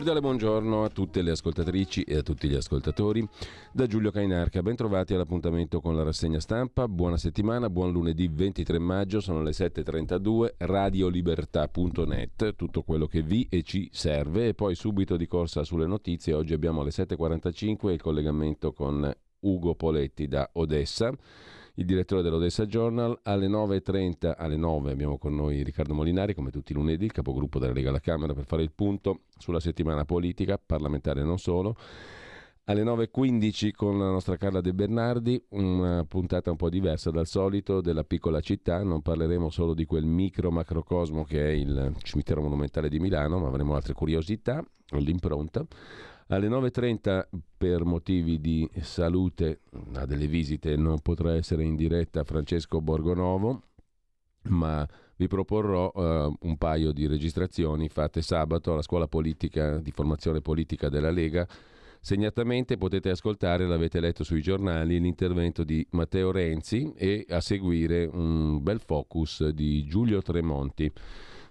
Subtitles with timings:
[0.00, 3.22] Cordiale buongiorno a tutte le ascoltatrici e a tutti gli ascoltatori.
[3.70, 6.88] Da Giulio Cainarca, ben trovati all'appuntamento con la rassegna stampa.
[6.88, 13.62] Buona settimana, buon lunedì 23 maggio, sono le 7.32, radiolibertà.net, tutto quello che vi e
[13.62, 14.48] ci serve.
[14.48, 19.74] E poi subito di corsa sulle notizie, oggi abbiamo alle 7.45 il collegamento con Ugo
[19.74, 21.12] Poletti da Odessa
[21.74, 23.18] il direttore dell'Odessa Journal.
[23.22, 27.58] Alle 9.30, alle 9 abbiamo con noi Riccardo Molinari, come tutti i lunedì, il capogruppo
[27.58, 31.76] della Lega alla Camera, per fare il punto sulla settimana politica, parlamentare non solo.
[32.64, 37.80] Alle 9.15 con la nostra Carla De Bernardi, una puntata un po' diversa dal solito
[37.80, 42.88] della piccola città, non parleremo solo di quel micro macrocosmo che è il cimitero monumentale
[42.88, 45.66] di Milano, ma avremo altre curiosità, l'impronta.
[46.32, 49.62] Alle 9.30 per motivi di salute,
[49.94, 53.62] ha delle visite, non potrà essere in diretta Francesco Borgonovo,
[54.42, 60.40] ma vi proporrò uh, un paio di registrazioni fatte sabato alla scuola politica di formazione
[60.40, 61.48] politica della Lega.
[62.00, 68.62] Segnatamente potete ascoltare, l'avete letto sui giornali, l'intervento di Matteo Renzi e a seguire un
[68.62, 70.92] bel focus di Giulio Tremonti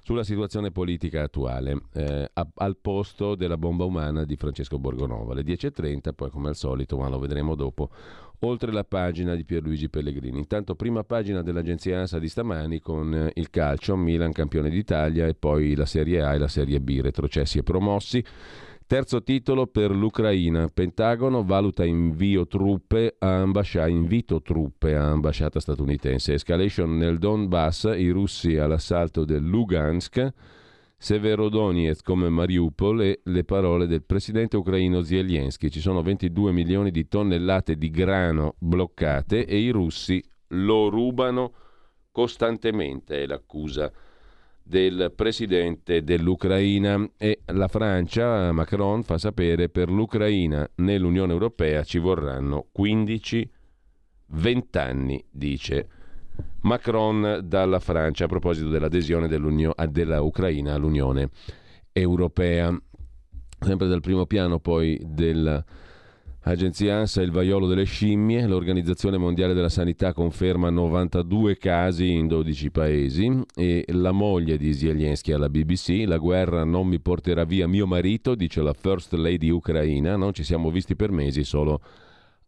[0.09, 5.33] sulla situazione politica attuale, eh, a, al posto della bomba umana di Francesco Borgonova.
[5.33, 7.91] Alle 10.30, poi come al solito, ma lo vedremo dopo,
[8.39, 10.39] oltre la pagina di Pierluigi Pellegrini.
[10.39, 15.35] Intanto prima pagina dell'agenzia ANSA di stamani con eh, il calcio, Milan campione d'Italia e
[15.35, 18.25] poi la Serie A e la Serie B, retrocessi e promossi.
[18.89, 20.67] Terzo titolo per l'Ucraina.
[20.67, 26.33] Pentagono valuta invio truppe a ambasciata, invito truppe a ambasciata statunitense.
[26.33, 30.33] Escalation nel Donbass, i russi all'assalto del Lugansk.
[30.97, 35.69] Severodonetsk come Mariupol e le parole del presidente ucraino Zelensky.
[35.69, 41.53] Ci sono 22 milioni di tonnellate di grano bloccate e i russi lo rubano
[42.11, 43.91] costantemente, è l'accusa
[44.69, 52.68] del presidente dell'Ucraina e la Francia, Macron fa sapere per l'Ucraina nell'Unione Europea ci vorranno
[52.78, 53.47] 15-20
[54.74, 55.88] anni, dice
[56.62, 61.31] Macron dalla Francia a proposito dell'adesione dell'Ucraina all'Unione
[61.91, 62.72] Europea.
[63.62, 65.66] Sempre dal primo piano poi del
[66.49, 72.71] Agenzia ANSA il vaiolo delle scimmie, l'Organizzazione Mondiale della Sanità conferma 92 casi in 12
[72.71, 77.85] paesi e la moglie di Zelensky alla BBC, la guerra non mi porterà via mio
[77.85, 81.81] marito, dice la First Lady ucraina, non ci siamo visti per mesi solo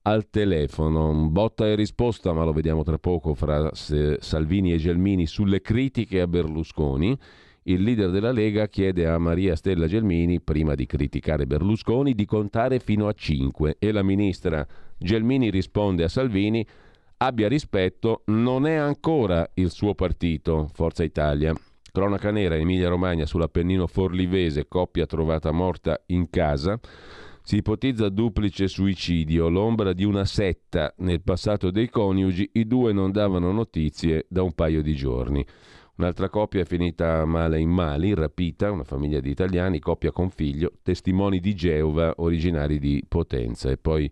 [0.02, 1.30] al telefono.
[1.30, 6.28] Botta e risposta, ma lo vediamo tra poco, fra Salvini e Gelmini sulle critiche a
[6.28, 7.16] Berlusconi
[7.64, 12.80] il leader della Lega chiede a Maria Stella Gelmini, prima di criticare Berlusconi, di contare
[12.80, 14.66] fino a 5 e la ministra
[14.98, 16.66] Gelmini risponde a Salvini
[17.18, 21.54] abbia rispetto, non è ancora il suo partito, Forza Italia.
[21.92, 26.80] Cronaca nera, Emilia Romagna sull'Appennino Forlivese, coppia trovata morta in casa.
[27.44, 33.12] Si ipotizza duplice suicidio, l'ombra di una setta nel passato dei coniugi, i due non
[33.12, 35.46] davano notizie da un paio di giorni.
[36.02, 40.72] Un'altra coppia è finita male in Mali, rapita, una famiglia di italiani, coppia con figlio,
[40.82, 43.70] testimoni di Geova, originari di Potenza.
[43.70, 44.10] E poi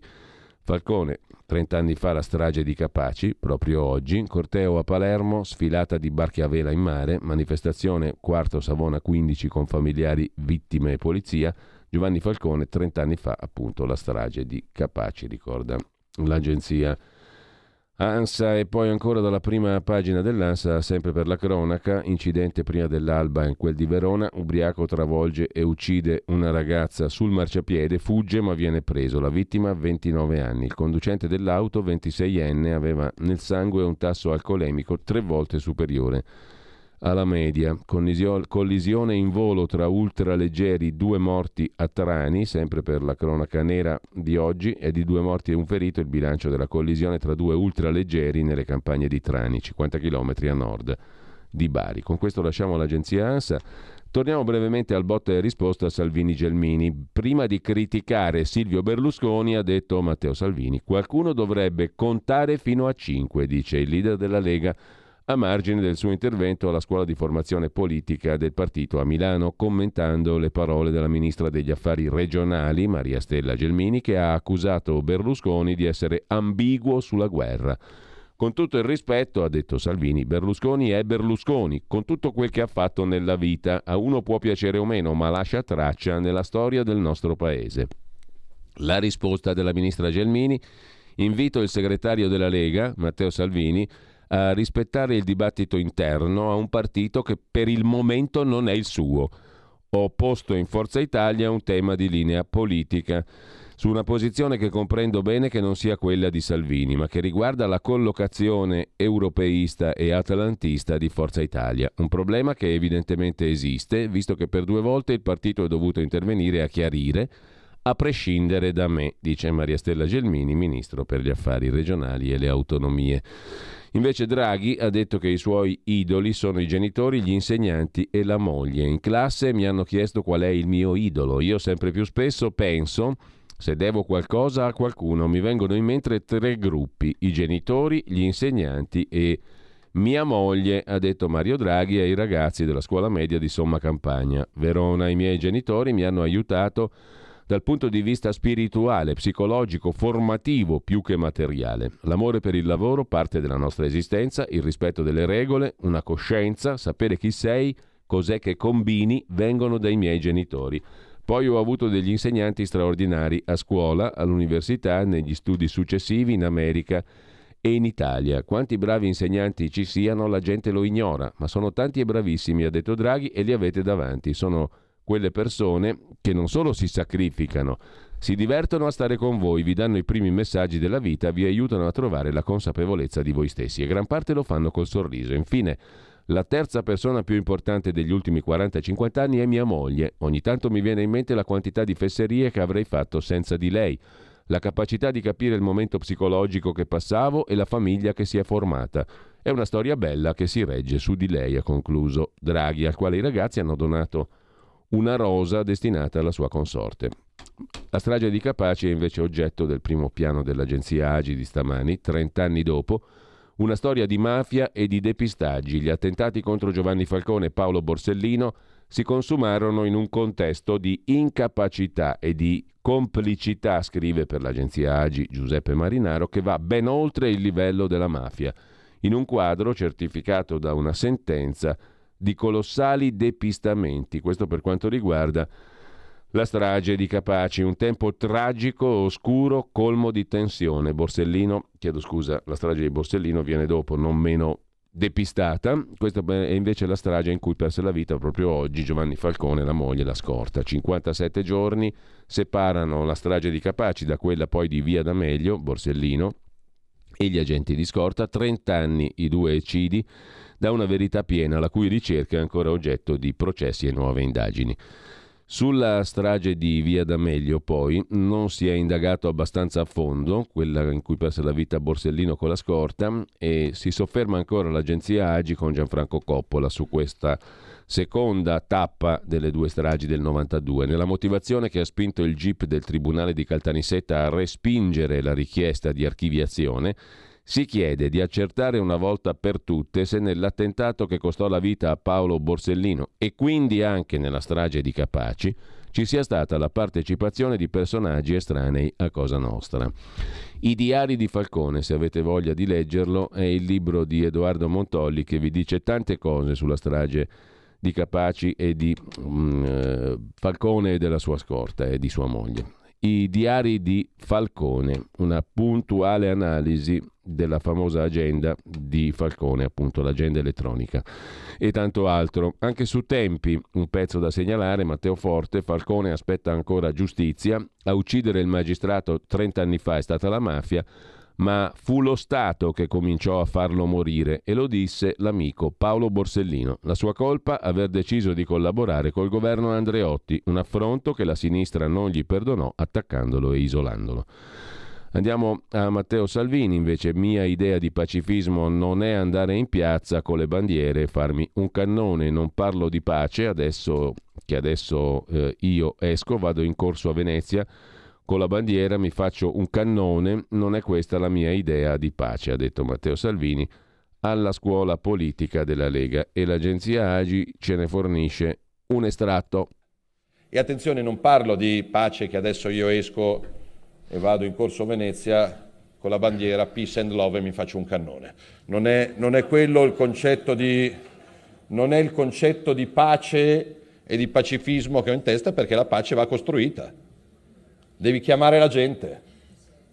[0.62, 6.12] Falcone, 30 anni fa la strage di Capaci, proprio oggi, corteo a Palermo, sfilata di
[6.12, 11.52] barche a vela in mare, manifestazione quarto Savona 15 con familiari, vittime e polizia.
[11.88, 15.76] Giovanni Falcone, 30 anni fa, appunto, la strage di Capaci, ricorda
[16.22, 16.96] l'agenzia
[18.02, 23.46] ANSA e poi ancora dalla prima pagina dell'ANSA, sempre per la cronaca, incidente prima dell'alba
[23.46, 28.80] in quel di Verona, ubriaco travolge e uccide una ragazza sul marciapiede, fugge ma viene
[28.80, 35.00] preso, la vittima 29 anni, il conducente dell'auto 26enne aveva nel sangue un tasso alcolemico
[35.04, 36.24] tre volte superiore
[37.00, 37.76] alla media.
[37.84, 44.36] collisione in volo tra ultraleggeri, due morti a Trani, sempre per la cronaca nera di
[44.36, 48.42] oggi, e di due morti e un ferito il bilancio della collisione tra due ultraleggeri
[48.42, 50.98] nelle campagne di Trani, 50 km a nord
[51.50, 52.02] di Bari.
[52.02, 53.58] Con questo lasciamo l'agenzia ANSA.
[54.12, 57.06] Torniamo brevemente al botta e risposta a Salvini Gelmini.
[57.12, 63.46] Prima di criticare Silvio Berlusconi, ha detto Matteo Salvini, qualcuno dovrebbe contare fino a 5,
[63.46, 64.74] dice il leader della Lega
[65.32, 70.38] a margine del suo intervento alla scuola di formazione politica del partito a Milano, commentando
[70.38, 75.84] le parole della ministra degli affari regionali, Maria Stella Gelmini, che ha accusato Berlusconi di
[75.84, 77.78] essere ambiguo sulla guerra.
[78.34, 82.66] Con tutto il rispetto, ha detto Salvini, Berlusconi è Berlusconi, con tutto quel che ha
[82.66, 83.82] fatto nella vita.
[83.84, 87.86] A uno può piacere o meno, ma lascia traccia nella storia del nostro paese.
[88.78, 90.58] La risposta della ministra Gelmini
[91.16, 93.86] invito il segretario della Lega, Matteo Salvini,
[94.32, 98.84] a rispettare il dibattito interno a un partito che per il momento non è il
[98.84, 99.28] suo.
[99.90, 103.24] Ho posto in Forza Italia un tema di linea politica
[103.74, 107.66] su una posizione che comprendo bene che non sia quella di Salvini, ma che riguarda
[107.66, 111.90] la collocazione europeista e atlantista di Forza Italia.
[111.96, 116.62] Un problema che evidentemente esiste, visto che per due volte il partito è dovuto intervenire
[116.62, 117.28] a chiarire,
[117.82, 122.48] a prescindere da me, dice Maria Stella Gelmini, ministro per gli affari regionali e le
[122.48, 123.22] autonomie.
[123.92, 128.36] Invece Draghi ha detto che i suoi idoli sono i genitori, gli insegnanti e la
[128.36, 128.84] moglie.
[128.86, 131.40] In classe mi hanno chiesto qual è il mio idolo.
[131.40, 133.16] Io sempre più spesso penso,
[133.56, 139.08] se devo qualcosa a qualcuno, mi vengono in mente tre gruppi, i genitori, gli insegnanti
[139.10, 139.40] e
[139.92, 144.46] mia moglie, ha detto Mario Draghi ai ragazzi della scuola media di Somma Campagna.
[144.54, 146.92] Verona, i miei genitori mi hanno aiutato
[147.50, 151.90] dal punto di vista spirituale, psicologico, formativo più che materiale.
[152.02, 157.16] L'amore per il lavoro, parte della nostra esistenza, il rispetto delle regole, una coscienza, sapere
[157.16, 157.76] chi sei,
[158.06, 160.80] cos'è che combini, vengono dai miei genitori.
[161.24, 167.02] Poi ho avuto degli insegnanti straordinari a scuola, all'università, negli studi successivi in America
[167.60, 168.44] e in Italia.
[168.44, 172.70] Quanti bravi insegnanti ci siano, la gente lo ignora, ma sono tanti e bravissimi, ha
[172.70, 174.34] detto Draghi, e li avete davanti.
[174.34, 174.70] Sono
[175.10, 177.78] quelle persone che non solo si sacrificano,
[178.20, 181.88] si divertono a stare con voi, vi danno i primi messaggi della vita, vi aiutano
[181.88, 185.34] a trovare la consapevolezza di voi stessi e gran parte lo fanno col sorriso.
[185.34, 185.76] Infine,
[186.26, 190.14] la terza persona più importante degli ultimi 40-50 anni è mia moglie.
[190.18, 193.68] Ogni tanto mi viene in mente la quantità di fesserie che avrei fatto senza di
[193.68, 193.98] lei,
[194.46, 198.44] la capacità di capire il momento psicologico che passavo e la famiglia che si è
[198.44, 199.04] formata.
[199.42, 203.16] È una storia bella che si regge su di lei, ha concluso Draghi, al quale
[203.16, 204.28] i ragazzi hanno donato
[204.90, 207.10] una rosa destinata alla sua consorte.
[207.90, 212.42] La strage di Capaci è invece oggetto del primo piano dell'agenzia Agi di stamani, 30
[212.42, 213.02] anni dopo,
[213.56, 215.80] una storia di mafia e di depistaggi.
[215.80, 218.54] Gli attentati contro Giovanni Falcone e Paolo Borsellino
[218.88, 225.74] si consumarono in un contesto di incapacità e di complicità, scrive per l'agenzia Agi Giuseppe
[225.74, 228.52] Marinaro, che va ben oltre il livello della mafia,
[229.00, 231.76] in un quadro certificato da una sentenza
[232.20, 234.20] di colossali depistamenti.
[234.20, 235.48] Questo per quanto riguarda
[236.32, 240.92] la strage di Capaci, un tempo tragico, oscuro, colmo di tensione.
[240.92, 244.60] Borsellino, chiedo scusa, la strage di Borsellino viene dopo, non meno
[244.90, 245.82] depistata.
[245.96, 249.72] Questa è invece la strage in cui perse la vita proprio oggi Giovanni Falcone, la
[249.72, 250.62] moglie, la scorta.
[250.62, 251.92] 57 giorni
[252.26, 256.34] separano la strage di Capaci da quella poi di Via D'Amelio, Borsellino,
[257.16, 258.28] e gli agenti di scorta.
[258.28, 260.06] 30 anni i due eccidi
[260.60, 264.76] da una verità piena la cui ricerca è ancora oggetto di processi e nuove indagini.
[265.46, 271.00] Sulla strage di Via D'Amelio, poi, non si è indagato abbastanza a fondo, quella in
[271.00, 275.72] cui perse la vita Borsellino con la scorta, e si sofferma ancora l'agenzia Agi con
[275.72, 277.38] Gianfranco Coppola su questa
[277.86, 280.84] seconda tappa delle due stragi del 92.
[280.84, 285.90] Nella motivazione che ha spinto il GIP del Tribunale di Caltanissetta a respingere la richiesta
[285.90, 286.94] di archiviazione,
[287.42, 291.96] si chiede di accertare una volta per tutte se nell'attentato che costò la vita a
[291.96, 295.54] Paolo Borsellino e quindi anche nella strage di Capaci
[295.90, 299.90] ci sia stata la partecipazione di personaggi estranei a Cosa Nostra.
[300.60, 305.24] I diari di Falcone, se avete voglia di leggerlo, è il libro di Edoardo Montolli
[305.24, 307.28] che vi dice tante cose sulla strage
[307.80, 308.94] di Capaci e di
[309.24, 312.79] um, Falcone e della sua scorta e di sua moglie.
[313.00, 321.02] I diari di Falcone, una puntuale analisi della famosa agenda di Falcone, appunto l'agenda elettronica.
[321.58, 322.54] E tanto altro.
[322.58, 328.40] Anche su tempi, un pezzo da segnalare, Matteo Forte, Falcone aspetta ancora giustizia, a uccidere
[328.40, 330.84] il magistrato 30 anni fa è stata la mafia,
[331.36, 336.78] ma fu lo Stato che cominciò a farlo morire e lo disse l'amico Paolo Borsellino.
[336.82, 341.86] La sua colpa aver deciso di collaborare col governo Andreotti, un affronto che la sinistra
[341.86, 344.24] non gli perdonò attaccandolo e isolandolo.
[345.12, 350.38] Andiamo a Matteo Salvini, invece mia idea di pacifismo non è andare in piazza con
[350.38, 355.96] le bandiere e farmi un cannone, non parlo di pace, adesso che adesso eh, io
[355.98, 357.66] esco, vado in corso a Venezia,
[358.30, 362.52] con la bandiera mi faccio un cannone, non è questa la mia idea di pace,
[362.52, 363.68] ha detto Matteo Salvini
[364.20, 369.70] alla scuola politica della Lega e l'agenzia Agi ce ne fornisce un estratto.
[370.48, 373.42] E attenzione, non parlo di pace che adesso io esco
[374.06, 375.68] e vado in corso Venezia
[375.98, 378.34] con la bandiera Peace and Love e mi faccio un cannone.
[378.66, 380.94] Non è, non è quello il concetto di,
[381.66, 385.86] non è il concetto di pace e di pacifismo che ho in testa perché la
[385.86, 387.08] pace va costruita
[388.00, 389.20] devi chiamare la gente,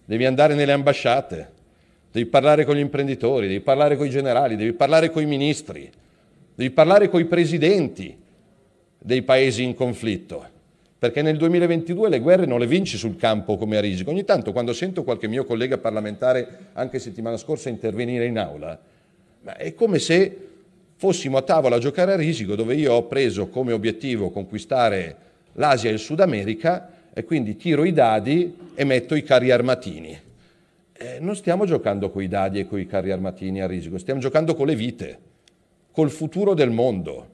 [0.06, 1.50] devi andare nelle ambasciate,
[2.10, 5.92] devi parlare con gli imprenditori, devi parlare con i generali, devi parlare con i ministri,
[6.56, 8.18] devi parlare con i presidenti
[8.98, 10.56] dei paesi in conflitto.
[10.98, 14.10] Perché nel 2022 le guerre non le vinci sul campo come a risico.
[14.10, 18.80] Ogni tanto quando sento qualche mio collega parlamentare, anche settimana scorsa, intervenire in aula,
[19.58, 20.48] è come se
[20.96, 25.16] fossimo a tavola a giocare a risico dove io ho preso come obiettivo conquistare
[25.54, 30.16] l'Asia e il Sud America e quindi tiro i dadi e metto i carri armatini.
[30.94, 34.20] Eh, non stiamo giocando con i dadi e con i carri armatini a risico, stiamo
[34.20, 35.20] giocando con le vite,
[35.92, 37.30] col futuro del mondo.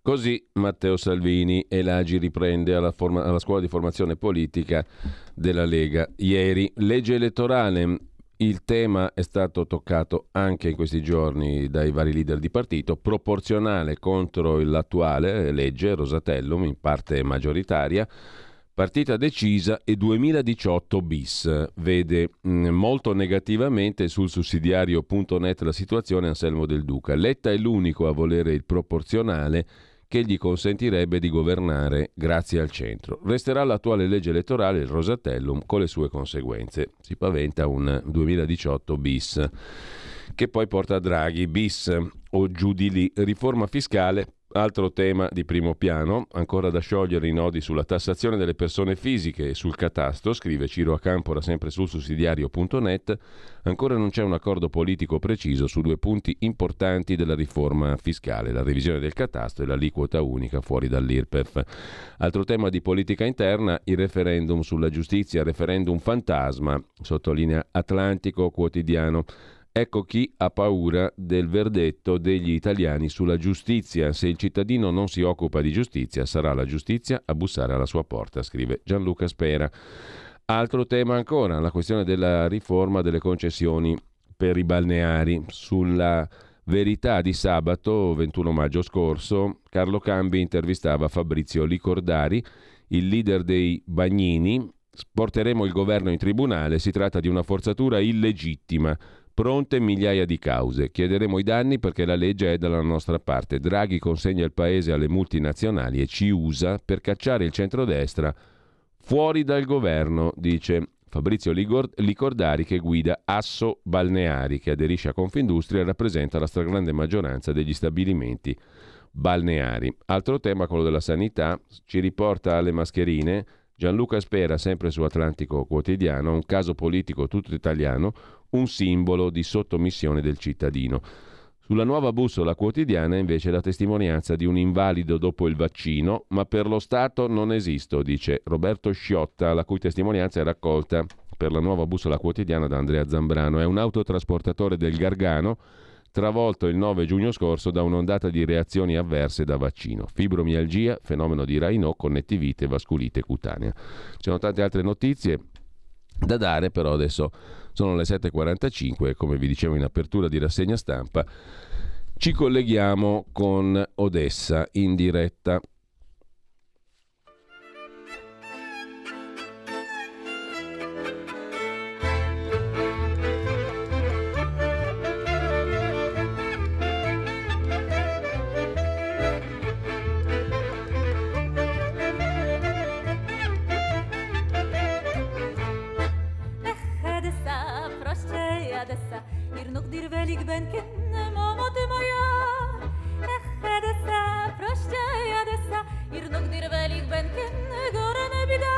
[0.00, 4.86] Così Matteo Salvini e l'Agi riprende alla, forma- alla scuola di formazione politica
[5.34, 6.08] della Lega.
[6.18, 7.98] Ieri legge elettorale
[8.38, 13.98] il tema è stato toccato anche in questi giorni dai vari leader di partito, proporzionale
[13.98, 18.08] contro l'attuale legge Rosatellum, in parte maggioritaria,
[18.74, 21.68] partita decisa e 2018 bis.
[21.76, 27.14] Vede mh, molto negativamente sul sussidiario.net la situazione Anselmo del Duca.
[27.14, 29.66] Letta è l'unico a volere il proporzionale
[30.14, 33.18] che gli consentirebbe di governare grazie al centro.
[33.24, 36.92] Resterà l'attuale legge elettorale, il Rosatellum, con le sue conseguenze.
[37.00, 39.44] Si paventa un 2018 bis,
[40.36, 41.92] che poi porta a Draghi bis
[42.30, 43.12] o giù di lì.
[43.12, 48.54] Riforma fiscale Altro tema di primo piano, ancora da sciogliere i nodi sulla tassazione delle
[48.54, 53.18] persone fisiche e sul catasto, scrive Ciro Acampora sempre sul sussidiario.net,
[53.64, 58.62] ancora non c'è un accordo politico preciso su due punti importanti della riforma fiscale, la
[58.62, 62.14] revisione del catasto e l'aliquota unica fuori dall'IRPEF.
[62.18, 69.24] Altro tema di politica interna, il referendum sulla giustizia, referendum fantasma, sottolinea Atlantico quotidiano.
[69.76, 74.12] Ecco chi ha paura del verdetto degli italiani sulla giustizia.
[74.12, 78.04] Se il cittadino non si occupa di giustizia, sarà la giustizia a bussare alla sua
[78.04, 79.68] porta, scrive Gianluca Spera.
[80.44, 83.98] Altro tema ancora, la questione della riforma delle concessioni
[84.36, 85.42] per i balneari.
[85.48, 86.24] Sulla
[86.66, 92.40] verità di sabato 21 maggio scorso, Carlo Cambi intervistava Fabrizio Licordari,
[92.90, 94.70] il leader dei Bagnini.
[95.12, 98.96] Porteremo il governo in tribunale, si tratta di una forzatura illegittima
[99.34, 100.92] Pronte migliaia di cause.
[100.92, 103.58] Chiederemo i danni perché la legge è dalla nostra parte.
[103.58, 108.32] Draghi consegna il paese alle multinazionali e ci usa per cacciare il centrodestra
[109.00, 115.84] fuori dal governo, dice Fabrizio Licordari che guida Asso Balneari, che aderisce a Confindustria e
[115.84, 118.56] rappresenta la stragrande maggioranza degli stabilimenti
[119.10, 119.96] balneari.
[120.06, 123.44] Altro tema, quello della sanità, ci riporta alle mascherine.
[123.76, 128.12] Gianluca Spera, sempre su Atlantico Quotidiano, un caso politico tutto italiano,
[128.54, 131.00] un simbolo di sottomissione del cittadino.
[131.60, 136.66] Sulla nuova bussola quotidiana invece la testimonianza di un invalido dopo il vaccino, ma per
[136.66, 141.06] lo Stato non esisto, dice Roberto Sciotta, la cui testimonianza è raccolta
[141.36, 143.60] per la nuova bussola quotidiana da Andrea Zambrano.
[143.60, 145.56] È un autotrasportatore del Gargano,
[146.12, 150.06] travolto il 9 giugno scorso da un'ondata di reazioni avverse da vaccino.
[150.12, 153.72] Fibromialgia, fenomeno di Raynaud, connettivite, vasculite cutanea.
[153.72, 155.40] Ci sono tante altre notizie
[156.18, 157.30] da dare, però adesso
[157.74, 161.26] sono le 7.45 e come vi dicevo in apertura di rassegna stampa
[162.16, 165.60] ci colleghiamo con Odessa in diretta.
[190.43, 192.23] ben kinne mama de moja
[193.35, 194.19] Ech edessa,
[194.59, 195.03] proście
[195.41, 195.79] edessa
[196.11, 198.75] Ir nog dir velig ben kinne gore ne bida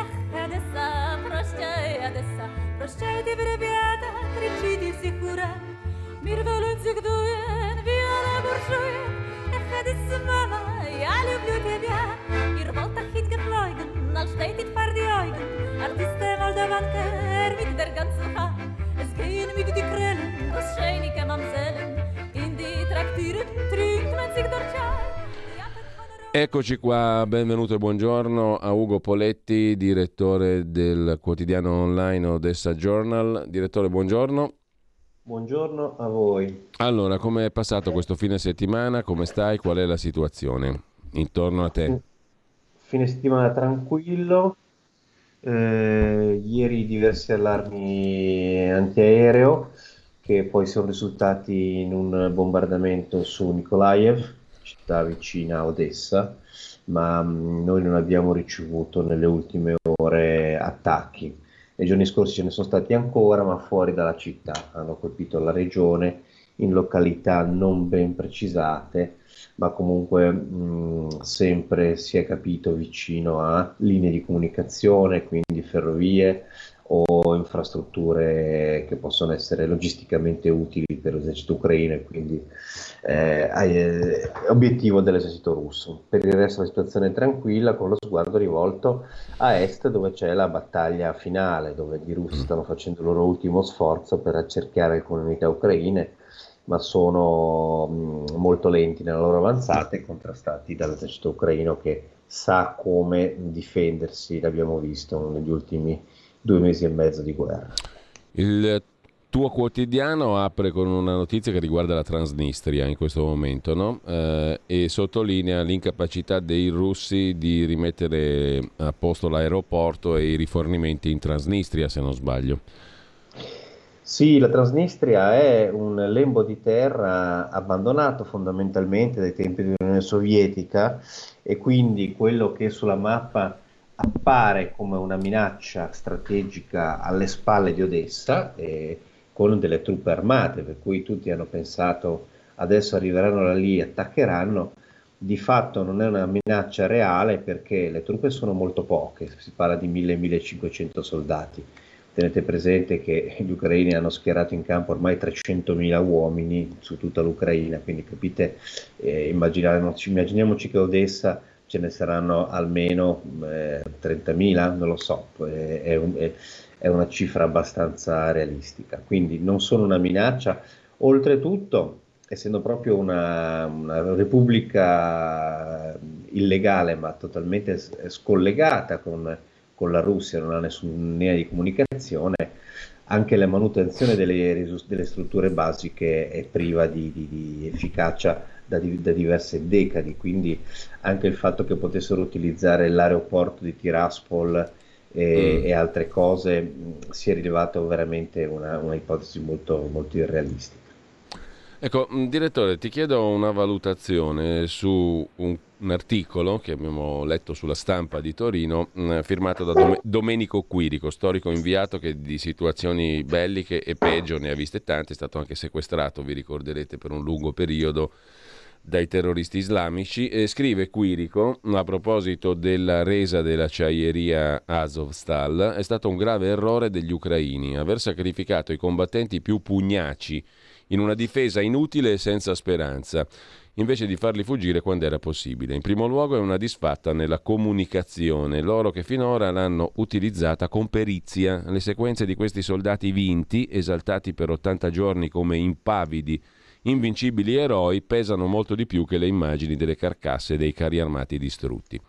[0.00, 0.12] Ech
[0.44, 1.70] edessa, proście
[2.08, 5.50] edessa Proście di vrebiata, kriciti sicura
[6.22, 9.10] Mir velen zich doen, viole burschuien
[9.56, 10.60] Ech edessa mama,
[11.02, 12.02] ja люблю тебя
[12.60, 15.54] Ir volta hit geflogen, al steht it far die Augen
[19.19, 21.97] Er mit der die Krellen, das scheinige Mamsellen
[22.33, 28.99] In die Traktieren trinkt man sich dort Chai Eccoci qua, benvenuto e buongiorno a Ugo
[28.99, 33.45] Poletti, direttore del quotidiano online Odessa Journal.
[33.49, 34.53] Direttore, buongiorno.
[35.23, 36.67] Buongiorno a voi.
[36.77, 39.03] Allora, come è passato questo fine settimana?
[39.03, 39.57] Come stai?
[39.57, 40.81] Qual è la situazione
[41.13, 42.01] intorno a te?
[42.75, 44.55] Fine settimana tranquillo.
[45.41, 49.71] Eh, ieri diversi allarmi antiaereo
[50.21, 56.35] che poi sono risultati in un bombardamento su Nikolaev, città vicina a Odessa,
[56.85, 61.35] ma mh, noi non abbiamo ricevuto nelle ultime ore attacchi.
[61.75, 64.51] Nei giorni scorsi ce ne sono stati ancora, ma fuori dalla città.
[64.73, 66.23] Hanno colpito la regione
[66.59, 69.17] in località non ben precisate,
[69.55, 76.45] ma comunque mh, sempre si è capito vicino a linee di comunicazione, quindi ferrovie
[76.91, 82.43] o infrastrutture che possono essere logisticamente utili per l'esercito ucraino e quindi
[83.03, 86.01] eh, eh, obiettivo dell'esercito russo.
[86.09, 89.05] Per il resto la situazione è tranquilla con lo sguardo rivolto
[89.37, 93.61] a est dove c'è la battaglia finale, dove gli russi stanno facendo il loro ultimo
[93.61, 96.17] sforzo per accerchiare alcune unità ucraine
[96.69, 97.87] ma sono
[98.37, 105.31] molto lenti nella loro avanzata e contrastati dall'esercito ucraino che sa come difendersi, l'abbiamo visto
[105.31, 105.99] negli ultimi
[106.39, 107.73] due mesi e mezzo di guerra.
[108.33, 108.83] Il
[109.29, 114.01] tuo quotidiano apre con una notizia che riguarda la Transnistria in questo momento no?
[114.05, 121.17] eh, e sottolinea l'incapacità dei russi di rimettere a posto l'aeroporto e i rifornimenti in
[121.17, 122.59] Transnistria, se non sbaglio.
[124.09, 130.99] Sì, la Transnistria è un lembo di terra abbandonato fondamentalmente dai tempi dell'Unione Sovietica
[131.43, 133.55] e quindi quello che sulla mappa
[133.93, 138.99] appare come una minaccia strategica alle spalle di Odessa eh,
[139.31, 144.71] con delle truppe armate, per cui tutti hanno pensato adesso arriveranno da lì e attaccheranno,
[145.19, 149.75] di fatto non è una minaccia reale perché le truppe sono molto poche, si parla
[149.75, 151.63] di 1000-1500 soldati
[152.19, 157.79] Tenete presente che gli ucraini hanno schierato in campo ormai 300.000 uomini su tutta l'Ucraina,
[157.79, 158.57] quindi capite,
[158.97, 165.81] eh, immaginiamoci, immaginiamoci, che Odessa ce ne saranno almeno eh, 30.000, non lo so, eh,
[165.81, 166.33] è, un, è,
[166.77, 170.61] è una cifra abbastanza realistica, quindi non sono una minaccia.
[170.97, 175.97] Oltretutto, essendo proprio una, una, repubblica
[176.31, 177.79] illegale ma totalmente
[178.09, 179.37] scollegata con
[179.79, 182.35] con la Russia non ha nessuna linea di comunicazione,
[183.05, 189.13] anche la manutenzione delle, delle strutture basiche è priva di, di, di efficacia da, da,
[189.13, 190.59] diverse decadi, quindi
[191.01, 194.69] anche il fatto che potessero utilizzare l'aeroporto di Tiraspol
[195.13, 195.65] e, mm.
[195.65, 196.73] e altre cose
[197.11, 200.78] si è rivelato veramente una, una ipotesi molto, molto irrealistica.
[201.81, 208.19] Ecco, direttore, ti chiedo una valutazione su un un articolo che abbiamo letto sulla stampa
[208.19, 213.81] di Torino, mh, mm, firmato da Dom- Domenico Quirico, storico inviato che di situazioni belliche
[213.81, 217.53] e peggio ne ha viste tante, è stato anche sequestrato, vi ricorderete, per un lungo
[217.53, 218.11] periodo
[218.81, 220.27] dai terroristi islamici.
[220.27, 227.11] E scrive Quirico, a proposito della resa dell'acciaieria Azovstal, è stato un grave errore degli
[227.11, 230.43] ucraini aver sacrificato i combattenti più pugnaci
[230.89, 233.27] in una difesa inutile e senza speranza
[233.79, 235.73] invece di farli fuggire quando era possibile.
[235.73, 241.63] In primo luogo è una disfatta nella comunicazione, loro che finora l'hanno utilizzata con perizia.
[241.65, 246.41] Le sequenze di questi soldati vinti, esaltati per 80 giorni come impavidi,
[246.83, 251.99] invincibili eroi, pesano molto di più che le immagini delle carcasse dei carri armati distrutti.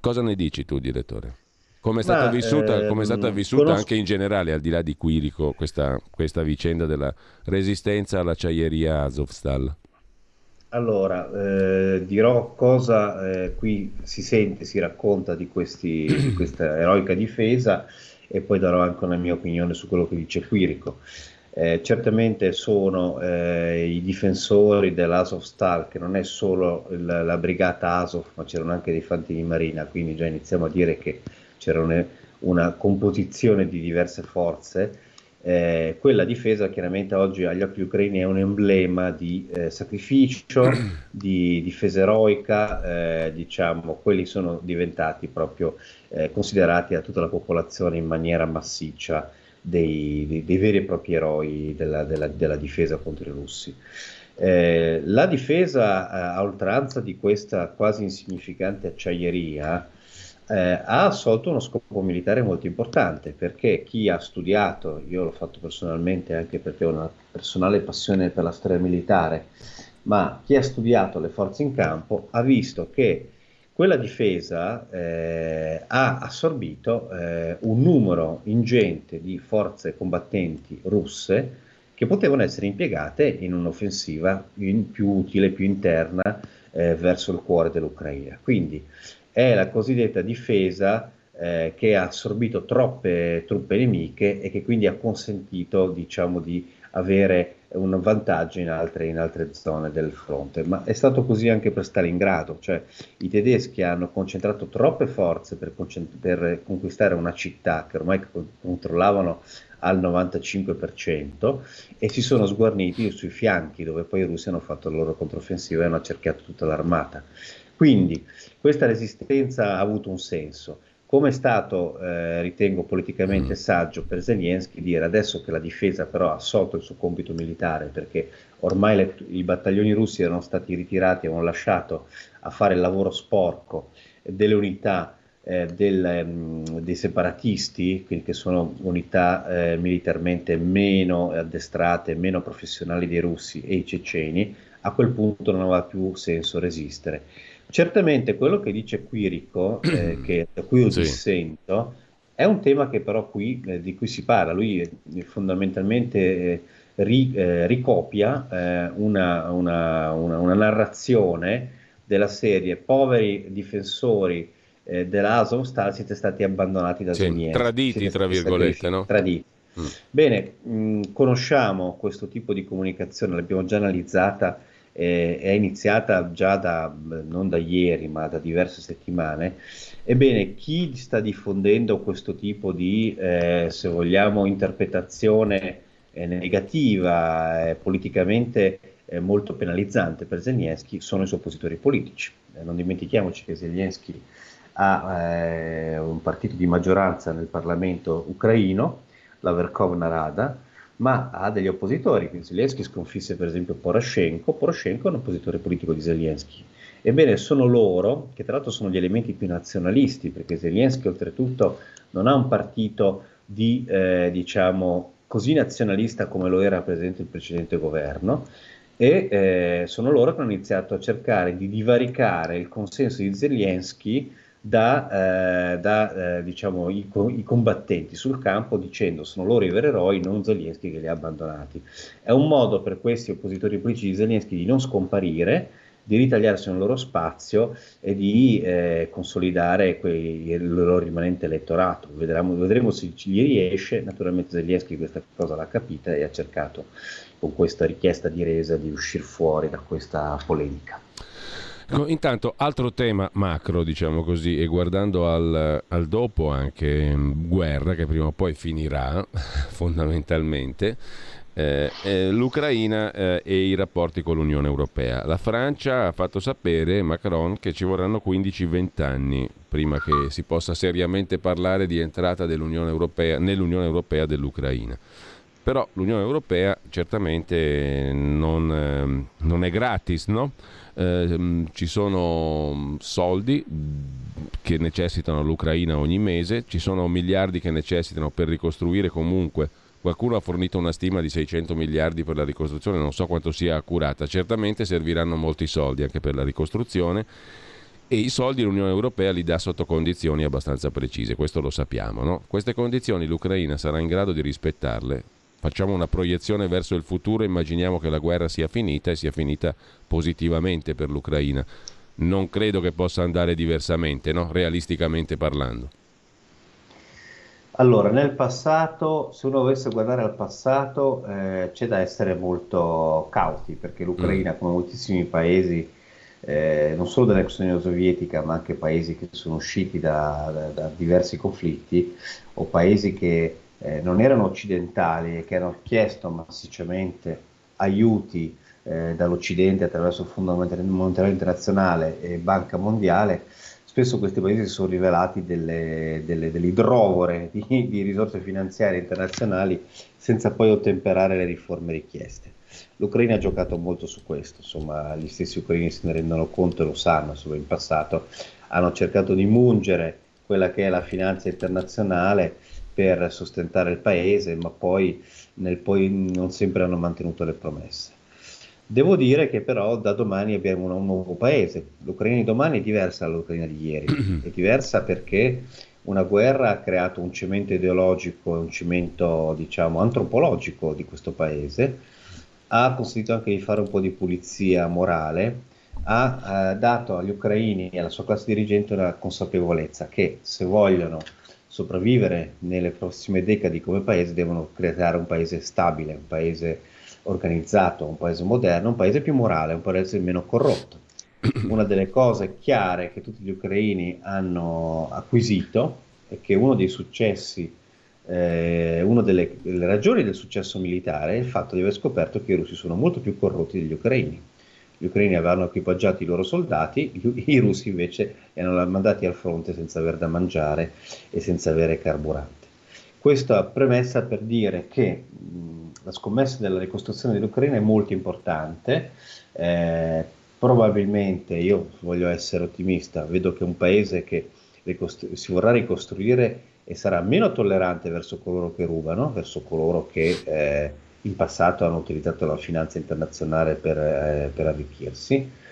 [0.00, 1.45] Cosa ne dici tu, direttore?
[1.86, 3.78] Come è stata vissuta, ehm, stata vissuta conosco...
[3.78, 9.72] anche in generale, al di là di Quirico, questa, questa vicenda della resistenza all'acciaieria Azovstal?
[10.70, 17.14] Allora, eh, dirò cosa eh, qui si sente, si racconta di, questi, di, questa eroica
[17.14, 17.86] difesa
[18.26, 20.98] e poi darò anche una mia opinione su quello che dice Quirico.
[21.52, 28.24] Eh, certamente sono eh, i difensori dell'Azovstal, che non è solo il, la brigata Azov,
[28.34, 31.22] ma c'erano anche dei fanti di marina, quindi già iniziamo a dire che
[31.58, 32.04] c'era una,
[32.40, 35.04] una composizione di diverse forze
[35.48, 40.72] eh, quella difesa chiaramente oggi agli occhi ucraini è un emblema di eh, sacrificio,
[41.08, 42.82] di difesa eroica,
[43.26, 45.76] eh, diciamo, quelli sono diventati proprio
[46.08, 51.14] eh, considerati da tutta la popolazione in maniera massiccia dei, dei, dei veri e propri
[51.14, 53.72] eroi della, della, della difesa contro i russi.
[54.34, 59.90] Eh, la difesa eh, a oltranza di questa quasi insignificante acciaieria
[60.48, 65.58] eh, ha assolto uno scopo militare molto importante perché chi ha studiato, io l'ho fatto
[65.60, 69.46] personalmente anche perché ho una personale passione per la storia militare,
[70.02, 73.30] ma chi ha studiato le forze in campo ha visto che
[73.72, 82.42] quella difesa eh, ha assorbito eh, un numero ingente di forze combattenti russe che potevano
[82.42, 88.38] essere impiegate in un'offensiva in più utile, più interna eh, verso il cuore dell'Ucraina.
[88.40, 88.82] Quindi
[89.36, 94.94] è la cosiddetta difesa eh, che ha assorbito troppe truppe nemiche e che quindi ha
[94.94, 100.62] consentito diciamo, di avere un vantaggio in altre, in altre, zone del fronte.
[100.62, 102.82] Ma è stato così anche per Stalingrado, cioè
[103.18, 108.22] i tedeschi hanno concentrato troppe forze per, concent- per conquistare una città che ormai
[108.62, 109.42] controllavano
[109.80, 111.58] al 95%
[111.98, 115.82] e si sono sguarniti sui fianchi dove poi i russi hanno fatto la loro controffensiva
[115.82, 117.22] e hanno cerchiato tutta l'armata.
[117.76, 118.24] Quindi
[118.58, 120.80] questa resistenza ha avuto un senso.
[121.06, 123.56] Come è stato, eh, ritengo, politicamente mm.
[123.56, 127.90] saggio per Zelensky dire adesso che la difesa però ha assolto il suo compito militare
[127.92, 128.28] perché
[128.60, 132.06] ormai le, i battaglioni russi erano stati ritirati, avevano lasciato
[132.40, 133.90] a fare il lavoro sporco
[134.22, 142.16] delle unità eh, del, um, dei separatisti, quindi che sono unità eh, militarmente meno addestrate,
[142.16, 147.22] meno professionali dei russi e i ceceni, a quel punto non aveva più senso resistere.
[147.68, 151.00] Certamente quello che dice Quirico, eh, che, da cui io sì.
[151.00, 151.94] dissento,
[152.34, 154.52] è un tema che però qui, eh, di cui si parla.
[154.52, 156.62] Lui eh, fondamentalmente eh,
[156.96, 161.72] ri, eh, ricopia eh, una, una, una, una, narrazione
[162.04, 164.52] della serie poveri difensori
[164.84, 167.50] eh, dell'Azovstal siete stati abbandonati da sì, Zelensky.
[167.50, 169.04] Traditi, tra virgolette, no?
[169.04, 169.44] Traditi.
[169.80, 169.84] Mm.
[170.10, 174.58] Bene, mh, conosciamo questo tipo di comunicazione, l'abbiamo già analizzata
[174.98, 176.92] eh, è iniziata già da,
[177.28, 179.56] non da ieri, ma da diverse settimane.
[180.04, 185.80] Ebbene, chi sta diffondendo questo tipo di, eh, se vogliamo, interpretazione
[186.12, 192.32] eh, negativa, eh, politicamente eh, molto penalizzante per Zelensky, sono i suoi oppositori politici.
[192.54, 194.18] Eh, non dimentichiamoci che Zelensky
[194.78, 199.04] ha un partito di maggioranza nel Parlamento ucraino,
[199.40, 200.58] la Verkhovna Rada,
[200.96, 202.28] ma ha degli oppositori.
[202.28, 206.62] Quindi Zelensky sconfisse per esempio Poroshenko, Poroshenko è un oppositore politico di Zelensky.
[207.02, 211.78] Ebbene, sono loro, che tra l'altro sono gli elementi più nazionalisti, perché Zelensky oltretutto
[212.10, 217.30] non ha un partito di, eh, diciamo, così nazionalista come lo era per esempio il
[217.30, 218.44] precedente governo,
[218.96, 224.32] e eh, sono loro che hanno iniziato a cercare di divaricare il consenso di Zelensky
[224.68, 229.86] da, eh, da eh, diciamo, i, i, combattenti sul campo dicendo sono loro i veri
[229.86, 231.80] eroi, non Zelensky che li ha abbandonati.
[232.20, 235.70] È un modo per questi oppositori politici di Zelensky di non scomparire,
[236.02, 242.08] di ritagliarsi un loro spazio e di eh, consolidare quei, il loro rimanente elettorato.
[242.12, 244.00] Vedremo, vedremo se gli riesce.
[244.00, 246.86] Naturalmente Zelensky questa cosa l'ha capita e ha cercato
[247.38, 251.00] con questa richiesta di resa di uscire fuori da questa polemica.
[251.88, 258.26] Intanto, altro tema macro, diciamo così, e guardando al, al dopo anche guerra, che prima
[258.26, 259.24] o poi finirà,
[259.70, 260.96] fondamentalmente,
[261.54, 265.24] eh, eh, l'Ucraina eh, e i rapporti con l'Unione Europea.
[265.24, 270.74] La Francia ha fatto sapere, Macron, che ci vorranno 15-20 anni prima che si possa
[270.74, 272.46] seriamente parlare di entrata
[272.90, 274.98] Europea, nell'Unione Europea dell'Ucraina.
[275.66, 280.52] Però l'Unione Europea certamente non, ehm, non è gratis, no?
[280.94, 283.64] eh, ci sono soldi
[284.62, 289.68] che necessitano l'Ucraina ogni mese, ci sono miliardi che necessitano per ricostruire comunque.
[290.00, 293.74] Qualcuno ha fornito una stima di 600 miliardi per la ricostruzione, non so quanto sia
[293.74, 297.26] accurata, certamente serviranno molti soldi anche per la ricostruzione
[298.06, 302.22] e i soldi l'Unione Europea li dà sotto condizioni abbastanza precise, questo lo sappiamo.
[302.22, 302.42] No?
[302.46, 305.34] Queste condizioni l'Ucraina sarà in grado di rispettarle
[305.66, 309.74] facciamo una proiezione verso il futuro, immaginiamo che la guerra sia finita e sia finita
[310.06, 311.64] positivamente per l'Ucraina.
[312.16, 314.48] Non credo che possa andare diversamente, no?
[314.52, 315.88] realisticamente parlando.
[317.78, 323.72] Allora, nel passato, se uno dovesse guardare al passato, eh, c'è da essere molto cauti,
[323.72, 324.58] perché l'Ucraina, mm.
[324.58, 325.90] come moltissimi paesi,
[326.40, 330.90] eh, non solo dell'ex Unione Sovietica, ma anche paesi che sono usciti da, da, da
[330.96, 332.16] diversi conflitti,
[332.54, 337.40] o paesi che eh, non erano occidentali e che hanno chiesto massicciamente
[337.76, 343.44] aiuti eh, dall'Occidente attraverso il Fondo Monetario Internazionale e Banca Mondiale,
[343.84, 349.86] spesso questi paesi si sono rivelati delle, delle, delle idrovore di, di, risorse finanziarie internazionali
[350.16, 352.52] senza poi ottemperare le riforme richieste.
[352.96, 356.86] L'Ucraina ha giocato molto su questo, insomma gli stessi ucraini se ne rendono conto e
[356.86, 358.26] lo sanno, insomma, in passato
[358.68, 362.56] hanno cercato di mungere quella che è la finanza internazionale
[362.96, 365.22] per sostentare il paese, ma poi,
[365.54, 368.12] nel, poi non sempre hanno mantenuto le promesse.
[368.86, 371.88] Devo dire che però da domani abbiamo un, nuovo paese.
[372.04, 374.40] L'Ucraina di domani è diversa dall'Ucraina di ieri.
[374.42, 375.64] È diversa perché
[376.04, 381.98] una guerra ha creato un cemento ideologico e un cemento, diciamo, antropologico di questo paese,
[382.68, 385.60] ha consentito anche di fare un po' di pulizia morale,
[386.04, 391.18] ha eh, dato agli ucraini e alla sua classe dirigente una consapevolezza che se vogliono
[391.76, 396.80] sopravvivere nelle prossime decadi come paese devono creare un paese stabile, un paese
[397.24, 401.04] organizzato, un paese moderno, un paese più morale, un paese meno corrotto.
[401.68, 407.70] Una delle cose chiare che tutti gli ucraini hanno acquisito è che uno dei successi,
[408.26, 412.52] eh, una delle, delle ragioni del successo militare è il fatto di aver scoperto che
[412.52, 414.40] i russi sono molto più corrotti degli ucraini.
[414.98, 419.98] Gli ucraini avevano equipaggiato i loro soldati, i russi invece erano mandati al fronte senza
[419.98, 420.92] aver da mangiare
[421.30, 422.66] e senza avere carburante.
[423.18, 429.10] Questa premessa per dire che mh, la scommessa della ricostruzione dell'Ucraina è molto importante.
[429.52, 430.24] Eh,
[430.58, 434.50] probabilmente, io voglio essere ottimista, vedo che un paese che
[434.84, 440.40] ricostru- si vorrà ricostruire e sarà meno tollerante verso coloro che rubano, verso coloro che
[440.44, 440.92] eh,
[441.26, 445.64] in passato hanno utilizzato la finanza internazionale per, eh, per arricchirsi.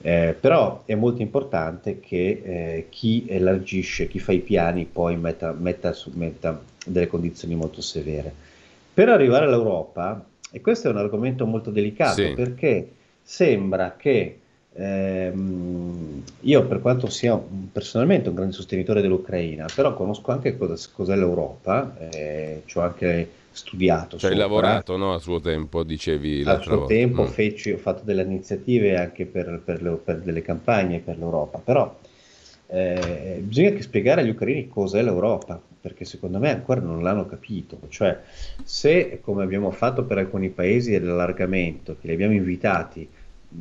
[0.00, 5.52] Eh, però è molto importante che eh, chi elargisce, chi fa i piani poi metta,
[5.52, 8.32] metta, su, metta delle condizioni molto severe.
[8.94, 12.32] Per arrivare all'Europa, e questo è un argomento molto delicato sì.
[12.34, 12.90] perché
[13.22, 14.38] sembra che
[14.74, 17.40] ehm, io per quanto sia
[17.72, 24.18] personalmente un grande sostenitore dell'Ucraina, però conosco anche cosa, cos'è l'Europa, eh, ho anche studiato.
[24.18, 26.94] Cioè hai lavorato no, a suo tempo, dicevi A suo volta.
[26.94, 27.26] tempo mm.
[27.26, 31.94] feci, ho fatto delle iniziative anche per, per, le, per delle campagne per l'Europa, però
[32.68, 37.78] eh, bisogna anche spiegare agli ucraini cos'è l'Europa, perché secondo me ancora non l'hanno capito.
[37.88, 38.18] Cioè,
[38.62, 43.06] se come abbiamo fatto per alcuni paesi dell'allargamento, che li abbiamo invitati,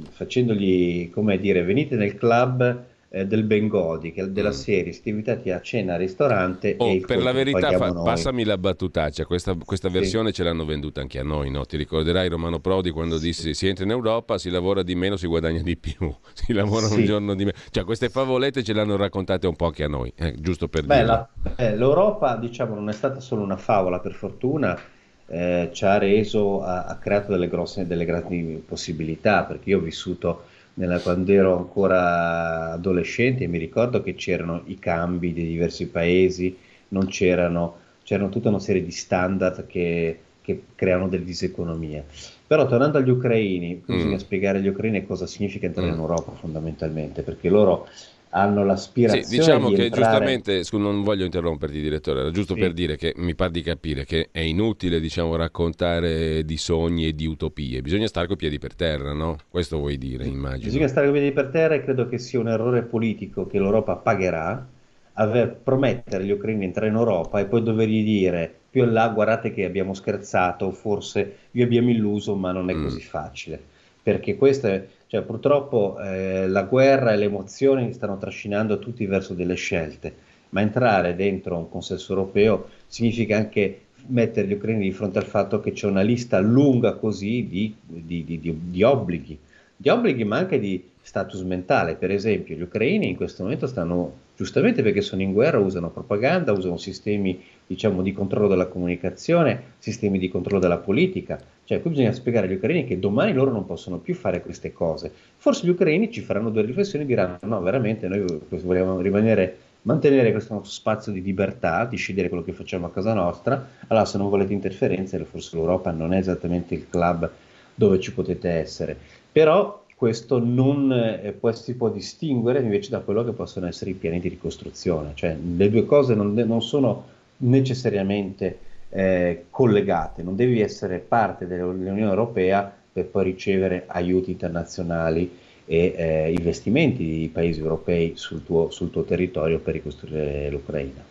[0.10, 4.54] facendogli, come dire, venite nel club eh, del Bengodi, che, della mm.
[4.54, 6.76] serie, siete invitati a cena al ristorante.
[6.78, 10.36] Oh, per la verità, fa, passami la battutaccia, questa, questa versione sì.
[10.36, 11.66] ce l'hanno venduta anche a noi, no?
[11.66, 13.26] ti ricorderai Romano Prodi quando sì.
[13.26, 16.88] disse si entra in Europa, si lavora di meno, si guadagna di più, si lavora
[16.88, 17.00] sì.
[17.00, 17.58] un giorno di meno.
[17.70, 21.04] Cioè queste favolette ce l'hanno raccontate un po' anche a noi, eh, giusto per Beh,
[21.04, 24.80] la, eh, L'Europa diciamo non è stata solo una favola, per fortuna.
[25.28, 29.82] Eh, ci ha reso, ha, ha creato delle grosse, delle grandi possibilità, perché io ho
[29.82, 30.44] vissuto
[30.76, 36.56] nella, quando ero ancora adolescente mi ricordo che c'erano i cambi dei diversi paesi,
[36.90, 42.06] non c'erano, c'erano tutta una serie di standard che, che creano delle diseconomie.
[42.48, 43.96] Però tornando agli ucraini, mm.
[43.96, 45.94] bisogna spiegare agli ucraini cosa significa entrare mm.
[45.94, 47.88] in Europa fondamentalmente, perché loro
[48.32, 50.04] hanno l'aspirazione sì, diciamo di che entrare...
[50.04, 52.60] giustamente, scu- non voglio interromperti direttore, era giusto sì.
[52.60, 57.16] per dire che mi pare di capire che è inutile diciamo, raccontare di sogni e
[57.16, 59.38] di utopie, bisogna stare con i piedi per terra, no?
[59.50, 60.66] Questo vuoi dire, immagino.
[60.66, 63.60] Bisogna stare con i piedi per terra e credo che sia un errore politico che
[63.60, 64.68] l'Europa pagherà,
[65.14, 69.10] aver promettere agli ucraini di entrare in Europa e poi dovergli dire più in là
[69.10, 72.84] guardate che abbiamo scherzato, forse vi abbiamo illuso, ma non è mm.
[72.84, 73.62] così facile.
[74.02, 79.34] Perché questo è cioè, purtroppo eh, la guerra e le emozioni stanno trascinando tutti verso
[79.34, 80.16] delle scelte,
[80.52, 85.60] ma entrare dentro un consesso europeo significa anche mettere gli ucraini di fronte al fatto
[85.60, 89.38] che c'è una lista lunga così di, di, di, di obblighi,
[89.76, 91.96] di obblighi ma anche di status mentale.
[91.96, 96.54] Per esempio, gli ucraini in questo momento stanno, giustamente perché sono in guerra, usano propaganda,
[96.54, 97.38] usano sistemi
[97.72, 101.40] diciamo, di controllo della comunicazione, sistemi di controllo della politica.
[101.64, 105.12] Cioè, qui bisogna spiegare agli ucraini che domani loro non possono più fare queste cose.
[105.38, 110.32] Forse gli ucraini ci faranno due riflessioni e diranno: no, veramente noi vogliamo rimanere, mantenere
[110.32, 113.66] questo spazio di libertà, di scegliere quello che facciamo a casa nostra.
[113.88, 117.30] Allora, se non volete interferenze, forse l'Europa non è esattamente il club
[117.74, 118.98] dove ci potete essere.
[119.32, 124.20] Però questo non eh, si può distinguere invece da quello che possono essere i piani
[124.20, 127.11] di ricostruzione, cioè le due cose non, non sono
[127.42, 128.58] necessariamente
[128.90, 136.32] eh, collegate, non devi essere parte dell'Unione Europea per poi ricevere aiuti internazionali e eh,
[136.32, 141.11] investimenti di paesi europei sul tuo, sul tuo territorio per ricostruire l'Ucraina.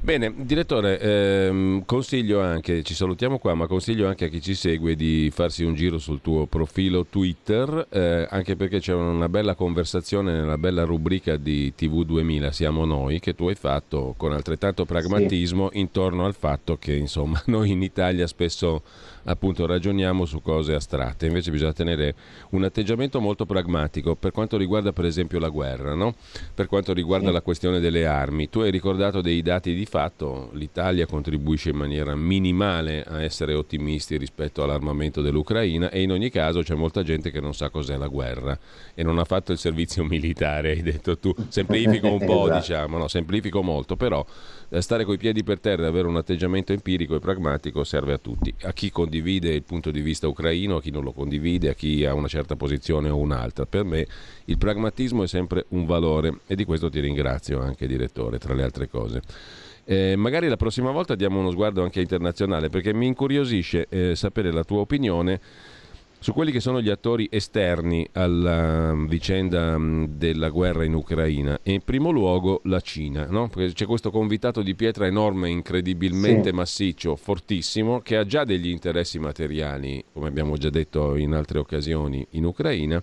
[0.00, 4.94] Bene, direttore, ehm, consiglio anche, ci salutiamo qua, ma consiglio anche a chi ci segue
[4.94, 10.32] di farsi un giro sul tuo profilo Twitter, eh, anche perché c'è una bella conversazione
[10.32, 15.70] nella bella rubrica di TV 2000, siamo noi, che tu hai fatto con altrettanto pragmatismo
[15.72, 15.78] sì.
[15.80, 18.82] intorno al fatto che insomma noi in Italia spesso
[19.26, 22.14] appunto ragioniamo su cose astratte, invece bisogna tenere
[22.50, 26.14] un atteggiamento molto pragmatico per quanto riguarda per esempio la guerra, no?
[26.54, 28.48] per quanto riguarda la questione delle armi.
[28.48, 34.16] Tu hai ricordato dei dati di fatto, l'Italia contribuisce in maniera minimale a essere ottimisti
[34.16, 38.08] rispetto all'armamento dell'Ucraina e in ogni caso c'è molta gente che non sa cos'è la
[38.08, 38.58] guerra
[38.94, 42.58] e non ha fatto il servizio militare, hai detto tu, semplifico un po' esatto.
[42.58, 44.24] diciamo, no, semplifico molto, però
[44.80, 48.52] stare coi piedi per terra e avere un atteggiamento empirico e pragmatico serve a tutti,
[48.62, 52.04] a chi condivide il punto di vista ucraino, a chi non lo condivide, a chi
[52.04, 53.66] ha una certa posizione o un'altra.
[53.66, 54.06] Per me
[54.46, 58.62] il pragmatismo è sempre un valore e di questo ti ringrazio anche direttore, tra le
[58.62, 59.22] altre cose.
[59.88, 64.50] Eh, magari la prossima volta diamo uno sguardo anche internazionale perché mi incuriosisce eh, sapere
[64.50, 65.40] la tua opinione
[66.18, 71.58] su quelli che sono gli attori esterni alla mm, vicenda mm, della guerra in Ucraina
[71.62, 73.48] e in primo luogo la Cina, no?
[73.48, 76.54] c'è questo convitato di pietra enorme, incredibilmente sì.
[76.54, 82.26] massiccio, fortissimo, che ha già degli interessi materiali, come abbiamo già detto in altre occasioni,
[82.30, 83.02] in Ucraina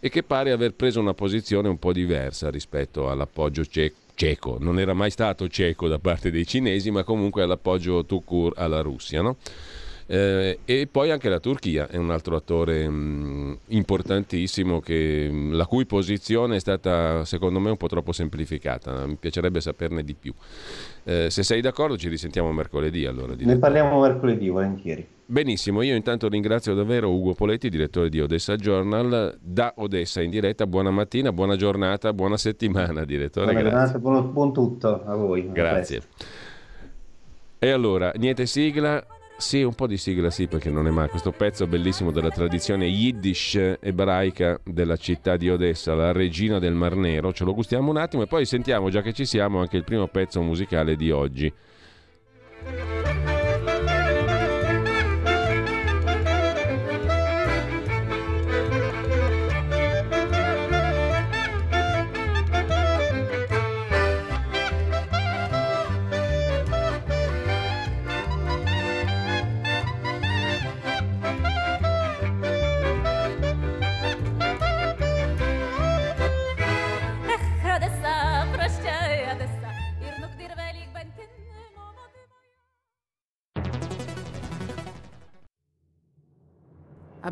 [0.00, 4.94] e che pare aver preso una posizione un po' diversa rispetto all'appoggio cieco non era
[4.94, 9.22] mai stato cieco da parte dei cinesi, ma comunque all'appoggio Tukur alla Russia.
[9.22, 9.36] No?
[10.06, 15.34] Eh, e poi anche la Turchia è un altro attore mh, mm, importantissimo che, mh,
[15.34, 20.04] mm, la cui posizione è stata secondo me un po' troppo semplificata, mi piacerebbe saperne
[20.04, 20.34] di più.
[21.04, 23.34] Eh, se sei d'accordo ci risentiamo mercoledì allora.
[23.38, 25.06] Ne parliamo mercoledì, volentieri.
[25.26, 30.66] Benissimo, io intanto ringrazio davvero Ugo Poletti, direttore di Odessa Journal, da Odessa in diretta.
[30.66, 33.52] Buona mattina, buona giornata, buona settimana, direttore.
[33.52, 35.50] Buona giornata, buon, buon tutto a voi.
[35.50, 36.02] Grazie.
[37.58, 39.02] E allora, niente sigla,
[39.36, 42.86] sì, un po' di sigla sì, perché non è mai questo pezzo bellissimo della tradizione
[42.86, 47.32] yiddish ebraica della città di Odessa, la regina del Mar Nero.
[47.32, 50.06] Ce lo gustiamo un attimo e poi sentiamo, già che ci siamo, anche il primo
[50.06, 51.52] pezzo musicale di oggi.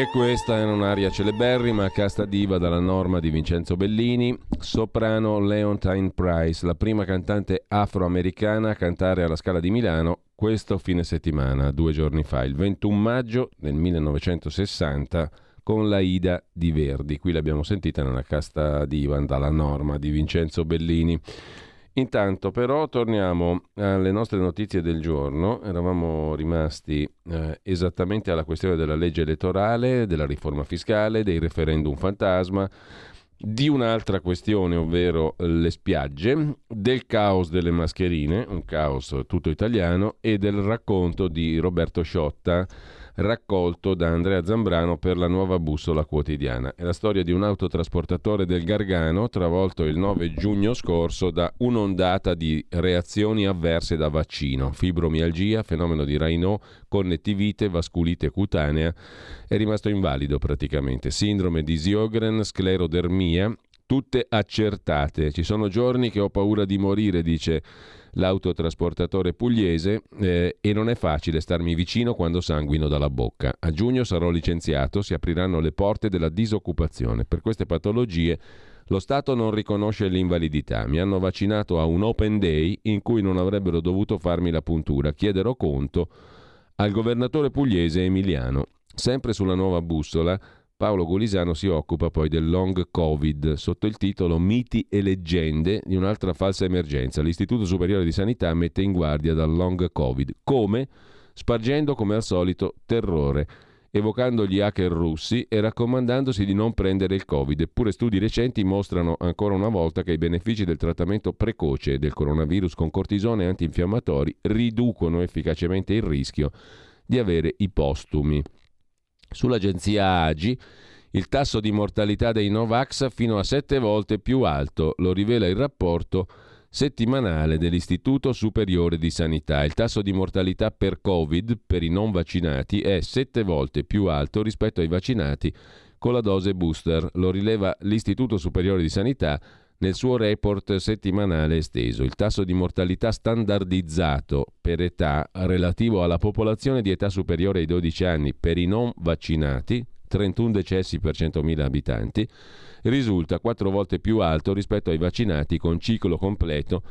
[0.00, 6.64] E questa è un'aria celeberrima, casta diva dalla norma di Vincenzo Bellini, soprano Leontine Price,
[6.64, 12.22] la prima cantante afroamericana a cantare alla Scala di Milano questo fine settimana, due giorni
[12.22, 15.30] fa, il 21 maggio del 1960,
[15.62, 17.18] con la Ida di Verdi.
[17.18, 21.20] Qui l'abbiamo sentita nella casta diva dalla norma di Vincenzo Bellini.
[21.94, 28.94] Intanto però torniamo alle nostre notizie del giorno, eravamo rimasti eh, esattamente alla questione della
[28.94, 32.70] legge elettorale, della riforma fiscale, dei referendum fantasma,
[33.36, 40.38] di un'altra questione, ovvero le spiagge, del caos delle mascherine, un caos tutto italiano, e
[40.38, 42.66] del racconto di Roberto Sciotta
[43.16, 46.74] raccolto da Andrea Zambrano per la nuova bussola quotidiana.
[46.74, 52.34] È la storia di un autotrasportatore del Gargano travolto il 9 giugno scorso da un'ondata
[52.34, 58.94] di reazioni avverse da vaccino, fibromialgia, fenomeno di Raynaud, connettivite, vasculite cutanea,
[59.46, 63.54] è rimasto invalido praticamente, sindrome di Sjögren, sclerodermia,
[63.86, 65.32] tutte accertate.
[65.32, 67.60] Ci sono giorni che ho paura di morire, dice
[68.12, 73.54] l'autotrasportatore pugliese eh, e non è facile starmi vicino quando sanguino dalla bocca.
[73.58, 77.24] A giugno sarò licenziato, si apriranno le porte della disoccupazione.
[77.24, 78.38] Per queste patologie
[78.86, 80.86] lo Stato non riconosce l'invalidità.
[80.86, 85.12] Mi hanno vaccinato a un open day in cui non avrebbero dovuto farmi la puntura.
[85.12, 86.08] Chiederò conto
[86.76, 88.66] al governatore pugliese Emiliano.
[88.92, 90.38] Sempre sulla nuova bussola
[90.80, 95.94] Paolo Golisano si occupa poi del long covid sotto il titolo Miti e leggende di
[95.94, 97.20] un'altra falsa emergenza.
[97.20, 100.36] L'Istituto Superiore di Sanità mette in guardia dal long covid.
[100.42, 100.88] Come?
[101.34, 103.46] Spargendo come al solito terrore
[103.90, 107.60] evocando gli hacker russi e raccomandandosi di non prendere il Covid.
[107.60, 112.74] Eppure studi recenti mostrano ancora una volta che i benefici del trattamento precoce del coronavirus
[112.74, 116.52] con cortisone e antinfiammatori riducono efficacemente il rischio
[117.04, 118.42] di avere i postumi.
[119.30, 120.58] Sull'agenzia AGI
[121.12, 125.56] il tasso di mortalità dei Novax fino a sette volte più alto, lo rivela il
[125.56, 126.26] rapporto
[126.68, 129.64] settimanale dell'Istituto Superiore di Sanità.
[129.64, 134.42] Il tasso di mortalità per Covid per i non vaccinati è sette volte più alto
[134.42, 135.52] rispetto ai vaccinati
[135.98, 139.40] con la dose booster, lo rileva l'Istituto Superiore di Sanità
[139.80, 142.02] nel suo report settimanale esteso.
[142.02, 148.04] Il tasso di mortalità standardizzato per età relativo alla popolazione di età superiore ai 12
[148.04, 152.28] anni per i non vaccinati, 31 decessi per 100.000 abitanti,
[152.82, 156.82] risulta quattro volte più alto rispetto ai vaccinati con ciclo completo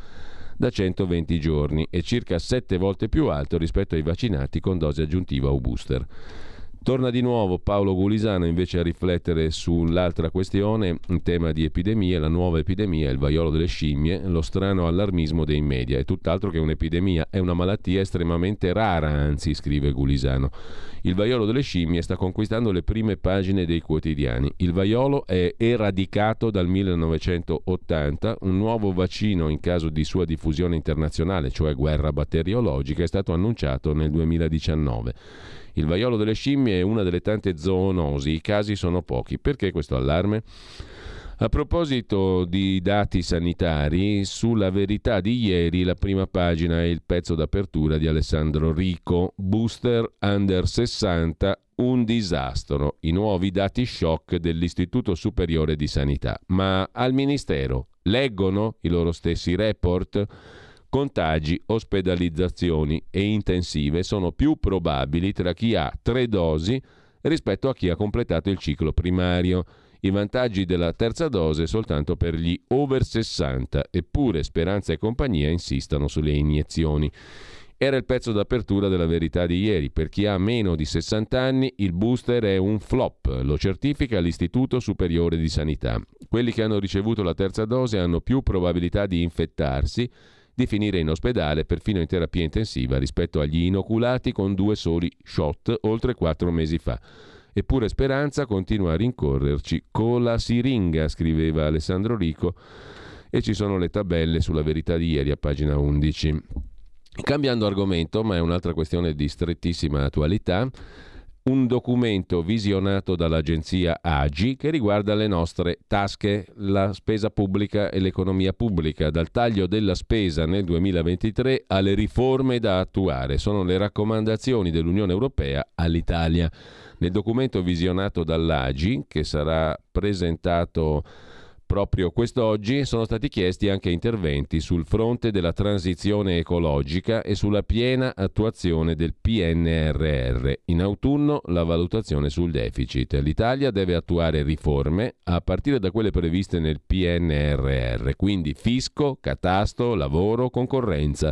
[0.57, 5.51] da 120 giorni e circa sette volte più alto rispetto ai vaccinati con dose aggiuntiva
[5.51, 6.05] o booster.
[6.81, 12.29] Torna di nuovo Paolo Gulisano invece a riflettere sull'altra questione, in tema di epidemie, la
[12.29, 15.99] nuova epidemia, il vaiolo delle scimmie, lo strano allarmismo dei media.
[15.99, 20.51] È tutt'altro che un'epidemia, è una malattia estremamente rara, anzi, scrive Gulisano.
[21.01, 24.51] Il vaiolo delle scimmie sta conquistando le prime pagine dei quotidiani.
[24.57, 31.51] Il vaiolo è eradicato dal 1980, un nuovo vaccino in caso di sua diffusione internazionale,
[31.51, 35.13] cioè guerra batteriologica, è stato annunciato nel 2019.
[35.79, 39.39] Il vaiolo delle scimmie è una delle tante zoonosi, i casi sono pochi.
[39.39, 40.43] Perché questo allarme?
[41.37, 47.33] A proposito di dati sanitari, sulla verità di ieri la prima pagina è il pezzo
[47.33, 55.77] d'apertura di Alessandro Rico, booster under 60, un disastro, i nuovi dati shock dell'Istituto Superiore
[55.77, 56.37] di Sanità.
[56.47, 60.25] Ma al Ministero leggono i loro stessi report?
[60.89, 66.81] Contagi, ospedalizzazioni e intensive sono più probabili tra chi ha tre dosi
[67.21, 69.65] rispetto a chi ha completato il ciclo primario.
[69.99, 76.07] I vantaggi della terza dose soltanto per gli over 60, eppure Speranza e compagnia insistono
[76.07, 77.11] sulle iniezioni.
[77.77, 79.91] Era il pezzo d'apertura della verità di ieri.
[79.91, 84.79] Per chi ha meno di 60 anni il booster è un flop, lo certifica l'Istituto
[84.79, 86.01] Superiore di Sanità.
[86.27, 90.09] Quelli che hanno ricevuto la terza dose hanno più probabilità di infettarsi
[90.59, 95.73] di finire in ospedale perfino in terapia intensiva rispetto agli inoculati con due soli shot
[95.83, 96.99] oltre quattro mesi fa.
[97.53, 102.55] Eppure Speranza continua a rincorrerci con la siringa, scriveva Alessandro Rico,
[103.29, 106.41] e ci sono le tabelle sulla verità di ieri a pagina 11.
[107.23, 110.69] Cambiando argomento, ma è un'altra questione di strettissima attualità,
[111.49, 118.53] un documento visionato dall'agenzia AGI che riguarda le nostre tasche, la spesa pubblica e l'economia
[118.53, 123.39] pubblica, dal taglio della spesa nel 2023 alle riforme da attuare.
[123.39, 126.51] Sono le raccomandazioni dell'Unione Europea all'Italia.
[126.99, 131.03] Nel documento visionato dall'AGI, che sarà presentato
[131.69, 138.15] Proprio quest'oggi sono stati chiesti anche interventi sul fronte della transizione ecologica e sulla piena
[138.15, 140.51] attuazione del PNRR.
[140.65, 143.13] In autunno la valutazione sul deficit.
[143.21, 150.49] L'Italia deve attuare riforme a partire da quelle previste nel PNRR, quindi fisco, catasto, lavoro,
[150.49, 151.31] concorrenza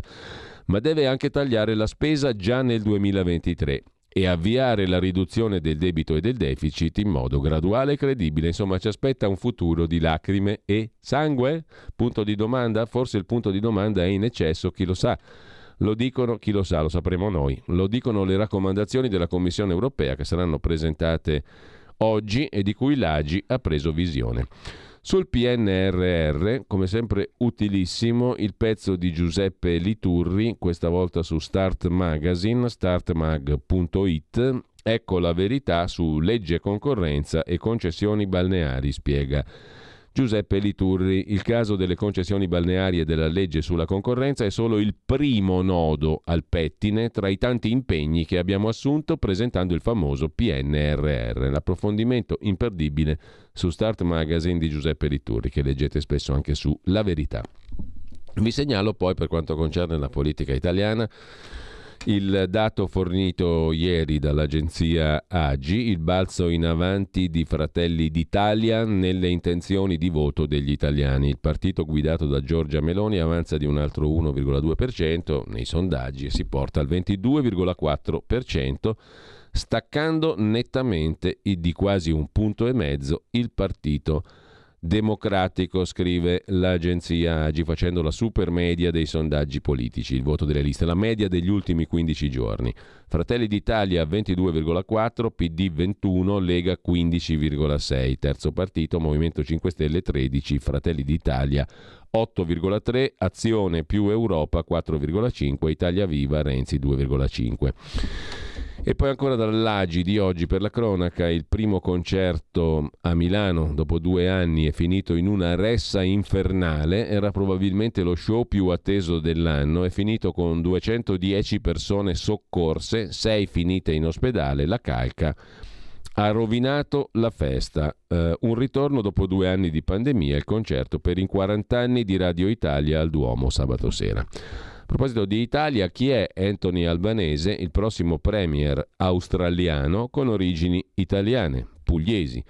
[0.67, 3.83] ma deve anche tagliare la spesa già nel 2023
[4.18, 8.47] e avviare la riduzione del debito e del deficit in modo graduale e credibile.
[8.47, 11.65] Insomma, ci aspetta un futuro di lacrime e sangue?
[11.95, 12.88] Punto di domanda?
[12.88, 15.15] Forse il punto di domanda è in eccesso, chi lo sa.
[15.82, 17.61] Lo dicono, chi lo sa, lo sapremo noi.
[17.68, 21.43] Lo dicono le raccomandazioni della Commissione europea che saranno presentate
[21.97, 24.47] oggi e di cui l'AGI ha preso visione.
[25.08, 32.68] Sul PNRR, come sempre utilissimo, il pezzo di Giuseppe Liturri, questa volta su Start Magazine,
[32.68, 34.64] startmag.it.
[34.84, 39.45] Ecco la verità su legge concorrenza e concessioni balneari, spiega
[40.18, 44.95] Giuseppe Liturri, il caso delle concessioni balneari e della legge sulla concorrenza è solo il
[44.95, 51.51] primo nodo al pettine tra i tanti impegni che abbiamo assunto presentando il famoso PNRR,
[51.51, 53.20] l'approfondimento imperdibile
[53.53, 57.43] su Start Magazine di Giuseppe Liturri, che leggete spesso anche su La Verità.
[58.34, 61.07] Vi segnalo poi per quanto concerne la politica italiana
[62.06, 69.98] il dato fornito ieri dall'agenzia AGI, il balzo in avanti di Fratelli d'Italia nelle intenzioni
[69.98, 71.30] di voto degli italiani.
[71.30, 76.45] Il partito guidato da Giorgia Meloni avanza di un altro 1,2% nei sondaggi e si
[76.45, 78.91] porta al 22,4%,
[79.52, 84.24] staccando nettamente di quasi un punto e mezzo il partito
[84.80, 90.86] democratico, scrive l'agenzia Agi, facendo la super media dei sondaggi politici, il voto delle liste,
[90.86, 92.73] la media degli ultimi 15 giorni.
[93.07, 101.65] Fratelli d'Italia 22,4, PD 21, Lega 15,6, terzo partito Movimento 5 Stelle 13, Fratelli d'Italia
[102.15, 108.47] 8,3, Azione più Europa 4,5, Italia Viva Renzi 2,5.
[108.88, 113.99] E poi ancora dall'Agi di oggi per la cronaca, il primo concerto a Milano dopo
[113.99, 119.83] due anni è finito in una ressa infernale, era probabilmente lo show più atteso dell'anno,
[119.83, 125.35] è finito con 210 persone soccorse, 6 finite in ospedale, la calca
[126.13, 127.93] ha rovinato la festa.
[128.07, 132.15] Uh, un ritorno dopo due anni di pandemia, il concerto per i 40 anni di
[132.15, 134.25] Radio Italia al Duomo sabato sera.
[134.89, 141.67] A proposito di Italia, chi è Anthony Albanese, il prossimo premier australiano con origini italiane,
[141.83, 142.41] pugliesi?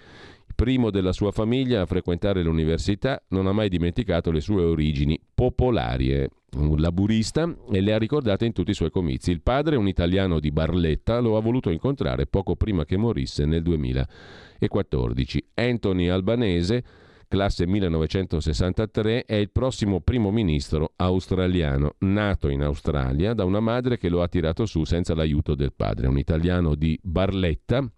[0.57, 6.27] primo della sua famiglia a frequentare l'università, non ha mai dimenticato le sue origini popolari.
[6.57, 9.29] Un laburista e le ha ricordate in tutti i suoi comizi.
[9.29, 13.61] Il padre, un italiano di Barletta, lo ha voluto incontrare poco prima che morisse nel
[13.61, 15.43] 2014.
[15.55, 16.83] Anthony Albanese
[17.27, 24.09] classe 1963, è il prossimo primo ministro australiano, nato in Australia da una madre che
[24.09, 27.89] lo ha tirato su senza l'aiuto del padre, un italiano di Barletta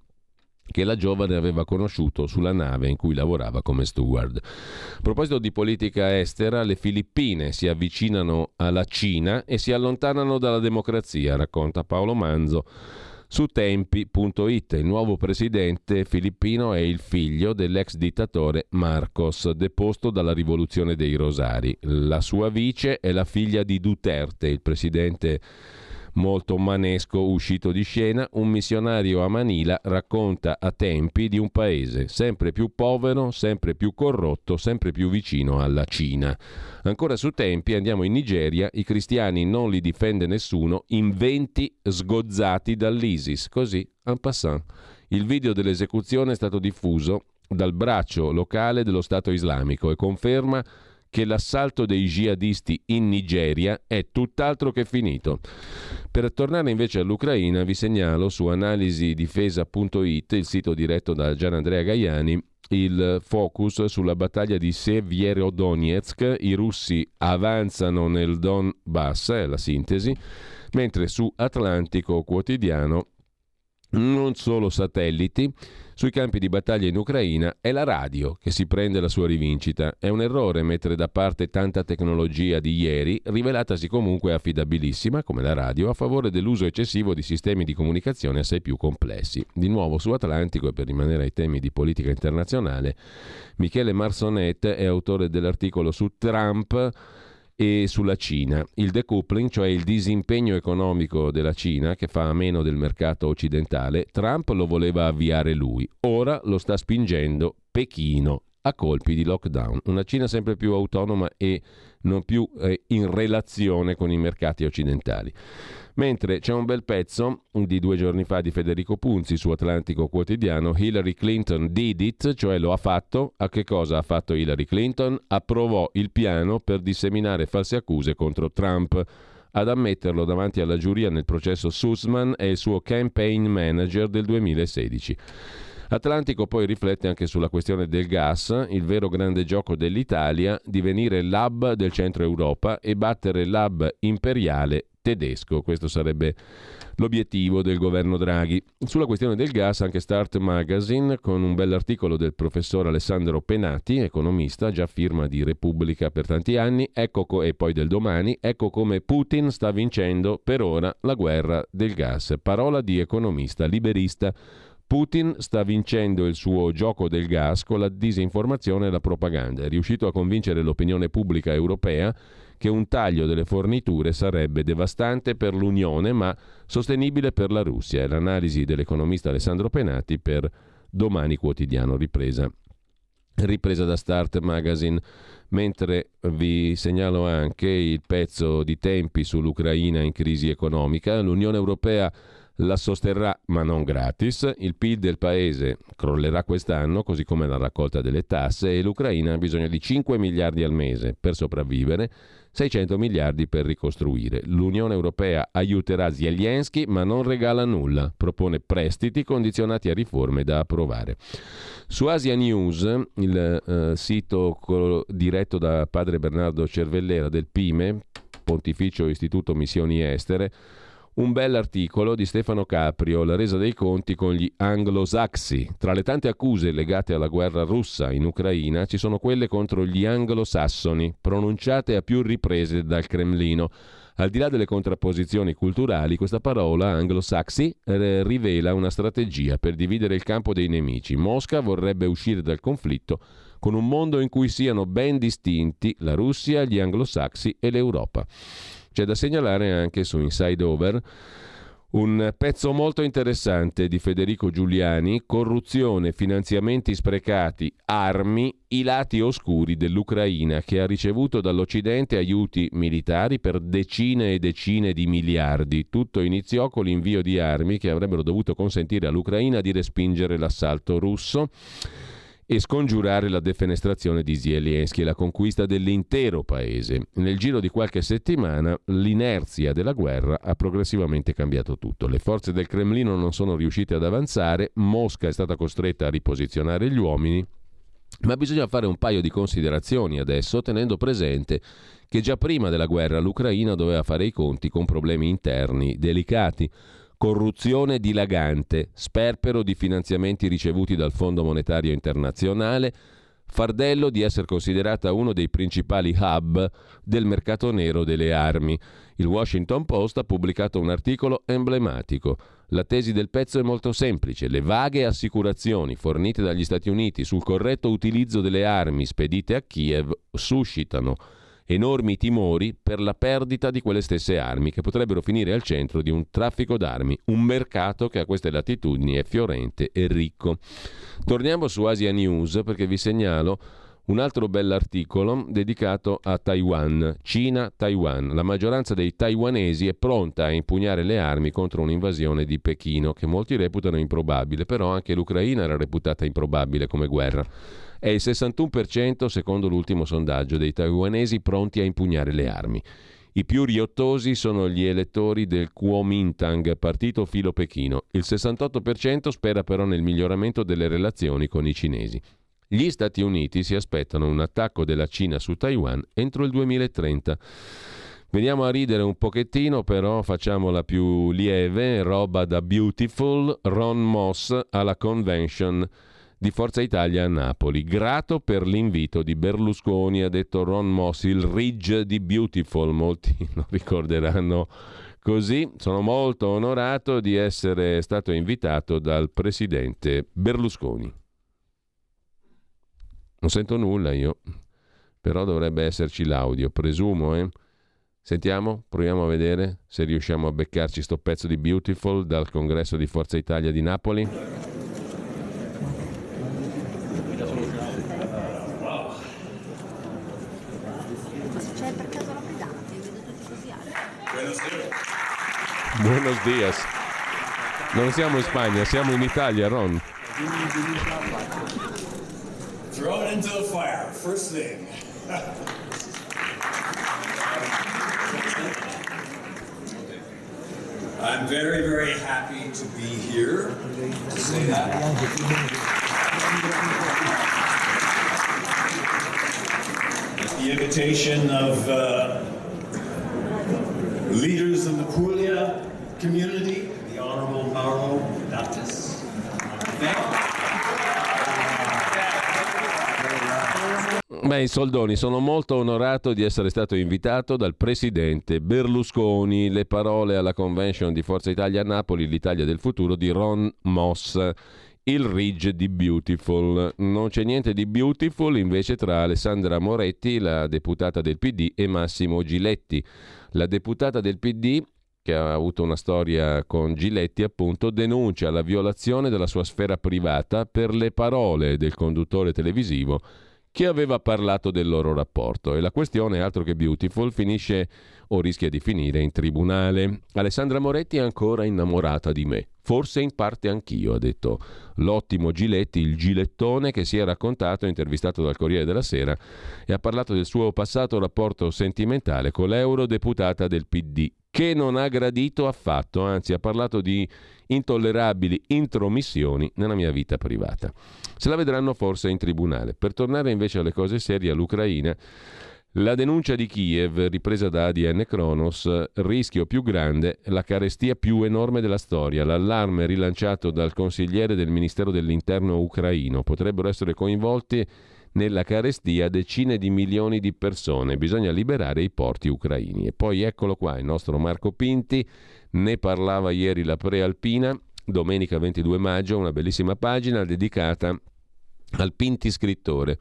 [0.72, 4.38] che la giovane aveva conosciuto sulla nave in cui lavorava come steward.
[4.38, 10.60] A proposito di politica estera, le Filippine si avvicinano alla Cina e si allontanano dalla
[10.60, 12.66] democrazia, racconta Paolo Manzo
[13.32, 14.74] su tempi.it.
[14.74, 21.78] Il nuovo presidente filippino è il figlio dell'ex dittatore Marcos, deposto dalla rivoluzione dei Rosari.
[21.82, 25.40] La sua vice è la figlia di Duterte, il presidente
[26.14, 32.08] molto manesco uscito di scena, un missionario a Manila racconta a tempi di un paese
[32.08, 36.38] sempre più povero, sempre più corrotto, sempre più vicino alla Cina.
[36.84, 42.76] Ancora su tempi andiamo in Nigeria, i cristiani non li difende nessuno, in 20 sgozzati
[42.76, 44.64] dall'ISIS, così en passant.
[45.10, 50.64] Il video dell'esecuzione è stato diffuso dal braccio locale dello Stato islamico e conferma
[51.10, 55.40] che l'assalto dei jihadisti in Nigeria è tutt'altro che finito.
[56.12, 62.42] Per tornare invece all'Ucraina vi segnalo su analisidifesa.it, il sito diretto da Gian Andrea Gaiani,
[62.70, 70.16] il focus sulla battaglia di Sevierodonetsk, i russi avanzano nel Donbass, è la sintesi,
[70.74, 73.08] mentre su Atlantico Quotidiano
[73.92, 75.52] non solo satelliti,
[76.00, 79.98] sui campi di battaglia in Ucraina è la radio che si prende la sua rivincita.
[80.00, 85.52] È un errore mettere da parte tanta tecnologia di ieri, rivelatasi comunque affidabilissima, come la
[85.52, 89.46] radio, a favore dell'uso eccessivo di sistemi di comunicazione assai più complessi.
[89.54, 92.96] Di nuovo su Atlantico, e per rimanere ai temi di politica internazionale,
[93.58, 96.92] Michele Marsonet è autore dell'articolo su Trump
[97.62, 98.66] e sulla Cina.
[98.76, 104.06] Il decoupling, cioè il disimpegno economico della Cina che fa a meno del mercato occidentale,
[104.14, 109.80] Trump lo voleva avviare lui, ora lo sta spingendo Pechino a colpi di lockdown.
[109.86, 111.62] Una Cina sempre più autonoma e
[112.04, 115.34] non più eh, in relazione con i mercati occidentali.
[116.00, 120.72] Mentre c'è un bel pezzo di due giorni fa di Federico Punzi su Atlantico Quotidiano,
[120.74, 123.34] Hillary Clinton did it, cioè lo ha fatto.
[123.36, 125.20] A che cosa ha fatto Hillary Clinton?
[125.28, 129.04] Approvò il piano per disseminare false accuse contro Trump.
[129.52, 135.18] Ad ammetterlo davanti alla giuria nel processo Sussman è il suo campaign manager del 2016.
[135.90, 141.74] Atlantico poi riflette anche sulla questione del gas, il vero grande gioco dell'Italia, divenire l'hub
[141.74, 145.62] del centro Europa e battere l'hub imperiale tedesco.
[145.62, 146.36] Questo sarebbe
[146.98, 148.62] l'obiettivo del governo Draghi.
[148.86, 154.70] Sulla questione del gas anche Start Magazine con un bell'articolo del professor Alessandro Penati, economista,
[154.72, 159.02] già firma di Repubblica per tanti anni, ecco co- e poi del domani, ecco come
[159.02, 162.36] Putin sta vincendo per ora la guerra del gas.
[162.42, 164.34] Parola di economista liberista
[164.90, 169.62] Putin sta vincendo il suo gioco del gas con la disinformazione e la propaganda.
[169.62, 172.12] È riuscito a convincere l'opinione pubblica europea
[172.58, 176.36] che un taglio delle forniture sarebbe devastante per l'Unione ma
[176.66, 178.02] sostenibile per la Russia.
[178.02, 180.50] È l'analisi dell'economista Alessandro Penati per
[180.90, 182.52] Domani Quotidiano, ripresa,
[183.36, 185.00] ripresa da Start Magazine.
[185.50, 192.12] Mentre vi segnalo anche il pezzo di tempi sull'Ucraina in crisi economica, l'Unione Europea
[192.62, 198.02] la sosterrà ma non gratis, il PIL del paese crollerà quest'anno così come la raccolta
[198.02, 202.10] delle tasse e l'Ucraina ha bisogno di 5 miliardi al mese per sopravvivere,
[202.52, 204.42] 600 miliardi per ricostruire.
[204.46, 211.16] L'Unione Europea aiuterà Zelensky ma non regala nulla, propone prestiti condizionati a riforme da approvare.
[211.88, 212.82] Su Asia News,
[213.16, 218.00] il eh, sito co- diretto da padre Bernardo Cervellera del PIME,
[218.44, 220.52] Pontificio Istituto Missioni Estere,
[221.20, 225.72] un bell'articolo di Stefano Caprio, la resa dei conti con gli anglosaxi.
[225.78, 230.06] Tra le tante accuse legate alla guerra russa in Ucraina ci sono quelle contro gli
[230.06, 233.70] anglosassoni, pronunciate a più riprese dal Cremlino.
[234.16, 240.16] Al di là delle contrapposizioni culturali, questa parola anglosaxi eh, rivela una strategia per dividere
[240.16, 241.18] il campo dei nemici.
[241.18, 243.20] Mosca vorrebbe uscire dal conflitto
[243.60, 248.26] con un mondo in cui siano ben distinti la Russia, gli anglosaxi e l'Europa.
[249.00, 251.02] C'è da segnalare anche su Inside Over
[251.92, 260.60] un pezzo molto interessante di Federico Giuliani, corruzione, finanziamenti sprecati, armi, i lati oscuri dell'Ucraina
[260.60, 265.88] che ha ricevuto dall'Occidente aiuti militari per decine e decine di miliardi.
[265.90, 271.48] Tutto iniziò con l'invio di armi che avrebbero dovuto consentire all'Ucraina di respingere l'assalto russo
[272.52, 277.10] e scongiurare la defenestrazione di Zelensky e la conquista dell'intero paese.
[277.14, 282.08] Nel giro di qualche settimana l'inerzia della guerra ha progressivamente cambiato tutto.
[282.08, 286.90] Le forze del Cremlino non sono riuscite ad avanzare, Mosca è stata costretta a riposizionare
[286.90, 287.46] gli uomini,
[288.22, 291.62] ma bisogna fare un paio di considerazioni adesso, tenendo presente
[292.08, 296.68] che già prima della guerra l'Ucraina doveva fare i conti con problemi interni delicati
[297.20, 302.94] corruzione dilagante, sperpero di finanziamenti ricevuti dal Fondo Monetario Internazionale,
[303.46, 306.72] fardello di essere considerata uno dei principali hub
[307.04, 308.80] del mercato nero delle armi.
[309.18, 312.38] Il Washington Post ha pubblicato un articolo emblematico.
[312.68, 314.48] La tesi del pezzo è molto semplice.
[314.48, 320.10] Le vaghe assicurazioni fornite dagli Stati Uniti sul corretto utilizzo delle armi spedite a Kiev
[320.32, 321.18] suscitano
[321.72, 326.10] enormi timori per la perdita di quelle stesse armi che potrebbero finire al centro di
[326.10, 330.58] un traffico d'armi, un mercato che a queste latitudini è fiorente e ricco.
[331.24, 333.60] Torniamo su Asia News perché vi segnalo
[334.06, 338.34] un altro bell'articolo dedicato a Taiwan, Cina-Taiwan.
[338.34, 343.28] La maggioranza dei taiwanesi è pronta a impugnare le armi contro un'invasione di Pechino, che
[343.28, 347.46] molti reputano improbabile, però anche l'Ucraina era reputata improbabile come guerra.
[348.00, 352.82] È il 61% secondo l'ultimo sondaggio dei taiwanesi pronti a impugnare le armi.
[353.34, 358.06] I più riottosi sono gli elettori del Kuomintang, partito filo pechino.
[358.12, 362.22] Il 68% spera però nel miglioramento delle relazioni con i cinesi.
[362.68, 367.38] Gli Stati Uniti si aspettano un attacco della Cina su Taiwan entro il 2030.
[368.32, 374.96] Veniamo a ridere un pochettino, però facciamola più lieve, roba da beautiful, Ron Moss alla
[374.96, 375.88] convention
[376.42, 377.84] di Forza Italia a Napoli.
[377.84, 383.68] Grato per l'invito di Berlusconi, ha detto Ron Moss, il Ridge di Beautiful, molti lo
[383.70, 384.68] ricorderanno
[385.22, 385.70] così.
[385.76, 391.14] Sono molto onorato di essere stato invitato dal presidente Berlusconi.
[393.42, 394.40] Non sento nulla io,
[395.20, 397.50] però dovrebbe esserci l'audio, presumo, eh?
[398.22, 403.08] Sentiamo, proviamo a vedere se riusciamo a beccarci sto pezzo di Beautiful dal congresso di
[403.08, 404.79] Forza Italia di Napoli.
[416.02, 416.78] Buenos dias.
[417.94, 420.02] Non siamo in Spagna, siamo in Italia, Ron.
[422.92, 424.88] Throw it into the fire, first thing.
[431.22, 433.76] I'm very, very happy to be here
[434.30, 434.96] to say that.
[440.40, 442.42] At the invitation of uh,
[444.40, 445.82] leaders of the Puglia
[446.20, 448.20] community, the Honorable Mauro
[448.50, 449.18] Dantas.
[454.42, 459.70] Beh, Soldoni, sono molto onorato di essere stato invitato dal presidente Berlusconi.
[459.70, 464.52] Le parole alla convention di Forza Italia a Napoli, l'Italia del futuro, di Ron Moss.
[465.10, 466.94] Il Ridge di Beautiful.
[466.98, 472.44] Non c'è niente di Beautiful invece tra Alessandra Moretti, la deputata del PD, e Massimo
[472.44, 473.04] Giletti.
[473.54, 474.80] La deputata del PD
[475.24, 480.68] che ha avuto una storia con Giletti, appunto, denuncia la violazione della sua sfera privata
[480.68, 483.20] per le parole del conduttore televisivo
[483.72, 487.88] che aveva parlato del loro rapporto e la questione, altro che beautiful, finisce
[488.28, 490.22] o rischia di finire in tribunale.
[490.34, 492.68] Alessandra Moretti è ancora innamorata di me.
[492.90, 494.58] Forse in parte anch'io, ha detto
[494.96, 499.38] l'ottimo Giletti, il gilettone che si è raccontato, intervistato dal Corriere della Sera,
[499.86, 505.08] e ha parlato del suo passato rapporto sentimentale con l'eurodeputata del PD, che non ha
[505.08, 507.30] gradito affatto, anzi ha parlato di
[507.68, 510.92] intollerabili intromissioni nella mia vita privata.
[511.38, 512.96] Se la vedranno forse in tribunale.
[512.96, 515.16] Per tornare invece alle cose serie all'Ucraina,
[515.94, 521.82] la denuncia di Kiev, ripresa da ADN Kronos, rischio più grande, la carestia più enorme
[521.82, 526.44] della storia, l'allarme rilanciato dal consigliere del Ministero dell'Interno ucraino.
[526.44, 527.84] Potrebbero essere coinvolti
[528.34, 531.18] nella carestia decine di milioni di persone.
[531.18, 533.08] Bisogna liberare i porti ucraini.
[533.08, 535.28] E poi eccolo qua, il nostro Marco Pinti,
[535.72, 537.76] ne parlava ieri la Prealpina,
[538.06, 541.20] domenica 22 maggio, una bellissima pagina dedicata
[541.98, 543.18] al Pinti scrittore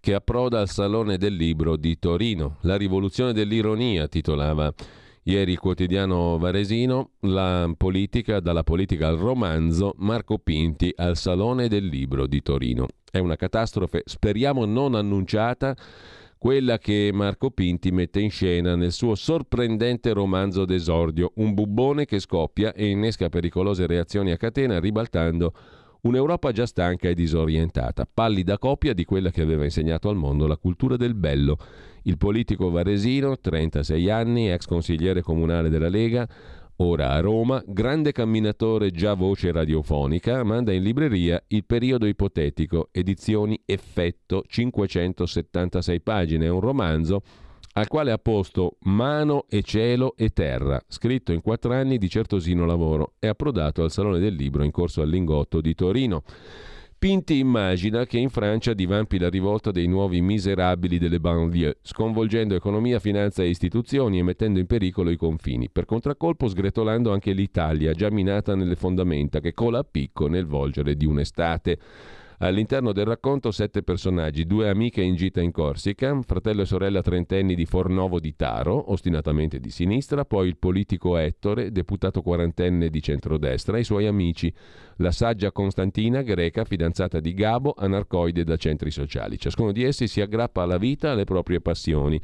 [0.00, 2.56] che approda al Salone del Libro di Torino.
[2.62, 4.72] La rivoluzione dell'ironia titolava
[5.24, 11.86] ieri il quotidiano varesino, la politica, dalla politica al romanzo, Marco Pinti al Salone del
[11.86, 12.86] Libro di Torino.
[13.10, 15.76] È una catastrofe, speriamo non annunciata,
[16.38, 22.20] quella che Marco Pinti mette in scena nel suo sorprendente romanzo d'esordio, un bubbone che
[22.20, 25.52] scoppia e innesca pericolose reazioni a catena ribaltando
[26.00, 30.56] Un'Europa già stanca e disorientata, pallida copia di quella che aveva insegnato al mondo la
[30.56, 31.58] cultura del bello.
[32.02, 36.28] Il politico varesino, 36 anni, ex consigliere comunale della Lega,
[36.76, 43.60] ora a Roma, grande camminatore già voce radiofonica, manda in libreria Il periodo ipotetico, edizioni
[43.64, 47.22] Effetto, 576 pagine, un romanzo
[47.78, 52.66] al quale ha posto Mano e cielo e terra, scritto in quattro anni di certosino
[52.66, 56.24] lavoro, e approdato al Salone del Libro in corso al Lingotto di Torino.
[56.98, 62.98] Pinti immagina che in Francia divampi la rivolta dei nuovi miserabili delle banlieue, sconvolgendo economia,
[62.98, 68.10] finanza e istituzioni e mettendo in pericolo i confini, per contraccolpo sgretolando anche l'Italia, già
[68.10, 71.78] minata nelle fondamenta, che cola a picco nel volgere di un'estate.
[72.40, 77.56] All'interno del racconto sette personaggi, due amiche in gita in Corsica, fratello e sorella trentenni
[77.56, 83.76] di Fornovo di Taro, ostinatamente di sinistra, poi il politico Ettore, deputato quarantenne di centrodestra,
[83.76, 84.54] e i suoi amici,
[84.98, 89.36] la saggia Costantina, greca, fidanzata di Gabo, anarcoide da centri sociali.
[89.36, 92.20] Ciascuno di essi si aggrappa alla vita, alle proprie passioni.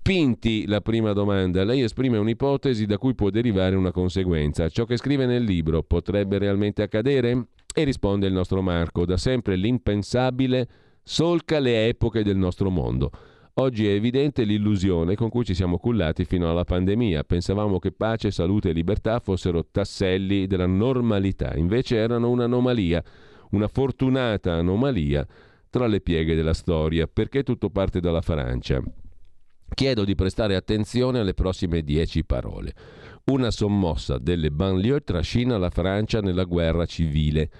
[0.00, 1.64] Pinti, la prima domanda.
[1.64, 4.68] Lei esprime un'ipotesi da cui può derivare una conseguenza.
[4.68, 7.46] Ciò che scrive nel libro potrebbe realmente accadere?
[7.76, 10.68] E risponde il nostro Marco, da sempre l'impensabile
[11.02, 13.10] solca le epoche del nostro mondo.
[13.54, 17.24] Oggi è evidente l'illusione con cui ci siamo cullati fino alla pandemia.
[17.24, 23.02] Pensavamo che pace, salute e libertà fossero tasselli della normalità, invece erano un'anomalia,
[23.50, 25.26] una fortunata anomalia
[25.68, 28.80] tra le pieghe della storia, perché tutto parte dalla Francia.
[29.74, 32.72] Chiedo di prestare attenzione alle prossime dieci parole.
[33.26, 37.50] Una sommossa delle banlieue trascina la Francia nella guerra civile.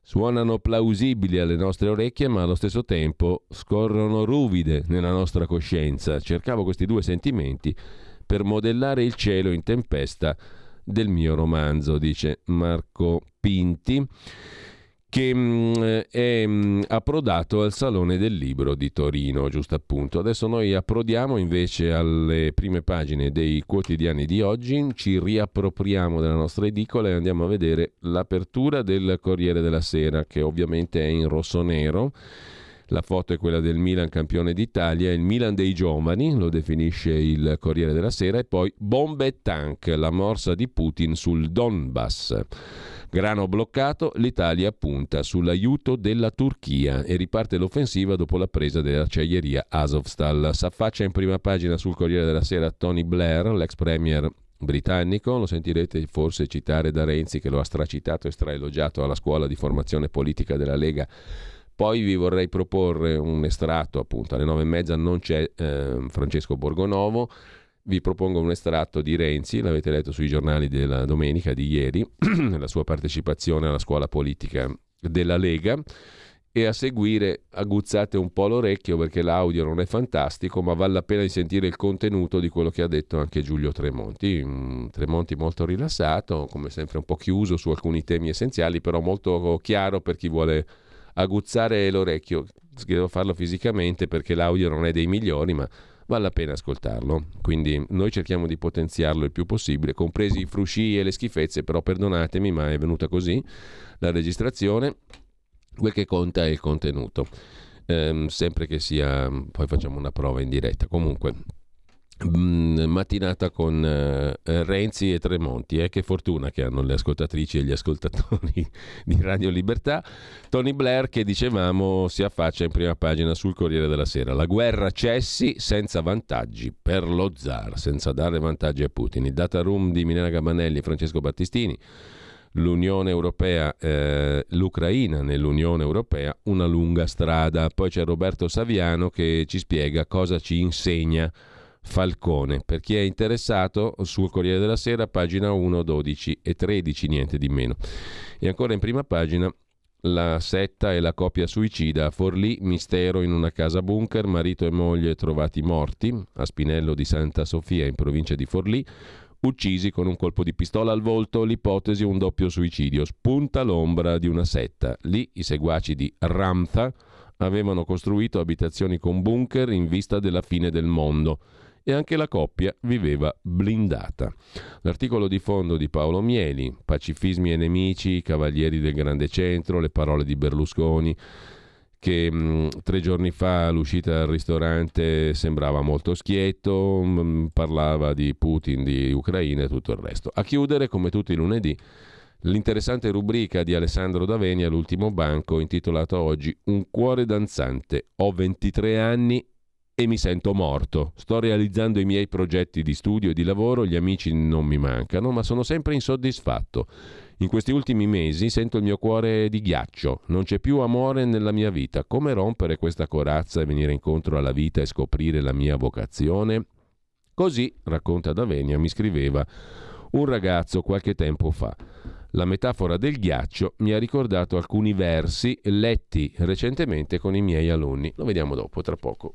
[0.00, 6.20] Suonano plausibili alle nostre orecchie, ma allo stesso tempo scorrono ruvide nella nostra coscienza.
[6.20, 7.74] Cercavo questi due sentimenti
[8.24, 10.36] per modellare il cielo in tempesta
[10.84, 14.06] del mio romanzo, dice Marco Pinti
[15.10, 20.18] che mh, mm, è mh, mm, approdato al Salone del Libro di Torino, giusto appunto.
[20.18, 26.66] Adesso noi approdiamo invece alle prime pagine dei quotidiani di oggi, ci riappropriamo della nostra
[26.66, 32.12] edicola e andiamo a vedere l'apertura del Corriere della Sera, che ovviamente è in rosso-nero.
[32.90, 37.58] La foto è quella del Milan campione d'Italia, il Milan dei giovani, lo definisce il
[37.60, 42.40] Corriere della Sera, e poi bombe e tank, la morsa di Putin sul Donbass.
[43.10, 50.52] Grano bloccato, l'Italia punta sull'aiuto della Turchia e riparte l'offensiva dopo la presa dell'acciaieria Azovstal.
[50.54, 54.26] S'affaccia in prima pagina sul Corriere della Sera Tony Blair, l'ex premier
[54.56, 59.46] britannico, lo sentirete forse citare da Renzi che lo ha stracitato e straelogiato alla scuola
[59.46, 61.06] di formazione politica della Lega
[61.78, 66.56] poi vi vorrei proporre un estratto, appunto, alle nove e mezza non c'è eh, Francesco
[66.56, 67.30] Borgonovo,
[67.82, 72.04] vi propongo un estratto di Renzi, l'avete letto sui giornali della domenica di ieri,
[72.58, 74.68] la sua partecipazione alla scuola politica
[74.98, 75.80] della Lega
[76.50, 81.02] e a seguire aguzzate un po' l'orecchio perché l'audio non è fantastico, ma vale la
[81.04, 84.42] pena di sentire il contenuto di quello che ha detto anche Giulio Tremonti.
[84.44, 89.60] Mm, Tremonti molto rilassato, come sempre un po' chiuso su alcuni temi essenziali, però molto
[89.62, 90.66] chiaro per chi vuole
[91.18, 92.46] aguzzare l'orecchio.
[92.86, 95.68] Devo farlo fisicamente perché l'audio non è dei migliori, ma
[96.06, 97.26] vale la pena ascoltarlo.
[97.42, 101.82] Quindi noi cerchiamo di potenziarlo il più possibile, compresi i frusci e le schifezze, però
[101.82, 103.42] perdonatemi, ma è venuta così
[103.98, 104.96] la registrazione.
[105.76, 107.26] Quel che conta è il contenuto.
[107.86, 110.86] Ehm, sempre che sia, poi facciamo una prova in diretta.
[110.86, 111.34] Comunque,
[112.26, 115.78] mattinata con eh, Renzi e Tremonti.
[115.78, 115.88] Eh?
[115.88, 118.66] Che fortuna che hanno le ascoltatrici e gli ascoltatori
[119.04, 120.02] di Radio Libertà.
[120.48, 124.34] Tony Blair, che dicevamo, si affaccia in prima pagina sul Corriere della Sera.
[124.34, 129.26] La guerra cessi senza vantaggi per lo zar, senza dare vantaggi a Putin.
[129.26, 131.76] Il data room di Milena Gabanelli e Francesco Battistini.
[132.52, 137.68] L'Unione Europea, eh, l'Ucraina nell'Unione Europea, una lunga strada.
[137.72, 141.30] Poi c'è Roberto Saviano che ci spiega cosa ci insegna
[141.88, 142.60] Falcone.
[142.64, 147.48] Per chi è interessato, sul Corriere della Sera, pagina 1, 12 e 13, niente di
[147.48, 147.76] meno.
[148.38, 149.52] E ancora in prima pagina
[150.02, 154.70] la setta e la coppia suicida a Forlì, mistero in una casa bunker, marito e
[154.70, 158.84] moglie trovati morti a Spinello di Santa Sofia in provincia di Forlì,
[159.40, 164.28] uccisi con un colpo di pistola al volto, l'ipotesi un doppio suicidio, spunta l'ombra di
[164.28, 164.96] una setta.
[165.02, 166.92] Lì i seguaci di Ramtha
[167.38, 171.38] avevano costruito abitazioni con bunker in vista della fine del mondo
[171.88, 174.30] e anche la coppia viveva blindata.
[174.82, 180.22] L'articolo di fondo di Paolo Mieli, Pacifismi e nemici, Cavalieri del Grande Centro, le parole
[180.24, 181.16] di Berlusconi,
[181.98, 188.12] che mh, mm, tre giorni fa all'uscita dal ristorante sembrava molto schietto, mh, mm, parlava
[188.12, 190.30] di Putin, di Ucraina e tutto il resto.
[190.34, 191.74] A chiudere, come tutti i lunedì,
[192.40, 198.08] l'interessante rubrica di Alessandro Daveni all'ultimo banco intitolata oggi Un cuore danzante.
[198.16, 199.42] Ho 23 anni
[200.00, 201.10] e mi sento morto.
[201.16, 205.32] Sto realizzando i miei progetti di studio e di lavoro, gli amici non mi mancano,
[205.32, 206.86] ma sono sempre insoddisfatto.
[207.38, 211.50] In questi ultimi mesi sento il mio cuore di ghiaccio, non c'è più amore nella
[211.50, 212.04] mia vita.
[212.04, 216.66] Come rompere questa corazza e venire incontro alla vita e scoprire la mia vocazione?
[217.34, 219.44] Così, racconta Davenia, mi scriveva
[220.12, 221.74] un ragazzo qualche tempo fa.
[222.32, 228.12] La metafora del ghiaccio mi ha ricordato alcuni versi letti recentemente con i miei alunni.
[228.14, 229.34] Lo vediamo dopo, tra poco.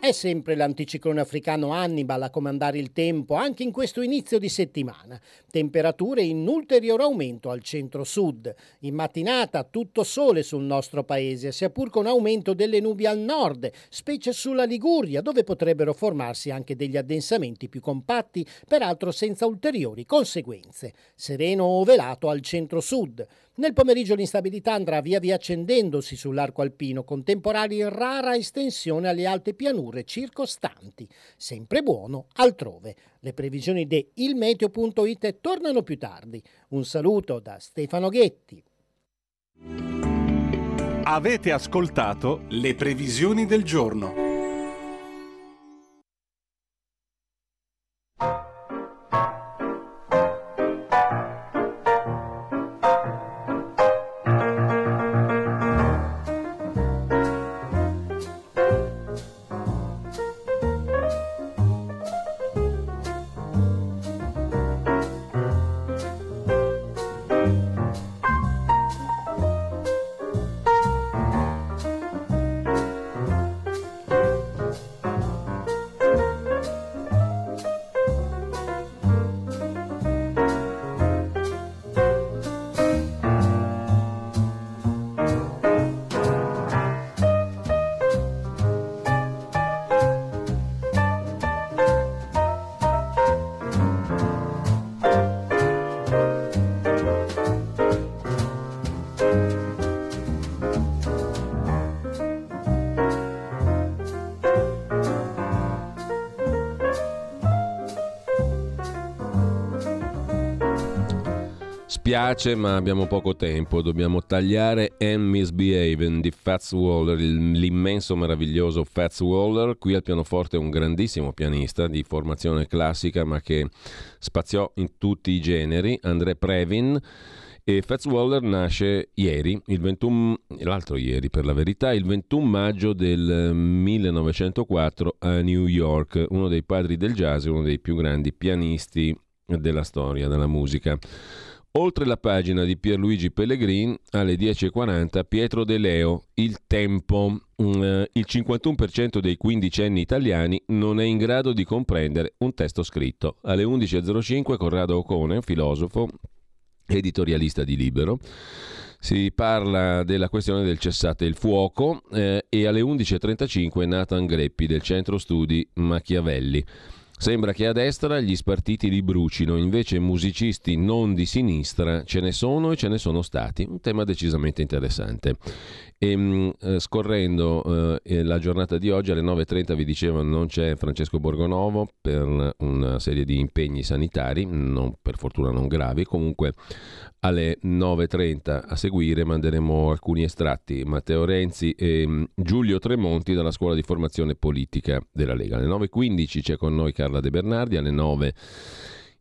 [0.00, 5.20] È sempre l'anticiclone africano Hannibal a comandare il tempo anche in questo inizio di settimana.
[5.50, 8.54] Temperature in ulteriore aumento al centro-sud.
[8.80, 13.70] In mattinata tutto sole sul nostro paese, sia pur con aumento delle nubi al nord,
[13.90, 20.94] specie sulla Liguria, dove potrebbero formarsi anche degli addensamenti più compatti, peraltro senza ulteriori conseguenze.
[21.14, 23.26] Sereno o velato al centro-sud.
[23.60, 29.26] Nel pomeriggio l'instabilità andrà via via accendendosi sull'arco alpino, con temporali in rara estensione alle
[29.26, 31.06] alte pianure circostanti.
[31.36, 32.96] Sempre buono altrove.
[33.20, 36.42] Le previsioni di ilmeteo.it tornano più tardi.
[36.68, 38.64] Un saluto da Stefano Ghetti.
[41.02, 44.29] Avete ascoltato le previsioni del giorno.
[112.10, 113.82] Spiace, ma abbiamo poco tempo.
[113.82, 119.78] Dobbiamo tagliare And Misbehaving di Fats Waller, l'immenso, meraviglioso Fats Waller.
[119.78, 123.68] Qui al pianoforte un grandissimo pianista di formazione classica, ma che
[124.18, 126.98] spaziò in tutti i generi, André Previn.
[127.62, 133.54] E Fats Waller nasce ieri, 21, l'altro ieri per la verità, il 21 maggio del
[133.54, 139.84] 1904 a New York, uno dei padri del jazz, uno dei più grandi pianisti della
[139.84, 140.98] storia della musica.
[141.74, 147.42] Oltre la pagina di Pierluigi Pellegrin, alle 10.40 Pietro De Leo, Il Tempo.
[147.62, 153.36] Mm, il 51% dei quindicenni italiani non è in grado di comprendere un testo scritto.
[153.42, 156.08] Alle 11.05 Corrado Ocone, filosofo,
[156.86, 158.18] editorialista di Libero.
[158.98, 164.82] Si parla della questione del cessate il fuoco eh, e alle 11.35 Nathan Greppi del
[164.82, 166.64] centro studi Machiavelli.
[167.20, 172.32] Sembra che a destra gli spartiti li brucino, invece musicisti non di sinistra ce ne
[172.32, 173.66] sono e ce ne sono stati.
[173.68, 175.36] Un tema decisamente interessante.
[175.98, 180.76] E, ehm, eh, scorrendo eh, la giornata di oggi alle 9.30 vi dicevo non c'è
[180.76, 186.54] Francesco Borgonovo per una serie di impegni sanitari, non, per fortuna non gravi, comunque
[187.20, 193.74] alle 9.30 a seguire manderemo alcuni estratti, Matteo Renzi e mm, Giulio Tremonti dalla scuola
[193.74, 195.56] di formazione politica della Lega.
[195.56, 198.34] Alle 9.15 c'è con noi Carla De Bernardi, alle 9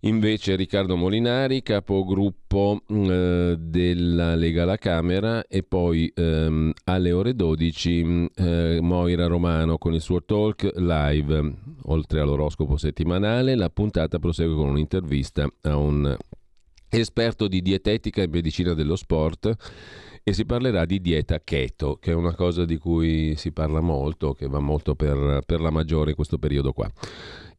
[0.03, 7.35] Invece Riccardo Molinari, capogruppo mm, eh, della Lega alla Camera e poi ehm, alle ore
[7.35, 11.53] 12 mm, eh, Moira Romano con il suo talk live.
[11.87, 16.15] Oltre all'oroscopo settimanale, la puntata prosegue con un'intervista a un
[16.87, 19.53] esperto di dietetica e medicina dello sport
[20.23, 24.33] e si parlerà di dieta keto, che è una cosa di cui si parla molto,
[24.33, 26.89] che va molto per, per la maggiore in questo periodo qua.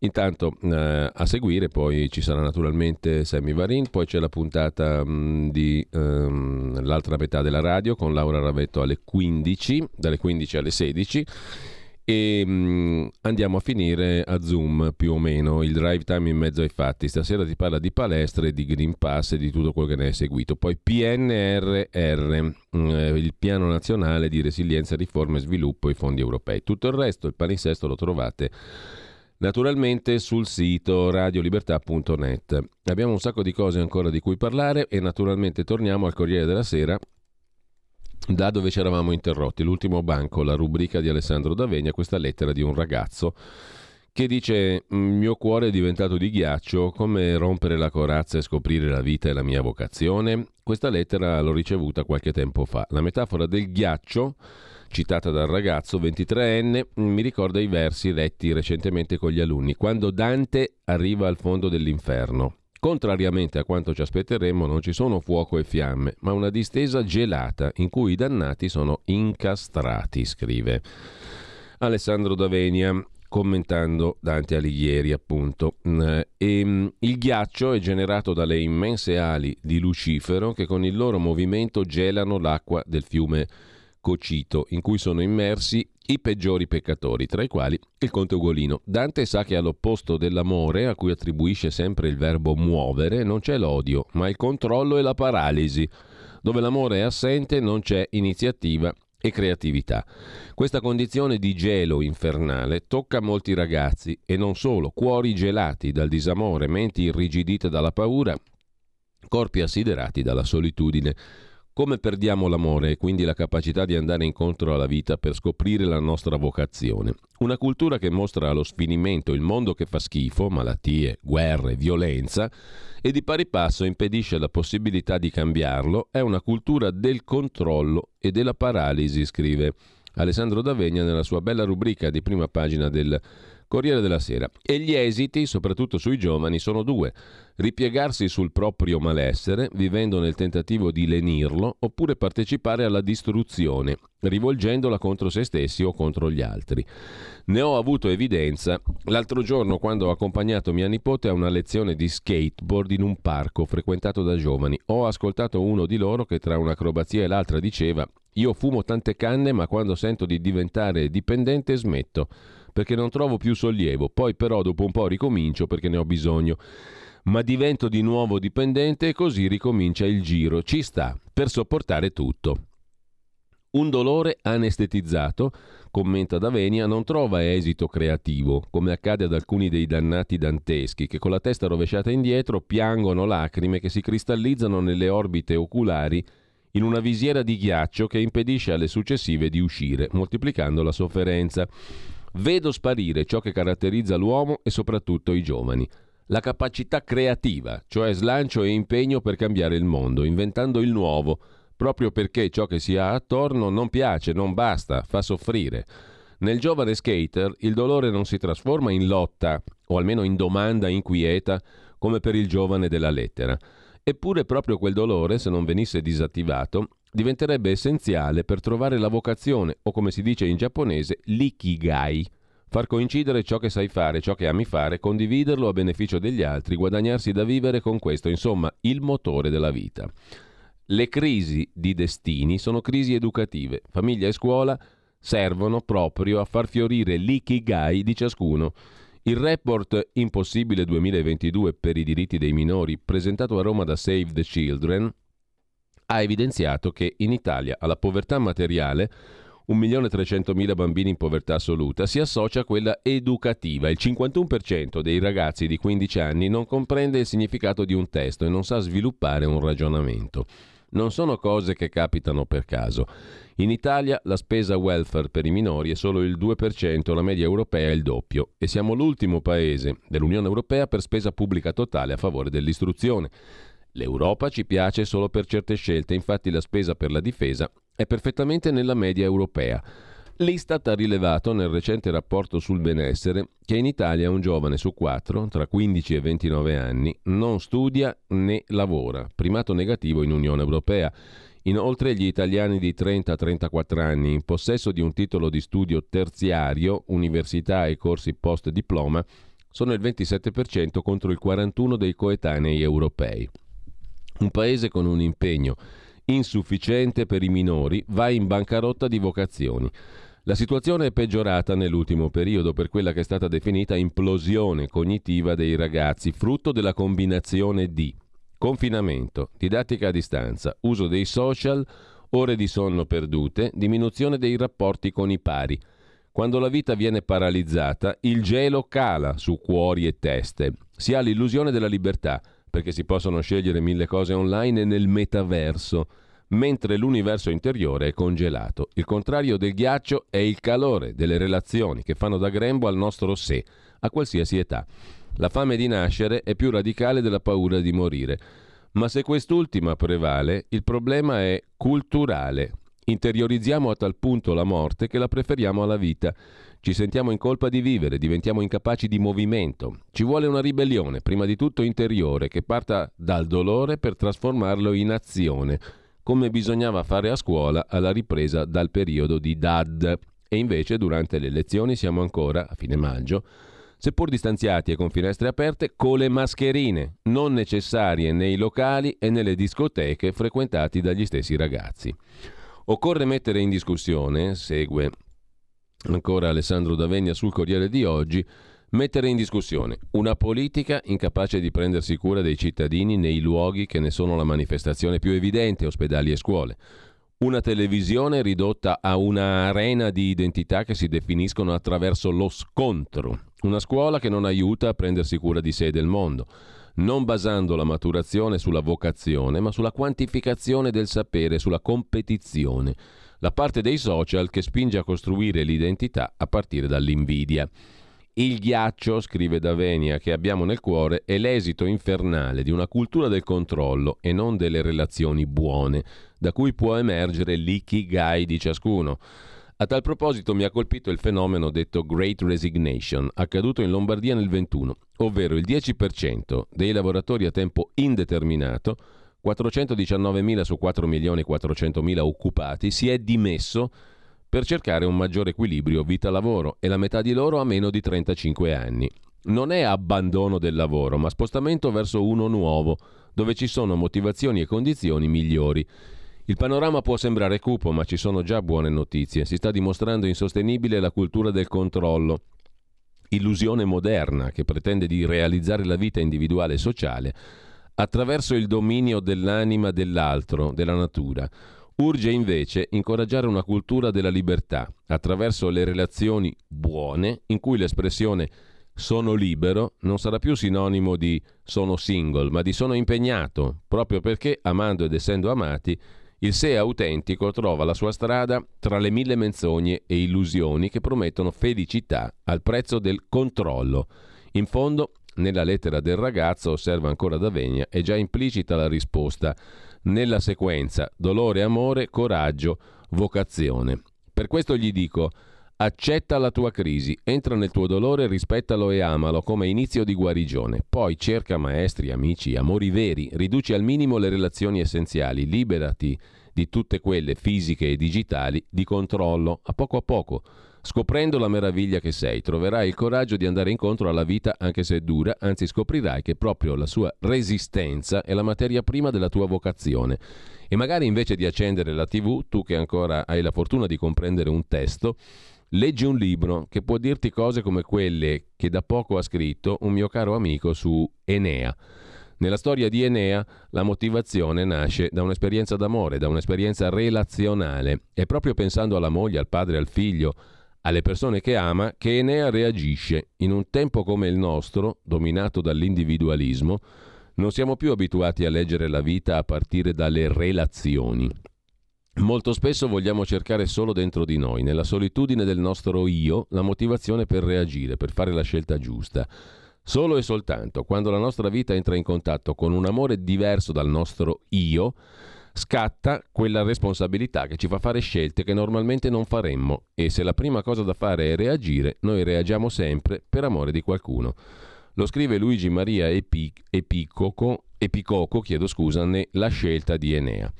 [0.03, 5.11] Intanto eh, a seguire poi ci sarà naturalmente Sammy Varin, poi c'è la puntata mh,
[5.11, 10.71] mm, di um, l'altra metà della radio con Laura Ravetto alle 15, dalle 15 alle
[10.71, 11.27] 16
[12.05, 16.37] e mh, mm, andiamo a finire a Zoom più o meno il drive time in
[16.39, 17.07] mezzo ai fatti.
[17.07, 20.13] Stasera si parla di palestre, di Green Pass e di tutto quello che ne è
[20.13, 20.57] seguito.
[20.57, 26.23] Poi PNRR, mh, mm, eh, il piano nazionale di resilienza, riforma e sviluppo, i fondi
[26.23, 26.63] europei.
[26.65, 28.51] Tutto il resto, il palinsesto lo trovate
[29.41, 32.59] naturalmente sul sito radiolibertà.net.
[32.85, 36.63] Abbiamo un sacco di cose ancora di cui parlare e naturalmente torniamo al Corriere della
[36.63, 36.99] Sera
[38.27, 39.63] da dove ci eravamo interrotti.
[39.63, 43.35] L'ultimo banco, la rubrica di Alessandro D'Avegna, questa lettera di un ragazzo
[44.13, 48.89] che dice il mio cuore è diventato di ghiaccio, come rompere la corazza e scoprire
[48.89, 50.47] la vita e la mia vocazione.
[50.63, 52.87] Questa lettera l'ho ricevuta qualche tempo fa.
[52.91, 54.35] La metafora del ghiaccio
[54.91, 60.79] citata dal ragazzo 23enne, mi ricorda i versi letti recentemente con gli alunni, quando Dante
[60.85, 62.57] arriva al fondo dell'inferno.
[62.81, 67.71] Contrariamente a quanto ci aspetteremmo, non ci sono fuoco e fiamme, ma una distesa gelata
[67.77, 70.83] in cui i dannati sono incastrati, scrive
[71.79, 72.93] Alessandro Davenia
[73.29, 75.77] commentando Dante Alighieri, appunto.
[75.85, 81.19] E, ehm, il ghiaccio è generato dalle immense ali di Lucifero che con il loro
[81.21, 83.47] movimento gelano l'acqua del fiume
[84.01, 88.81] Cocito, in cui sono immersi i peggiori peccatori, tra i quali il conte Ugolino.
[88.85, 94.07] Dante sa che all'opposto dell'amore, a cui attribuisce sempre il verbo muovere, non c'è l'odio,
[94.13, 95.89] ma il controllo e la paralisi.
[96.43, 100.05] Dove l'amore è assente non c'è iniziativa e creatività.
[100.55, 106.67] Questa condizione di gelo infernale tocca molti ragazzi e non solo, cuori gelati dal disamore,
[106.67, 108.35] menti irrigidite dalla paura,
[109.29, 111.15] corpi assiderati dalla solitudine.
[111.73, 116.01] Come perdiamo l'amore e quindi la capacità di andare incontro alla vita per scoprire la
[116.01, 117.15] nostra vocazione?
[117.39, 122.51] Una cultura che mostra allo sfinimento il mondo che fa schifo, malattie, guerre, violenza,
[123.01, 128.33] e di pari passo impedisce la possibilità di cambiarlo, è una cultura del controllo e
[128.33, 129.73] della paralisi, scrive
[130.15, 133.19] Alessandro D'Avegna nella sua bella rubrica di prima pagina del
[133.71, 134.51] Corriere della Sera.
[134.61, 137.13] E gli esiti, soprattutto sui giovani, sono due.
[137.55, 145.29] Ripiegarsi sul proprio malessere, vivendo nel tentativo di lenirlo, oppure partecipare alla distruzione, rivolgendola contro
[145.31, 146.85] se stessi o contro gli altri.
[147.45, 152.09] Ne ho avuto evidenza l'altro giorno quando ho accompagnato mia nipote a una lezione di
[152.09, 154.77] skateboard in un parco frequentato da giovani.
[154.87, 158.05] Ho ascoltato uno di loro che tra un'acrobazia e l'altra diceva
[158.35, 162.29] io fumo tante canne ma quando sento di diventare dipendente smetto
[162.73, 166.57] perché non trovo più sollievo, poi però dopo un po' ricomincio perché ne ho bisogno.
[167.25, 170.63] Ma divento di nuovo dipendente e così ricomincia il giro.
[170.63, 172.65] Ci sta per sopportare tutto.
[173.73, 175.53] Un dolore anestetizzato,
[175.93, 181.31] commenta Davenia, non trova esito creativo, come accade ad alcuni dei dannati danteschi che con
[181.31, 186.25] la testa rovesciata indietro piangono lacrime che si cristallizzano nelle orbite oculari
[186.73, 191.69] in una visiera di ghiaccio che impedisce alle successive di uscire, moltiplicando la sofferenza.
[192.35, 195.89] Vedo sparire ciò che caratterizza l'uomo e soprattutto i giovani.
[196.27, 201.41] La capacità creativa, cioè slancio e impegno per cambiare il mondo, inventando il nuovo,
[201.75, 205.85] proprio perché ciò che si ha attorno non piace, non basta, fa soffrire.
[206.39, 211.61] Nel giovane skater il dolore non si trasforma in lotta, o almeno in domanda inquieta,
[211.99, 213.59] come per il giovane della lettera.
[214.05, 219.93] Eppure proprio quel dolore, se non venisse disattivato, diventerebbe essenziale per trovare la vocazione, o
[219.93, 222.27] come si dice in giapponese, l'ikigai.
[222.69, 226.77] Far coincidere ciò che sai fare, ciò che ami fare, condividerlo a beneficio degli altri,
[226.77, 230.09] guadagnarsi da vivere con questo, insomma, il motore della vita.
[230.87, 233.83] Le crisi di destini sono crisi educative.
[233.91, 234.79] Famiglia e scuola
[235.19, 238.73] servono proprio a far fiorire l'ikigai di ciascuno.
[239.23, 244.43] Il report Impossibile 2022 per i diritti dei minori, presentato a Roma da Save the
[244.43, 245.13] Children,
[246.13, 249.11] ha evidenziato che in Italia alla povertà materiale
[249.69, 253.89] 1.300.000 bambini in povertà assoluta si associa a quella educativa.
[253.89, 258.49] Il 51% dei ragazzi di 15 anni non comprende il significato di un testo e
[258.49, 260.47] non sa sviluppare un ragionamento.
[260.93, 263.07] Non sono cose che capitano per caso.
[263.57, 267.91] In Italia la spesa welfare per i minori è solo il 2%, la media europea
[267.91, 272.51] è il doppio e siamo l'ultimo paese dell'Unione Europea per spesa pubblica totale a favore
[272.51, 273.31] dell'istruzione.
[273.93, 278.71] L'Europa ci piace solo per certe scelte, infatti la spesa per la difesa è perfettamente
[278.71, 279.83] nella media europea.
[280.37, 285.49] L'Istat ha rilevato nel recente rapporto sul benessere che in Italia un giovane su quattro,
[285.49, 291.13] tra 15 e 29 anni, non studia né lavora, primato negativo in Unione Europea.
[291.65, 297.87] Inoltre gli italiani di 30-34 anni in possesso di un titolo di studio terziario, università
[297.87, 299.23] e corsi post diploma,
[299.71, 303.47] sono il 27% contro il 41% dei coetanei europei.
[304.41, 305.77] Un paese con un impegno
[306.25, 309.91] insufficiente per i minori va in bancarotta di vocazioni.
[310.45, 315.77] La situazione è peggiorata nell'ultimo periodo per quella che è stata definita implosione cognitiva dei
[315.77, 318.15] ragazzi, frutto della combinazione di
[318.57, 321.87] confinamento, didattica a distanza, uso dei social,
[322.31, 325.79] ore di sonno perdute, diminuzione dei rapporti con i pari.
[326.33, 330.73] Quando la vita viene paralizzata, il gelo cala su cuori e teste.
[330.97, 332.41] Si ha l'illusione della libertà,
[332.71, 336.07] perché si possono scegliere mille cose online nel metaverso,
[336.49, 338.89] mentre l'universo interiore è congelato.
[338.95, 343.35] Il contrario del ghiaccio è il calore delle relazioni che fanno da grembo al nostro
[343.35, 343.65] sé,
[344.01, 344.87] a qualsiasi età.
[345.37, 348.39] La fame di nascere è più radicale della paura di morire.
[348.93, 352.73] Ma se quest'ultima prevale, il problema è culturale.
[353.05, 356.35] Interiorizziamo a tal punto la morte che la preferiamo alla vita.
[356.83, 359.99] Ci sentiamo in colpa di vivere, diventiamo incapaci di movimento.
[360.13, 365.11] Ci vuole una ribellione, prima di tutto interiore, che parta dal dolore per trasformarlo in
[365.11, 365.79] azione,
[366.23, 370.19] come bisognava fare a scuola alla ripresa dal periodo di DAD.
[370.49, 373.45] E invece durante le lezioni siamo ancora, a fine maggio,
[373.99, 379.55] seppur distanziati e con finestre aperte, con le mascherine, non necessarie nei locali e nelle
[379.55, 382.11] discoteche frequentati dagli stessi ragazzi.
[382.87, 385.11] Occorre mettere in discussione, segue
[386.09, 388.45] ancora Alessandro Davegna sul Corriere di oggi,
[388.93, 394.11] Mettere in discussione una politica incapace di prendersi cura dei cittadini nei luoghi che ne
[394.11, 396.77] sono la manifestazione più evidente, ospedali e scuole.
[397.39, 403.43] Una televisione ridotta a una arena di identità che si definiscono attraverso lo scontro.
[403.61, 406.49] Una scuola che non aiuta a prendersi cura di sé e del mondo,
[406.97, 412.97] non basando la maturazione sulla vocazione, ma sulla quantificazione del sapere, sulla competizione.
[413.43, 417.67] La parte dei social che spinge a costruire l'identità a partire dall'invidia.
[418.35, 423.43] Il ghiaccio, scrive Davenia, che abbiamo nel cuore è l'esito infernale di una cultura del
[423.43, 426.05] controllo e non delle relazioni buone,
[426.39, 429.19] da cui può emergere l'ikigai di ciascuno.
[429.77, 434.51] A tal proposito mi ha colpito il fenomeno detto Great Resignation, accaduto in Lombardia nel
[434.51, 438.97] 21, ovvero il 10% dei lavoratori a tempo indeterminato,
[439.45, 443.91] 419.000 su 4.400.000 occupati, si è dimesso
[444.49, 448.75] per cercare un maggiore equilibrio vita-lavoro e la metà di loro ha meno di 35
[448.75, 449.09] anni.
[449.43, 452.99] Non è abbandono del lavoro, ma spostamento verso uno nuovo,
[453.33, 455.87] dove ci sono motivazioni e condizioni migliori.
[456.47, 459.45] Il panorama può sembrare cupo, ma ci sono già buone notizie.
[459.45, 462.41] Si sta dimostrando insostenibile la cultura del controllo,
[463.29, 467.35] illusione moderna che pretende di realizzare la vita individuale e sociale
[468.01, 471.49] attraverso il dominio dell'anima dell'altro, della natura
[472.01, 478.49] Urge invece incoraggiare una cultura della libertà attraverso le relazioni buone in cui l'espressione
[478.95, 484.59] sono libero non sarà più sinonimo di sono single, ma di sono impegnato, proprio perché,
[484.63, 485.99] amando ed essendo amati,
[486.39, 491.51] il sé autentico trova la sua strada tra le mille menzogne e illusioni che promettono
[491.51, 494.07] felicità al prezzo del controllo.
[494.53, 499.55] In fondo, nella lettera del ragazzo, osserva ancora Davegna, è già implicita la risposta
[500.03, 502.79] nella sequenza dolore, amore, coraggio,
[503.11, 504.01] vocazione.
[504.33, 505.31] Per questo gli dico,
[505.77, 510.85] accetta la tua crisi, entra nel tuo dolore, rispettalo e amalo come inizio di guarigione.
[510.89, 516.19] Poi cerca maestri, amici, amori veri, riduci al minimo le relazioni essenziali, liberati
[516.53, 520.43] di tutte quelle fisiche e digitali di controllo, a poco a poco
[520.83, 524.97] Scoprendo la meraviglia che sei, troverai il coraggio di andare incontro alla vita anche se
[524.97, 529.47] è dura, anzi scoprirai che proprio la sua resistenza è la materia prima della tua
[529.47, 530.19] vocazione.
[530.69, 534.49] E magari invece di accendere la TV, tu che ancora hai la fortuna di comprendere
[534.49, 535.17] un testo,
[535.71, 539.93] leggi un libro che può dirti cose come quelle che da poco ha scritto un
[539.93, 541.77] mio caro amico su Enea.
[542.39, 548.05] Nella storia di Enea la motivazione nasce da un'esperienza d'amore, da un'esperienza relazionale.
[548.15, 550.35] E proprio pensando alla moglie, al padre, al figlio,
[550.83, 553.31] alle persone che ama che Enea reagisce.
[553.39, 556.79] In un tempo come il nostro, dominato dall'individualismo,
[557.35, 561.29] non siamo più abituati a leggere la vita a partire dalle relazioni.
[562.15, 567.25] Molto spesso vogliamo cercare solo dentro di noi, nella solitudine del nostro io, la motivazione
[567.25, 569.27] per reagire, per fare la scelta giusta.
[569.83, 573.89] Solo e soltanto quando la nostra vita entra in contatto con un amore diverso dal
[573.89, 574.95] nostro io,
[575.53, 580.35] scatta quella responsabilità che ci fa fare scelte che normalmente non faremmo e se la
[580.35, 584.35] prima cosa da fare è reagire, noi reagiamo sempre per amore di qualcuno.
[584.95, 590.53] Lo scrive Luigi Maria Epic- Epicoco, Epicoco chiedo scusa, ne La scelta di Enea.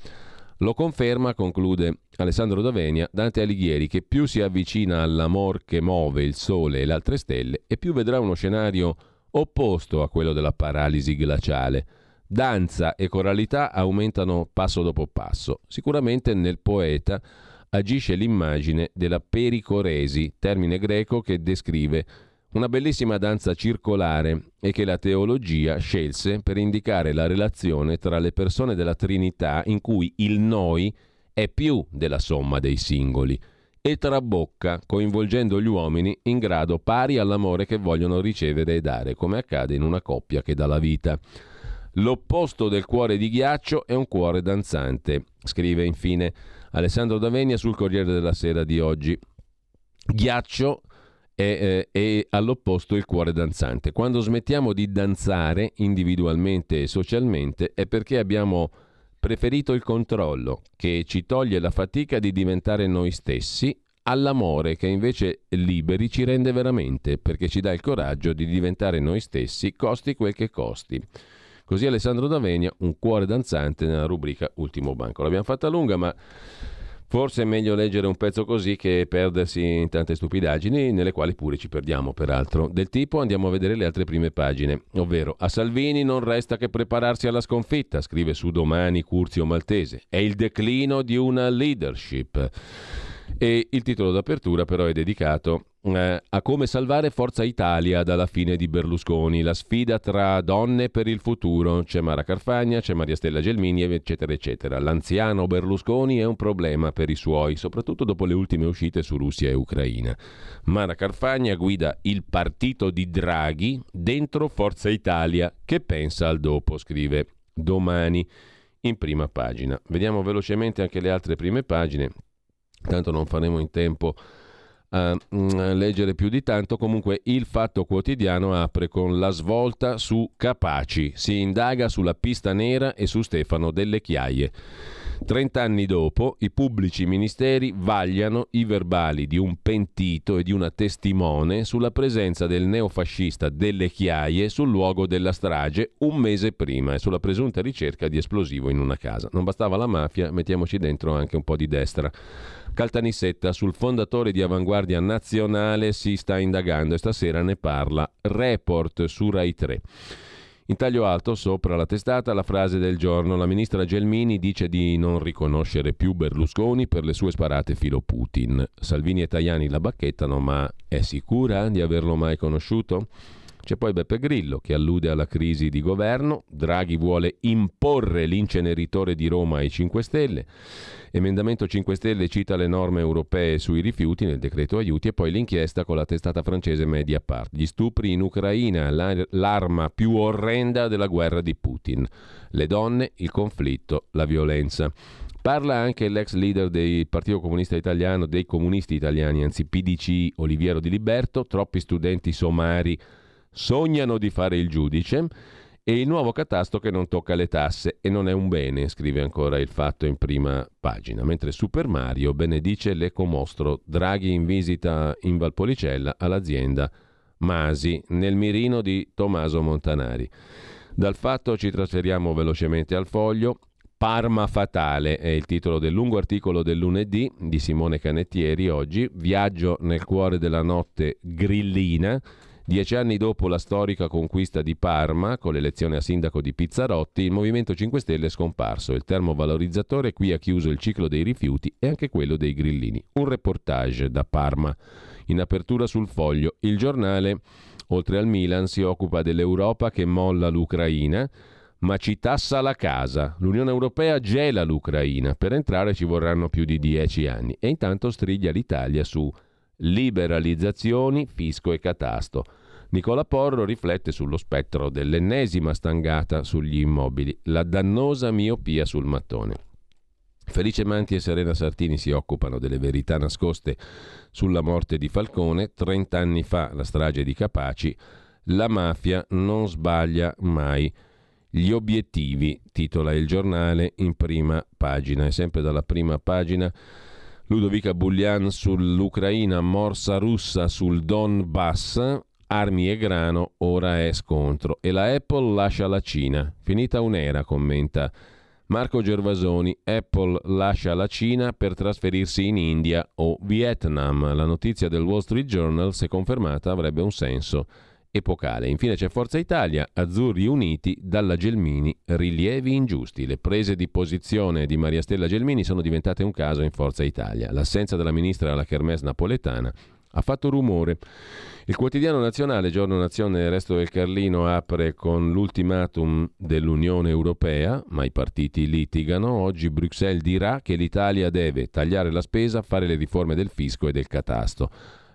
[0.57, 6.35] Lo conferma, conclude Alessandro Davenia, Dante Alighieri, che più si avvicina all'amor che muove il
[6.35, 8.95] sole e le altre stelle e più vedrà uno scenario
[9.31, 11.85] opposto a quello della paralisi glaciale
[12.33, 15.59] Danza e coralità aumentano passo dopo passo.
[15.67, 17.21] Sicuramente nel poeta
[17.71, 22.05] agisce l'immagine della pericoresi, termine greco che descrive
[22.53, 28.31] una bellissima danza circolare e che la teologia scelse per indicare la relazione tra le
[28.31, 30.95] persone della Trinità in cui il noi
[31.33, 33.37] è più della somma dei singoli
[33.81, 39.37] e trabocca, coinvolgendo gli uomini in grado pari all'amore che vogliono ricevere e dare, come
[39.37, 41.19] accade in una coppia che dà la vita.
[41.95, 46.33] L'opposto del cuore di ghiaccio è un cuore danzante, scrive infine
[46.71, 49.17] Alessandro Davenia sul Corriere della Sera di oggi.
[50.05, 50.83] Ghiaccio
[51.35, 53.91] è, eh, è, all'opposto il cuore danzante.
[53.91, 58.71] Quando smettiamo di danzare individualmente e socialmente è perché abbiamo
[59.19, 65.41] preferito il controllo, che ci toglie la fatica di diventare noi stessi, all'amore che invece
[65.49, 70.33] liberi ci rende veramente, perché ci dà il coraggio di diventare noi stessi, costi quel
[70.33, 70.99] che costi.
[71.71, 75.23] Così Alessandro Davenia, un cuore danzante nella rubrica Ultimo Banco.
[75.23, 76.13] L'abbiamo fatta lunga, ma
[77.07, 81.55] forse è meglio leggere un pezzo così che perdersi in tante stupidaggini, nelle quali pure
[81.55, 82.67] ci perdiamo, peraltro.
[82.67, 86.67] Del tipo andiamo a vedere le altre prime pagine, ovvero a Salvini non resta che
[86.67, 90.01] prepararsi alla sconfitta, scrive su domani Curzio Maltese.
[90.09, 92.49] È il declino di una leadership.
[93.37, 98.55] E il titolo d'apertura però è dedicato eh, a come salvare Forza Italia dalla fine
[98.55, 101.83] di Berlusconi, la sfida tra donne per il futuro.
[101.83, 104.79] C'è Mara Carfagna, c'è Maria Stella Gelmini, eccetera, eccetera.
[104.79, 109.49] L'anziano Berlusconi è un problema per i suoi, soprattutto dopo le ultime uscite su Russia
[109.49, 110.15] e Ucraina.
[110.65, 117.27] Mara Carfagna guida il partito di Draghi dentro Forza Italia, che pensa al dopo, scrive
[117.53, 118.27] domani
[118.81, 119.79] in prima pagina.
[119.89, 122.09] Vediamo velocemente anche le altre prime pagine,
[122.81, 124.15] tanto non faremo in tempo
[124.95, 126.77] mm, leggere più di tanto.
[126.77, 131.13] Comunque il Fatto Quotidiano apre con la svolta su Capaci.
[131.15, 134.51] Si indaga sulla pista nera e su Stefano delle Chiaie.
[135.23, 141.63] Trent'anni dopo, i pubblici ministeri vagliano i verbali di un pentito e di una testimone
[141.63, 147.19] sulla presenza del neofascista delle Chiaie sul luogo della strage un mese prima e sulla
[147.19, 149.29] presunta ricerca di esplosivo in una casa.
[149.31, 152.11] Non bastava la mafia, mettiamoci dentro anche un po' di destra.
[152.73, 159.29] Caltanissetta, sul fondatore di Avanguardia Nazionale si sta indagando e stasera ne parla Report su
[159.29, 159.81] Rai 3.
[160.71, 163.35] In taglio alto, sopra la testata, la frase del giorno.
[163.35, 168.65] La ministra Gelmini dice di non riconoscere più Berlusconi per le sue sparate filo Putin.
[168.73, 173.07] Salvini e Tajani la bacchettano, ma è sicura di averlo mai conosciuto?
[173.61, 179.27] C'è poi Beppe Grillo che allude alla crisi di governo, Draghi vuole imporre l'inceneritore di
[179.27, 180.45] Roma ai 5 Stelle,
[181.11, 185.83] emendamento 5 Stelle cita le norme europee sui rifiuti nel decreto aiuti e poi l'inchiesta
[185.83, 187.49] con la testata francese Mediapart.
[187.53, 188.89] Gli stupri in Ucraina,
[189.29, 192.07] l'arma più orrenda della guerra di Putin.
[192.49, 194.91] Le donne, il conflitto, la violenza.
[195.41, 200.89] Parla anche l'ex leader del Partito Comunista Italiano, dei comunisti italiani, anzi PDC, Oliviero Di
[200.89, 202.97] Liberto, troppi studenti somari
[203.51, 205.27] sognano di fare il giudice
[205.83, 209.21] e il nuovo catasto che non tocca le tasse e non è un bene, scrive
[209.21, 211.23] ancora il fatto in prima pagina.
[211.23, 216.89] Mentre Super Mario benedice l'ecomostro Draghi in visita in Valpolicella all'azienda
[217.37, 220.29] Masi nel mirino di Tommaso Montanari.
[220.93, 223.57] Dal fatto ci trasferiamo velocemente al foglio.
[223.97, 229.09] Parma fatale è il titolo del lungo articolo del lunedì di Simone Canettieri oggi.
[229.11, 232.21] Viaggio nel cuore della notte grillina
[232.71, 237.31] Dieci anni dopo la storica conquista di Parma, con l'elezione a sindaco di Pizzarotti, il
[237.31, 238.93] Movimento 5 Stelle è scomparso.
[238.93, 243.03] Il termovalorizzatore qui ha chiuso il ciclo dei rifiuti e anche quello dei grillini.
[243.15, 244.73] Un reportage da Parma.
[245.25, 247.41] In apertura sul foglio, il giornale,
[247.87, 251.29] oltre al Milan, si occupa dell'Europa che molla l'Ucraina
[251.79, 253.35] ma ci tassa la casa.
[253.39, 255.35] L'Unione Europea gela l'Ucraina.
[255.35, 257.53] Per entrare ci vorranno più di dieci anni.
[257.59, 259.29] E intanto striglia l'Italia su
[259.75, 262.45] liberalizzazioni, fisco e catasto.
[262.91, 269.55] Nicola Porro riflette sullo spettro dell'ennesima stangata sugli immobili, la dannosa miopia sul mattone.
[270.43, 273.77] Felice Manti e Serena Sartini si occupano delle verità nascoste
[274.31, 275.71] sulla morte di Falcone.
[275.73, 277.95] Trent'anni fa la strage di Capaci.
[278.45, 280.93] La mafia non sbaglia mai.
[281.49, 285.25] Gli obiettivi, titola il giornale in prima pagina.
[285.25, 286.69] E sempre dalla prima pagina
[287.45, 292.19] Ludovica Bullian sull'Ucraina, morsa russa sul Donbass,
[292.51, 294.77] armi e grano, ora è scontro.
[294.81, 296.53] E la Apple lascia la Cina.
[296.61, 298.11] Finita un'era, commenta
[298.67, 299.75] Marco Gervasoni.
[299.83, 304.35] Apple lascia la Cina per trasferirsi in India o Vietnam.
[304.35, 307.67] La notizia del Wall Street Journal, se confermata, avrebbe un senso
[308.11, 308.67] epocale.
[308.67, 313.25] Infine c'è Forza Italia, Azzurri Uniti, dalla Gelmini, rilievi ingiusti.
[313.25, 317.49] Le prese di posizione di Maria Stella Gelmini sono diventate un caso in Forza Italia.
[317.53, 319.73] L'assenza della ministra alla Kermesse napoletana
[320.11, 320.97] ha fatto rumore.
[321.71, 327.81] Il quotidiano nazionale, Giorno Nazione e il resto del Carlino, apre con l'ultimatum dell'Unione Europea,
[327.91, 329.31] ma i partiti litigano.
[329.31, 333.93] Oggi Bruxelles dirà che l'Italia deve tagliare la spesa, fare le riforme del fisco e
[333.93, 334.69] del catasto.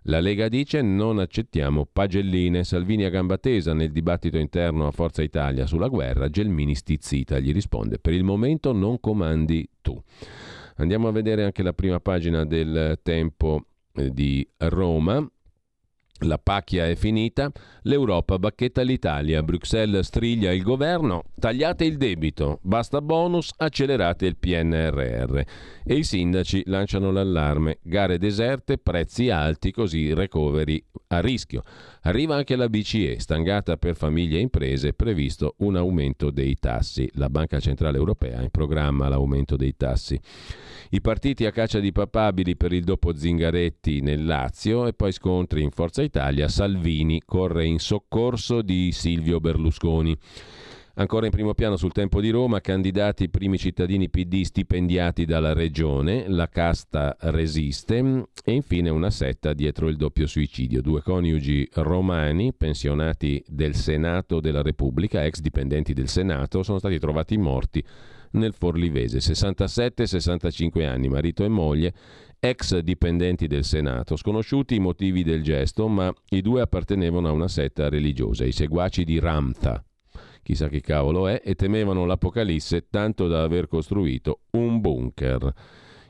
[0.05, 2.65] La Lega dice non accettiamo pagelline.
[2.65, 6.31] Salvini a gamba tesa nel dibattito interno a Forza Italia sulla guerra.
[6.31, 10.03] Gelmini stizzita gli risponde per il momento non comandi tu.
[10.77, 15.23] Andiamo a vedere anche la prima pagina del Tempo eh, di Roma.
[16.21, 17.53] La pacchia è finita,
[17.83, 25.41] l'Europa bacchetta l'Italia, Bruxelles striglia il governo, tagliate il debito, basta bonus, accelerate il PNRR.
[25.85, 31.63] E i sindaci lanciano l'allarme, gare deserte, prezzi alti, così recovery a rischio.
[32.03, 37.11] Arriva anche la BCE, stangata per famiglie e imprese, previsto un aumento dei tassi.
[37.15, 40.19] La Banca Centrale Europea in programma l'aumento dei tassi.
[40.91, 45.63] I partiti a caccia di papabili per il dopo Zingaretti nel Lazio e poi scontri
[45.63, 46.49] in Forza Italia.
[46.49, 50.17] Salvini corre in soccorso di Silvio Berlusconi.
[50.99, 56.27] Ancora in primo piano sul tempo di Roma, candidati primi cittadini PD stipendiati dalla regione,
[56.27, 60.81] la casta resiste e infine una setta dietro il doppio suicidio.
[60.81, 67.37] Due coniugi romani, pensionati del Senato della Repubblica, ex dipendenti del Senato, sono stati trovati
[67.37, 67.85] morti
[68.31, 71.93] nel Forlivese, 67-65 anni, marito e moglie,
[72.41, 77.49] ex dipendenti del Senato, sconosciuti i motivi del gesto, ma i due appartenevano a una
[77.49, 79.85] setta religiosa, i seguaci di Ramtha,
[80.43, 85.53] chissà chi cavolo è, e temevano l'Apocalisse tanto da aver costruito un bunker.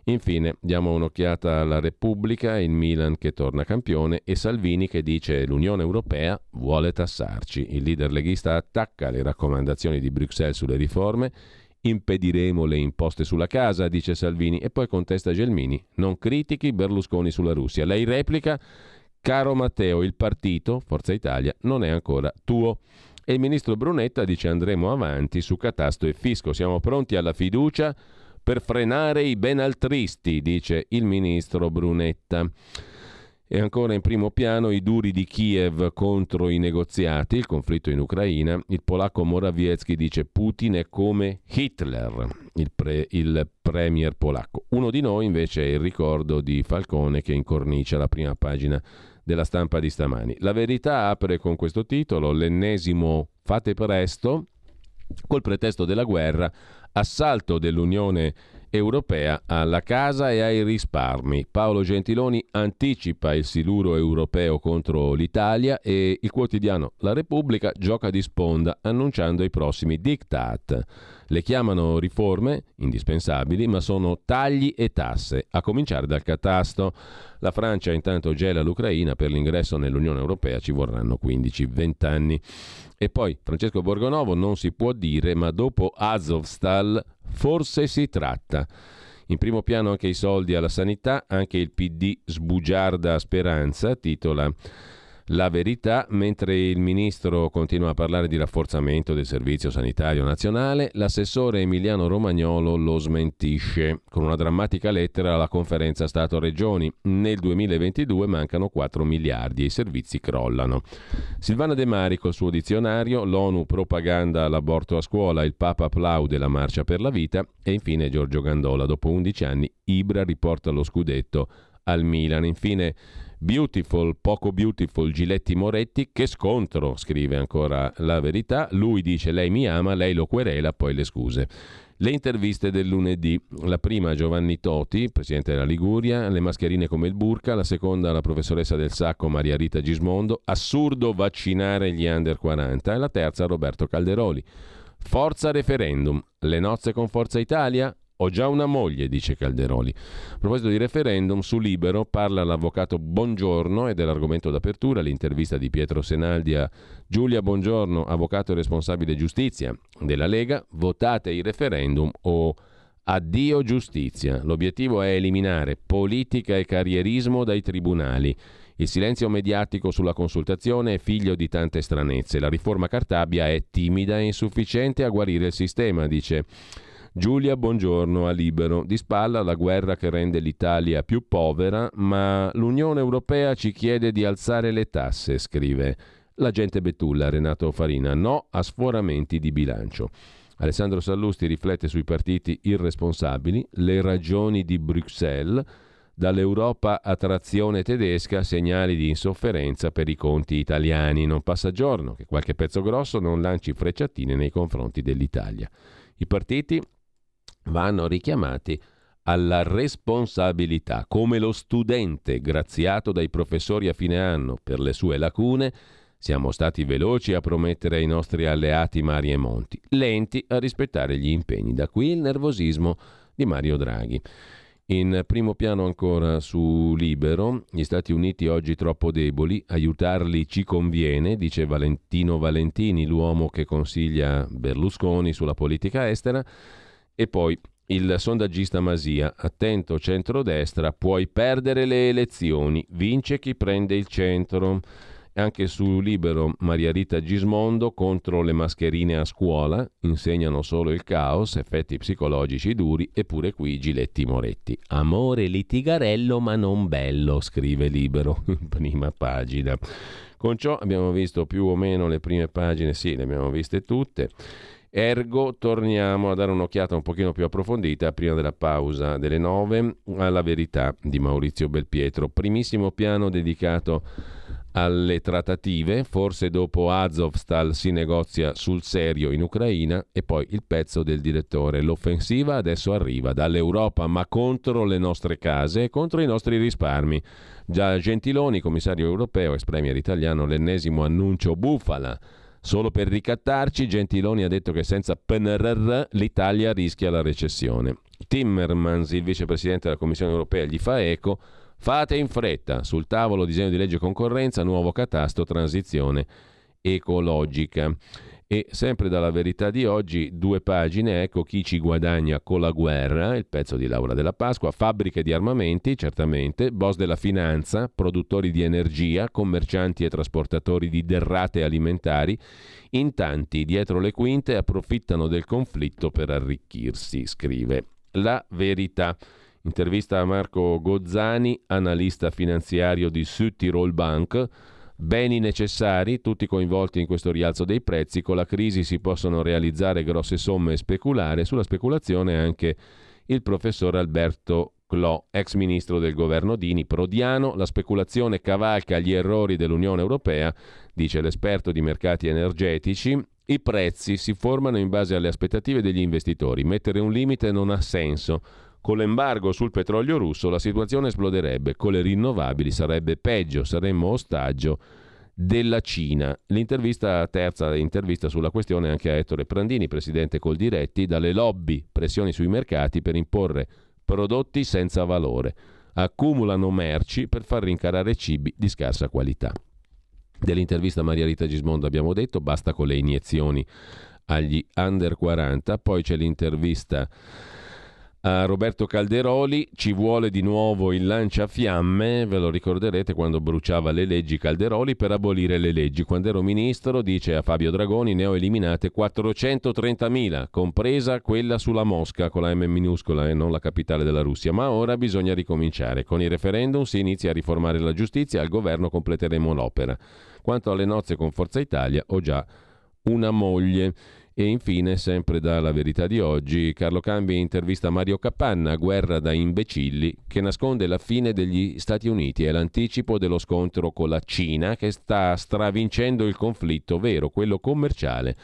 [0.08, 5.82] Infine diamo un'occhiata alla Repubblica, il Milan che torna campione e Salvini che dice l'Unione
[5.82, 7.74] Europea vuole tassarci.
[7.74, 11.32] Il leader leghista attacca le raccomandazioni di Bruxelles sulle riforme,
[11.88, 17.52] impediremo le imposte sulla casa, dice Salvini, e poi contesta Gelmini, non critichi Berlusconi sulla
[17.52, 17.84] Russia.
[17.84, 18.58] Lei replica,
[19.20, 22.78] caro Matteo, il partito, Forza Italia, non è ancora tuo.
[23.24, 27.94] E il ministro Brunetta dice andremo avanti su catasto e fisco, siamo pronti alla fiducia
[28.42, 32.48] per frenare i benaltristi, dice il ministro Brunetta.
[33.48, 38.00] E ancora in primo piano i duri di Kiev contro i negoziati, il conflitto in
[38.00, 38.60] Ucraina.
[38.68, 44.64] Il polacco Morawiecki dice Putin è come Hitler, il, pre, il premier polacco.
[44.70, 48.82] Uno di noi invece è il ricordo di Falcone che incornicia la prima pagina
[49.22, 50.34] della stampa di stamani.
[50.40, 54.46] La verità apre con questo titolo, l'ennesimo fate presto,
[55.24, 56.50] col pretesto della guerra,
[56.90, 58.55] assalto dell'Unione Europea
[59.46, 61.46] alla casa e ai risparmi.
[61.50, 68.22] Paolo Gentiloni anticipa il siluro europeo contro l'Italia e il quotidiano La Repubblica gioca di
[68.22, 70.84] sponda annunciando i prossimi diktat.
[71.28, 76.92] Le chiamano riforme indispensabili, ma sono tagli e tasse, a cominciare dal catasto.
[77.40, 82.40] La Francia intanto gela l'Ucraina, per l'ingresso nell'Unione Europea ci vorranno 15-20 anni.
[82.96, 87.02] E poi Francesco Borgonovo non si può dire, ma dopo Azovstal
[87.36, 88.66] forse si tratta.
[89.26, 94.50] In primo piano anche i soldi alla sanità, anche il PD sbugiarda speranza, titola
[95.30, 101.62] la verità, mentre il ministro continua a parlare di rafforzamento del servizio sanitario nazionale, l'assessore
[101.62, 106.92] Emiliano Romagnolo lo smentisce con una drammatica lettera alla conferenza Stato-Regioni.
[107.02, 110.82] Nel 2022 mancano 4 miliardi e i servizi crollano.
[111.40, 116.48] Silvana De Mari col suo dizionario, l'ONU propaganda l'aborto a scuola, il Papa applaude la
[116.48, 121.48] marcia per la vita e infine Giorgio Gandola, dopo 11 anni, Ibra riporta lo scudetto
[121.84, 122.44] al Milan.
[122.44, 122.94] Infine
[123.38, 128.66] Beautiful, poco beautiful, Giletti Moretti, che scontro, scrive ancora la verità.
[128.70, 131.46] Lui dice lei mi ama, lei lo querela, poi le scuse.
[131.98, 137.14] Le interviste del lunedì, la prima Giovanni Toti, presidente della Liguria, le mascherine come il
[137.14, 142.94] burka, la seconda la professoressa del Sacco Maria Rita Gismondo, assurdo vaccinare gli under 40
[142.94, 144.42] e la terza Roberto Calderoli.
[144.98, 147.94] Forza referendum, le nozze con Forza Italia?
[148.18, 149.92] Ho già una moglie, dice Calderoli.
[150.34, 155.68] A proposito di referendum, su Libero parla l'avvocato Bongiorno ed è l'argomento d'apertura, l'intervista di
[155.68, 156.70] Pietro Senaldi a
[157.06, 160.64] Giulia Bongiorno, avvocato e responsabile giustizia della Lega.
[160.70, 162.54] Votate il referendum o
[163.04, 164.40] addio giustizia.
[164.42, 168.34] L'obiettivo è eliminare politica e carrierismo dai tribunali.
[168.76, 172.40] Il silenzio mediatico sulla consultazione è figlio di tante stranezze.
[172.40, 176.44] La riforma Cartabia è timida e insufficiente a guarire il sistema, dice
[177.18, 178.84] Giulia Buongiorno a Libero.
[178.84, 184.22] Di spalla la guerra che rende l'Italia più povera, ma l'Unione Europea ci chiede di
[184.22, 185.96] alzare le tasse, scrive
[186.34, 188.12] l'agente Betulla Renato Farina.
[188.14, 190.10] No a sforamenti di bilancio.
[190.56, 195.64] Alessandro Sallusti riflette sui partiti irresponsabili, le ragioni di Bruxelles,
[196.12, 201.24] dall'Europa a trazione tedesca, segnali di insofferenza per i conti italiani.
[201.24, 205.66] Non passa giorno che qualche pezzo grosso non lanci frecciatine nei confronti dell'Italia.
[206.18, 206.78] I partiti
[207.66, 208.80] vanno richiamati
[209.24, 215.72] alla responsabilità, come lo studente graziato dai professori a fine anno per le sue lacune,
[216.18, 221.28] siamo stati veloci a promettere ai nostri alleati mari e monti, lenti a rispettare gli
[221.28, 221.74] impegni.
[221.74, 222.96] Da qui il nervosismo
[223.34, 224.20] di Mario Draghi.
[224.88, 231.36] In primo piano ancora su Libero, gli Stati Uniti oggi troppo deboli, aiutarli ci conviene,
[231.36, 236.44] dice Valentino Valentini, l'uomo che consiglia Berlusconi sulla politica estera.
[237.18, 244.06] E poi il sondaggista Masia, attento centrodestra, puoi perdere le elezioni, vince chi prende il
[244.06, 244.80] centro.
[245.38, 251.56] Anche su Libero Maria Rita Gismondo contro le mascherine a scuola, insegnano solo il caos,
[251.56, 254.78] effetti psicologici duri, eppure qui Giletti Moretti.
[254.88, 259.78] Amore litigarello ma non bello, scrive Libero in prima pagina.
[260.36, 264.28] Con ciò abbiamo visto più o meno le prime pagine, sì, le abbiamo viste tutte.
[264.98, 270.40] Ergo torniamo a dare un'occhiata un pochino più approfondita prima della pausa delle 9 alla
[270.40, 272.30] verità di Maurizio Belpietro.
[272.30, 274.02] Primissimo piano dedicato
[274.72, 281.02] alle trattative, forse dopo Azovstal si negozia sul serio in Ucraina e poi il pezzo
[281.02, 281.82] del direttore.
[281.82, 287.22] L'offensiva adesso arriva dall'Europa ma contro le nostre case e contro i nostri risparmi.
[287.66, 292.18] Già Gentiloni, commissario europeo, ex premier italiano, l'ennesimo annuncio bufala.
[292.66, 297.98] Solo per ricattarci, Gentiloni ha detto che senza PNRR l'Italia rischia la recessione.
[298.26, 301.38] Timmermans, il vicepresidente della Commissione europea, gli fa eco
[301.78, 306.26] Fate in fretta, sul tavolo disegno di legge concorrenza, nuovo catasto, transizione
[306.80, 307.96] ecologica.
[308.48, 313.34] E sempre dalla verità di oggi, due pagine, ecco chi ci guadagna con la guerra,
[313.34, 318.62] il pezzo di Laura della Pasqua, fabbriche di armamenti, certamente, boss della finanza, produttori di
[318.62, 322.38] energia, commercianti e trasportatori di derrate alimentari,
[322.90, 327.84] in tanti dietro le quinte approfittano del conflitto per arricchirsi, scrive.
[328.12, 329.16] La verità.
[329.62, 334.48] Intervista a Marco Gozzani, analista finanziario di Südtirol Bank.
[334.98, 338.22] Beni necessari, tutti coinvolti in questo rialzo dei prezzi.
[338.22, 341.44] Con la crisi si possono realizzare grosse somme e speculare.
[341.44, 342.76] Sulla speculazione anche
[343.26, 349.56] il professor Alberto Clò, ex ministro del governo Dini, prodiano, la speculazione cavalca gli errori
[349.56, 350.54] dell'Unione Europea,
[350.94, 356.64] dice l'esperto di mercati energetici, i prezzi si formano in base alle aspettative degli investitori,
[356.64, 358.42] mettere un limite non ha senso,
[358.86, 364.78] con l'embargo sul petrolio russo la situazione esploderebbe, con le rinnovabili sarebbe peggio, saremmo ostaggio
[365.34, 366.38] della Cina.
[366.46, 372.46] L'intervista terza intervista sulla questione anche a Ettore Prandini, presidente Coldiretti, dalle lobby, pressioni sui
[372.46, 373.66] mercati per imporre
[374.04, 375.56] prodotti senza valore.
[375.94, 379.50] Accumulano merci per far rincarare cibi di scarsa qualità.
[380.38, 383.66] Dell'intervista a Maria Rita Gismondo abbiamo detto, basta con le iniezioni
[384.26, 387.08] agli under 40, poi c'è l'intervista
[388.28, 394.04] a Roberto Calderoli ci vuole di nuovo il lanciafiamme, ve lo ricorderete quando bruciava le
[394.04, 396.02] leggi Calderoli per abolire le leggi.
[396.02, 402.28] Quando ero ministro, dice a Fabio Dragoni, ne ho eliminate 430.000, compresa quella sulla Mosca
[402.28, 406.02] con la M minuscola e non la capitale della Russia, ma ora bisogna ricominciare.
[406.02, 409.96] Con i referendum si inizia a riformare la giustizia, al governo completeremo l'opera.
[410.42, 412.44] Quanto alle nozze con Forza Italia, ho già
[413.04, 413.94] una moglie.
[414.38, 420.14] E infine, sempre dalla verità di oggi, Carlo Cambi intervista Mario Capanna, guerra da imbecilli,
[420.26, 424.90] che nasconde la fine degli Stati Uniti e l'anticipo dello scontro con la Cina che
[424.90, 428.36] sta stravincendo il conflitto vero, quello commerciale.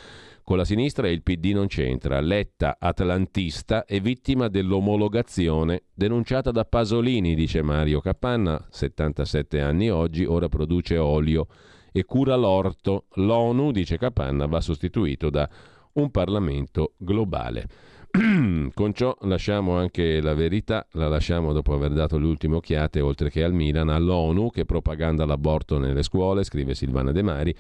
[0.43, 2.23] Con la sinistra il PD non c'entra.
[2.23, 10.49] Letta, atlantista, è vittima dell'omologazione denunciata da Pasolini, dice Mario Capanna, 77 anni oggi, ora
[10.49, 11.49] produce olio
[11.93, 13.09] e cura l'orto.
[13.17, 15.47] L'ONU, dice Capanna, va sostituito da
[15.95, 17.67] un Parlamento globale.
[18.75, 23.31] Con ciò lasciamo anche la verità, la lasciamo dopo aver dato le ultime occhiate, oltre
[23.31, 27.57] che al Milan, all'ONU che propaganda l'aborto nelle scuole, scrive Silvana De Mari.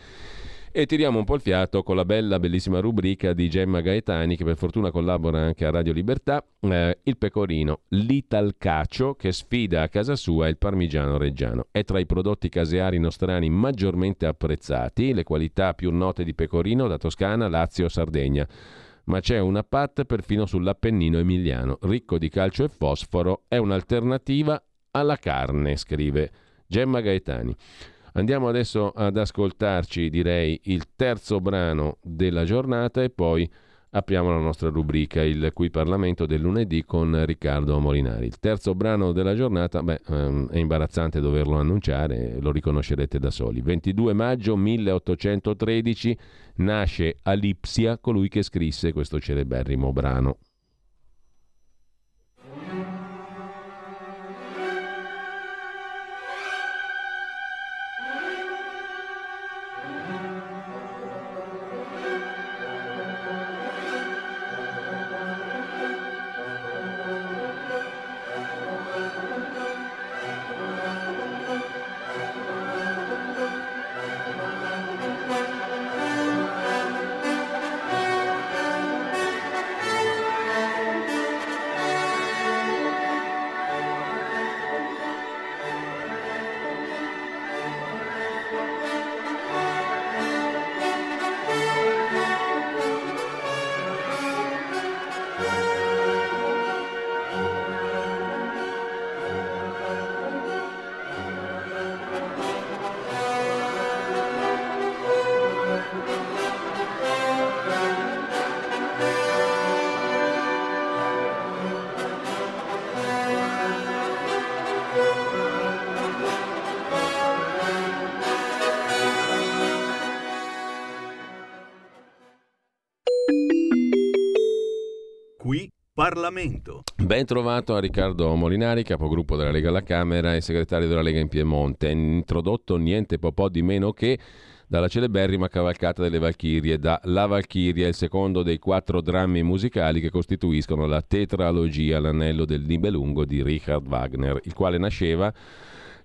[0.75, 4.45] E tiriamo un po' il fiato con la bella, bellissima rubrica di Gemma Gaetani, che
[4.45, 10.17] per fortuna collabora anche a Radio Libertà, eh, il pecorino, l'italcacio, che sfida a casa
[10.17, 11.67] sua il parmigiano reggiano.
[11.71, 16.97] È tra i prodotti caseari nostrani maggiormente apprezzati, le qualità più note di pecorino da
[16.97, 18.49] Toscana, Lazio, Sardegna.
[19.05, 25.19] Ma c'è una pat perfino sull'Appennino emiliano, ricco di calcio e fosforo, è un'alternativa alla
[25.19, 26.31] carne, scrive
[26.67, 27.55] Gemma Gaetani.
[28.15, 33.51] Andiamo adesso ad ascoltarci, direi, il terzo brano della giornata e poi
[33.95, 38.27] apriamo la nostra rubrica, il Qui Parlamento del lunedì con Riccardo Molinari.
[38.27, 43.63] Il terzo brano della giornata, beh, ehm, è imbarazzante doverlo annunciare, lo riconoscerete da soli.
[43.63, 46.19] 22 maggio 1813
[46.57, 50.37] nasce a Lipsia colui che scrisse questo celeberrimo brano.
[126.23, 126.85] Parlamento.
[127.03, 131.27] Ben trovato a Riccardo Molinari, capogruppo della Lega alla Camera e segretario della Lega in
[131.27, 131.89] Piemonte.
[131.91, 134.17] Introdotto niente po' di meno che
[134.69, 140.11] dalla celeberrima cavalcata delle Valchirie, da La Valchiria, il secondo dei quattro drammi musicali che
[140.11, 145.35] costituiscono la tetralogia L'anello del Nibelungo di Richard Wagner, il quale nasceva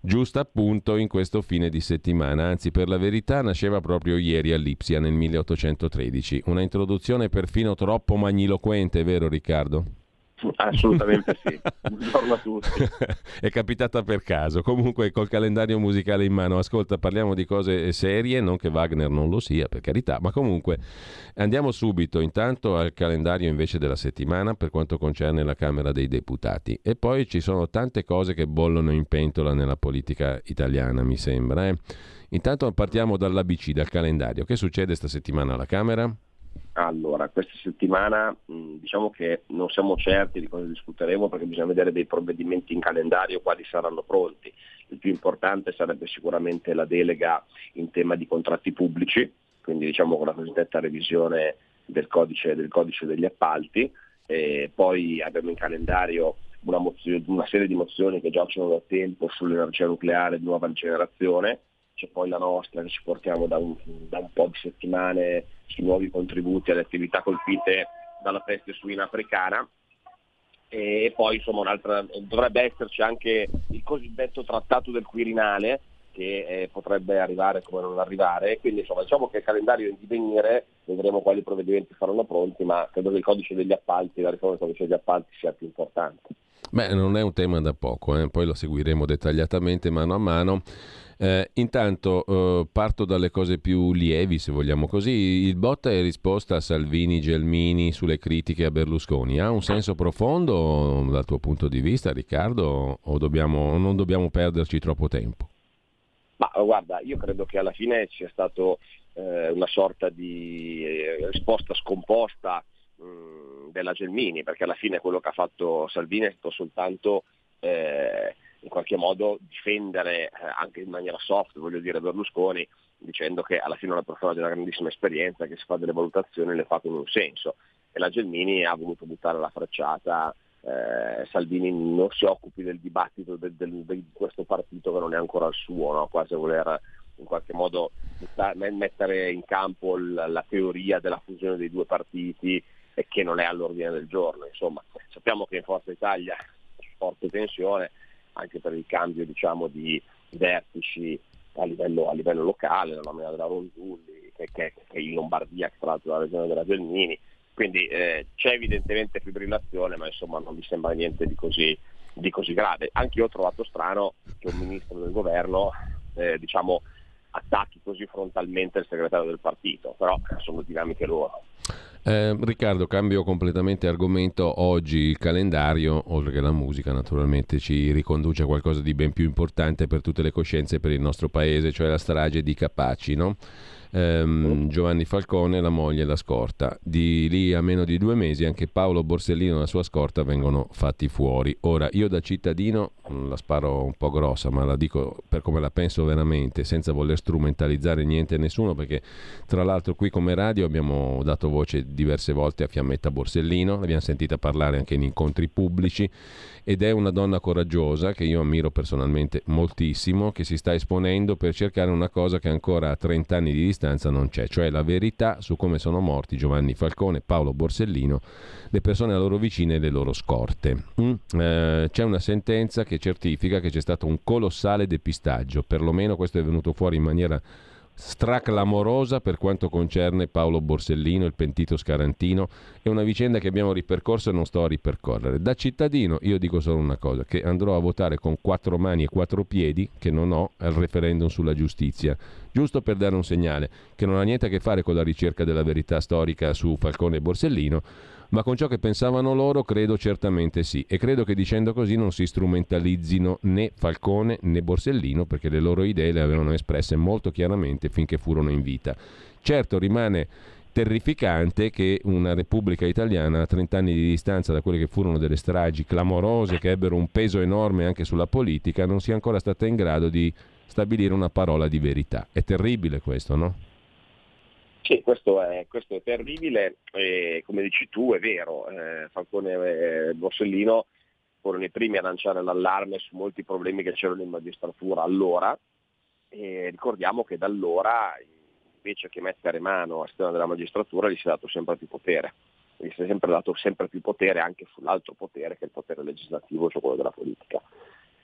[0.01, 4.57] giusto appunto in questo fine di settimana, anzi per la verità nasceva proprio ieri a
[4.57, 6.41] Lipsia nel 1813.
[6.45, 10.05] Una introduzione perfino troppo magniloquente, vero Riccardo?
[10.57, 11.59] Assolutamente sì,
[11.89, 12.69] buongiorno a tutti.
[13.39, 14.61] È capitata per caso.
[14.61, 19.29] Comunque col calendario musicale in mano, ascolta, parliamo di cose serie, non che Wagner non
[19.29, 20.77] lo sia, per carità, ma comunque
[21.35, 26.79] andiamo subito intanto al calendario invece della settimana per quanto concerne la Camera dei Deputati.
[26.83, 31.67] E poi ci sono tante cose che bollono in pentola nella politica italiana, mi sembra.
[31.67, 31.77] Eh?
[32.29, 34.43] Intanto partiamo dall'ABC, dal calendario.
[34.43, 36.13] Che succede sta settimana alla Camera?
[36.73, 42.05] Allora, questa settimana diciamo che non siamo certi di cosa discuteremo perché bisogna vedere dei
[42.05, 44.53] provvedimenti in calendario quali saranno pronti.
[44.89, 47.43] Il più importante sarebbe sicuramente la delega
[47.73, 49.31] in tema di contratti pubblici,
[49.61, 51.55] quindi diciamo con la cosiddetta revisione
[51.85, 53.91] del codice, del codice degli appalti.
[54.25, 59.29] E poi abbiamo in calendario una, mozione, una serie di mozioni che giacciono da tempo
[59.29, 61.59] sull'energia nucleare di nuova generazione,
[61.97, 63.75] c'è poi la nostra che ci portiamo da un,
[64.07, 67.87] da un po' di settimane sui nuovi contributi alle attività colpite
[68.21, 69.67] dalla peste suina africana
[70.69, 71.75] e poi insomma
[72.21, 78.59] dovrebbe esserci anche il cosiddetto trattato del Quirinale che eh, potrebbe arrivare come non arrivare,
[78.59, 82.87] quindi insomma diciamo che il calendario è in divenire, vedremo quali provvedimenti saranno pronti, ma
[82.91, 86.29] credo che il codice degli appalti, la riforma del codice degli appalti sia più importante.
[86.69, 88.29] Beh, non è un tema da poco, eh?
[88.29, 90.61] poi lo seguiremo dettagliatamente mano a mano.
[91.19, 95.11] Eh, intanto eh, parto dalle cose più lievi, se vogliamo così.
[95.47, 101.07] Il botta e risposta a Salvini Gelmini sulle critiche a Berlusconi ha un senso profondo
[101.09, 105.49] dal tuo punto di vista, Riccardo, o dobbiamo, non dobbiamo perderci troppo tempo?
[106.37, 108.61] Ma guarda, io credo che alla fine sia stata
[109.13, 112.63] eh, una sorta di eh, risposta scomposta
[112.97, 117.23] mh, mm, della Gelmini, perché alla fine quello che ha fatto Salvini è stato soltanto
[117.59, 122.67] eh, in qualche modo difendere eh, anche in maniera soft, voglio dire, Berlusconi,
[122.97, 125.93] dicendo che alla fine è una persona di una grandissima esperienza che si fa delle
[125.93, 127.55] valutazioni e le fa con un senso.
[127.91, 133.35] E la Gelmini ha voluto buttare la frecciata, eh, Salvini non si occupi del dibattito
[133.35, 136.07] di del, del, questo partito che non è ancora il suo, no?
[136.07, 136.81] quasi a voler
[137.17, 137.91] in qualche modo
[138.53, 142.61] mettere in campo la, la teoria della fusione dei due partiti
[142.93, 144.45] e che non è all'ordine del giorno.
[144.45, 146.35] Insomma, sappiamo che in Forza Italia
[146.77, 147.91] c'è forte tensione,
[148.37, 150.01] anche per il cambio diciamo, di
[150.31, 151.19] vertici
[151.55, 155.69] a livello, a livello, locale, la nomina della Ronzulli, che, che, che, è in Lombardia,
[155.69, 157.17] che tra l'altro la regione della Gelmini,
[157.53, 161.75] quindi eh, c'è evidentemente fibrillazione, ma insomma non mi sembra niente di così,
[162.13, 162.89] di così grave.
[162.91, 165.71] Anche io ho trovato strano che un ministro del governo
[166.13, 166.83] eh, diciamo,
[167.31, 171.41] attacchi così frontalmente il segretario del partito, però sono dinamiche loro.
[172.03, 174.61] Eh, Riccardo, cambio completamente argomento.
[174.61, 179.25] Oggi il calendario, oltre che la musica, naturalmente ci riconduce a qualcosa di ben più
[179.25, 183.35] importante per tutte le coscienze per il nostro paese, cioè la strage di Capaci, no?
[183.91, 186.77] Ehm, Giovanni Falcone, la moglie e la scorta.
[186.81, 190.67] Di lì a meno di due mesi anche Paolo Borsellino e la sua scorta vengono
[190.71, 191.55] fatti fuori.
[191.61, 195.59] Ora, io da cittadino, mm, la sparo un po' grossa, ma la dico per come
[195.59, 199.01] la penso veramente, senza voler strumentalizzare niente e nessuno, perché
[199.45, 204.37] tra l'altro qui come radio abbiamo dato voce diverse volte a Fiammetta Borsellino, l'abbiamo sentita
[204.37, 206.09] parlare anche in incontri pubblici
[206.63, 211.53] ed è una donna coraggiosa che io ammiro personalmente moltissimo, che si sta esponendo per
[211.53, 215.41] cercare una cosa che ancora a 30 anni di distanza non c'è, cioè la verità
[215.41, 218.19] su come sono morti Giovanni Falcone, Paolo Borsellino,
[218.69, 220.83] le persone a loro vicine e le loro scorte.
[221.01, 221.13] Mm?
[221.39, 226.43] Eh, c'è una sentenza che certifica che c'è stato un colossale depistaggio, perlomeno questo è
[226.43, 227.41] venuto fuori in maniera
[227.99, 232.47] straclamorosa per quanto concerne Paolo Borsellino, il pentito scarantino.
[232.79, 235.41] È una vicenda che abbiamo ripercorso e non sto a ripercorrere.
[235.41, 239.07] Da cittadino io dico solo una cosa, che andrò a votare con quattro mani e
[239.07, 242.15] quattro piedi, che non ho, al referendum sulla giustizia,
[242.51, 245.43] giusto per dare un segnale, che non ha niente a che fare con la ricerca
[245.43, 247.81] della verità storica su Falcone e Borsellino,
[248.29, 252.11] ma con ciò che pensavano loro credo certamente sì e credo che dicendo così non
[252.11, 257.89] si strumentalizzino né Falcone né Borsellino perché le loro idee le avevano espresse molto chiaramente
[257.89, 258.95] finché furono in vita.
[259.41, 260.27] Certo rimane
[260.73, 265.35] terrificante che una Repubblica italiana a 30 anni di distanza da quelle che furono delle
[265.35, 269.75] stragi clamorose che ebbero un peso enorme anche sulla politica non sia ancora stata in
[269.75, 270.31] grado di
[270.67, 272.27] stabilire una parola di verità.
[272.31, 273.55] È terribile questo, no?
[274.87, 280.13] Sì, questo è, questo è terribile e come dici tu è vero, eh, Falcone e
[280.13, 280.85] Borsellino
[281.41, 285.59] furono i primi a lanciare l'allarme su molti problemi che c'erano in magistratura allora
[286.29, 288.13] e ricordiamo che da allora
[288.77, 292.33] invece che mettere mano al sistema della magistratura gli si è dato sempre più potere,
[292.77, 296.01] gli si è sempre dato sempre più potere anche sull'altro potere che è il potere
[296.01, 297.61] legislativo, cioè quello della politica.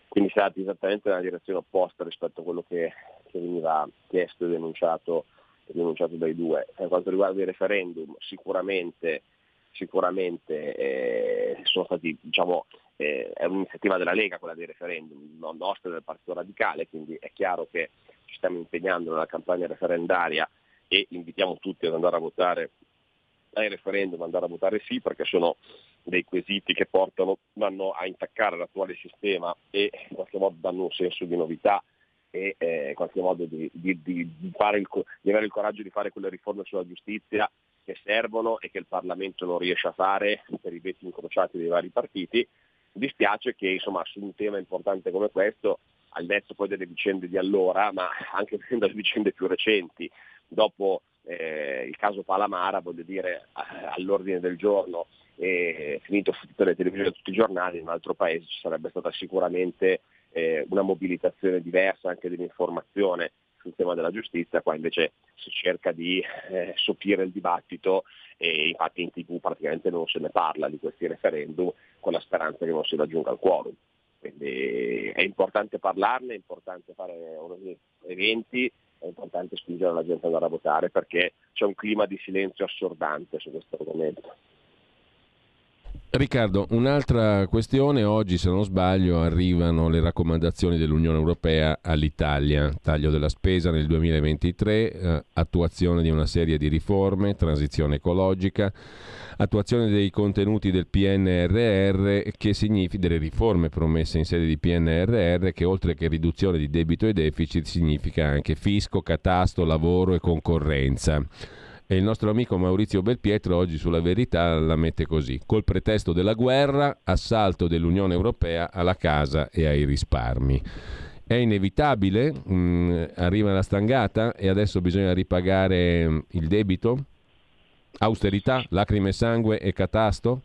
[0.07, 2.93] Quindi si è andati esattamente nella direzione opposta rispetto a quello che,
[3.29, 5.25] che veniva chiesto e denunciato
[5.67, 6.67] denunciato dai due.
[6.75, 9.23] Per quanto riguarda i referendum, sicuramente,
[9.71, 12.65] sicuramente eh, sono stati, diciamo,
[12.97, 17.31] eh, è un'iniziativa della Lega quella dei referendum, non nostra del Partito Radicale, quindi è
[17.33, 17.89] chiaro che
[18.25, 20.47] ci stiamo impegnando nella campagna referendaria
[20.87, 22.69] e invitiamo tutti ad andare a votare
[23.53, 25.57] ai referendum, andare a votare sì, perché sono
[26.03, 30.91] dei quesiti che portano, vanno a intaccare l'attuale sistema e in qualche modo danno un
[30.91, 31.83] senso di novità
[32.35, 36.09] e eh, in qualche modo di, di, di, il, di, avere il coraggio di fare
[36.09, 37.47] quelle riforme sulla giustizia
[37.83, 41.67] che servono e che il Parlamento non riesce a fare per i veti incrociati dei
[41.67, 42.47] vari partiti.
[42.91, 45.77] Dispiace che insomma, su un tema importante come questo,
[46.09, 50.09] al netto poi delle vicende di allora, ma anche dalle vicende più recenti,
[50.47, 53.49] dopo eh, il caso Palamara, voglio dire,
[53.95, 55.05] all'ordine del giorno,
[55.35, 58.89] e finito tutte le televisioni e tutti i giornali, in un altro paese ci sarebbe
[58.89, 60.01] stata sicuramente
[60.33, 63.31] eh, una mobilitazione diversa anche dell'informazione
[63.63, 68.03] sul tema della giustizia, qua invece si cerca di eh, sopire il dibattito
[68.37, 72.65] e infatti in tv praticamente non se ne parla di questi referendum con la speranza
[72.65, 73.73] che non si raggiunga il quorum.
[74.19, 77.37] Quindi è importante parlarne, è importante fare
[78.07, 82.17] eventi, è importante spingere la gente ad andare a votare perché c'è un clima di
[82.17, 84.35] silenzio assordante su questo argomento.
[86.15, 93.29] Riccardo, un'altra questione, oggi se non sbaglio arrivano le raccomandazioni dell'Unione Europea all'Italia, taglio della
[93.29, 98.71] spesa nel 2023, eh, attuazione di una serie di riforme, transizione ecologica,
[99.37, 105.65] attuazione dei contenuti del PNRR, che significa delle riforme promesse in sede di PNRR, che
[105.65, 111.25] oltre che riduzione di debito e deficit significa anche fisco, catasto, lavoro e concorrenza.
[111.93, 115.39] E il nostro amico Maurizio Belpietro oggi sulla verità la mette così.
[115.45, 120.59] Col pretesto della guerra, assalto dell'Unione Europea alla casa e ai risparmi.
[121.23, 122.33] È inevitabile?
[122.49, 126.97] Mm, arriva la stangata e adesso bisogna ripagare mm, il debito?
[127.99, 130.41] Austerità, lacrime e sangue e catasto?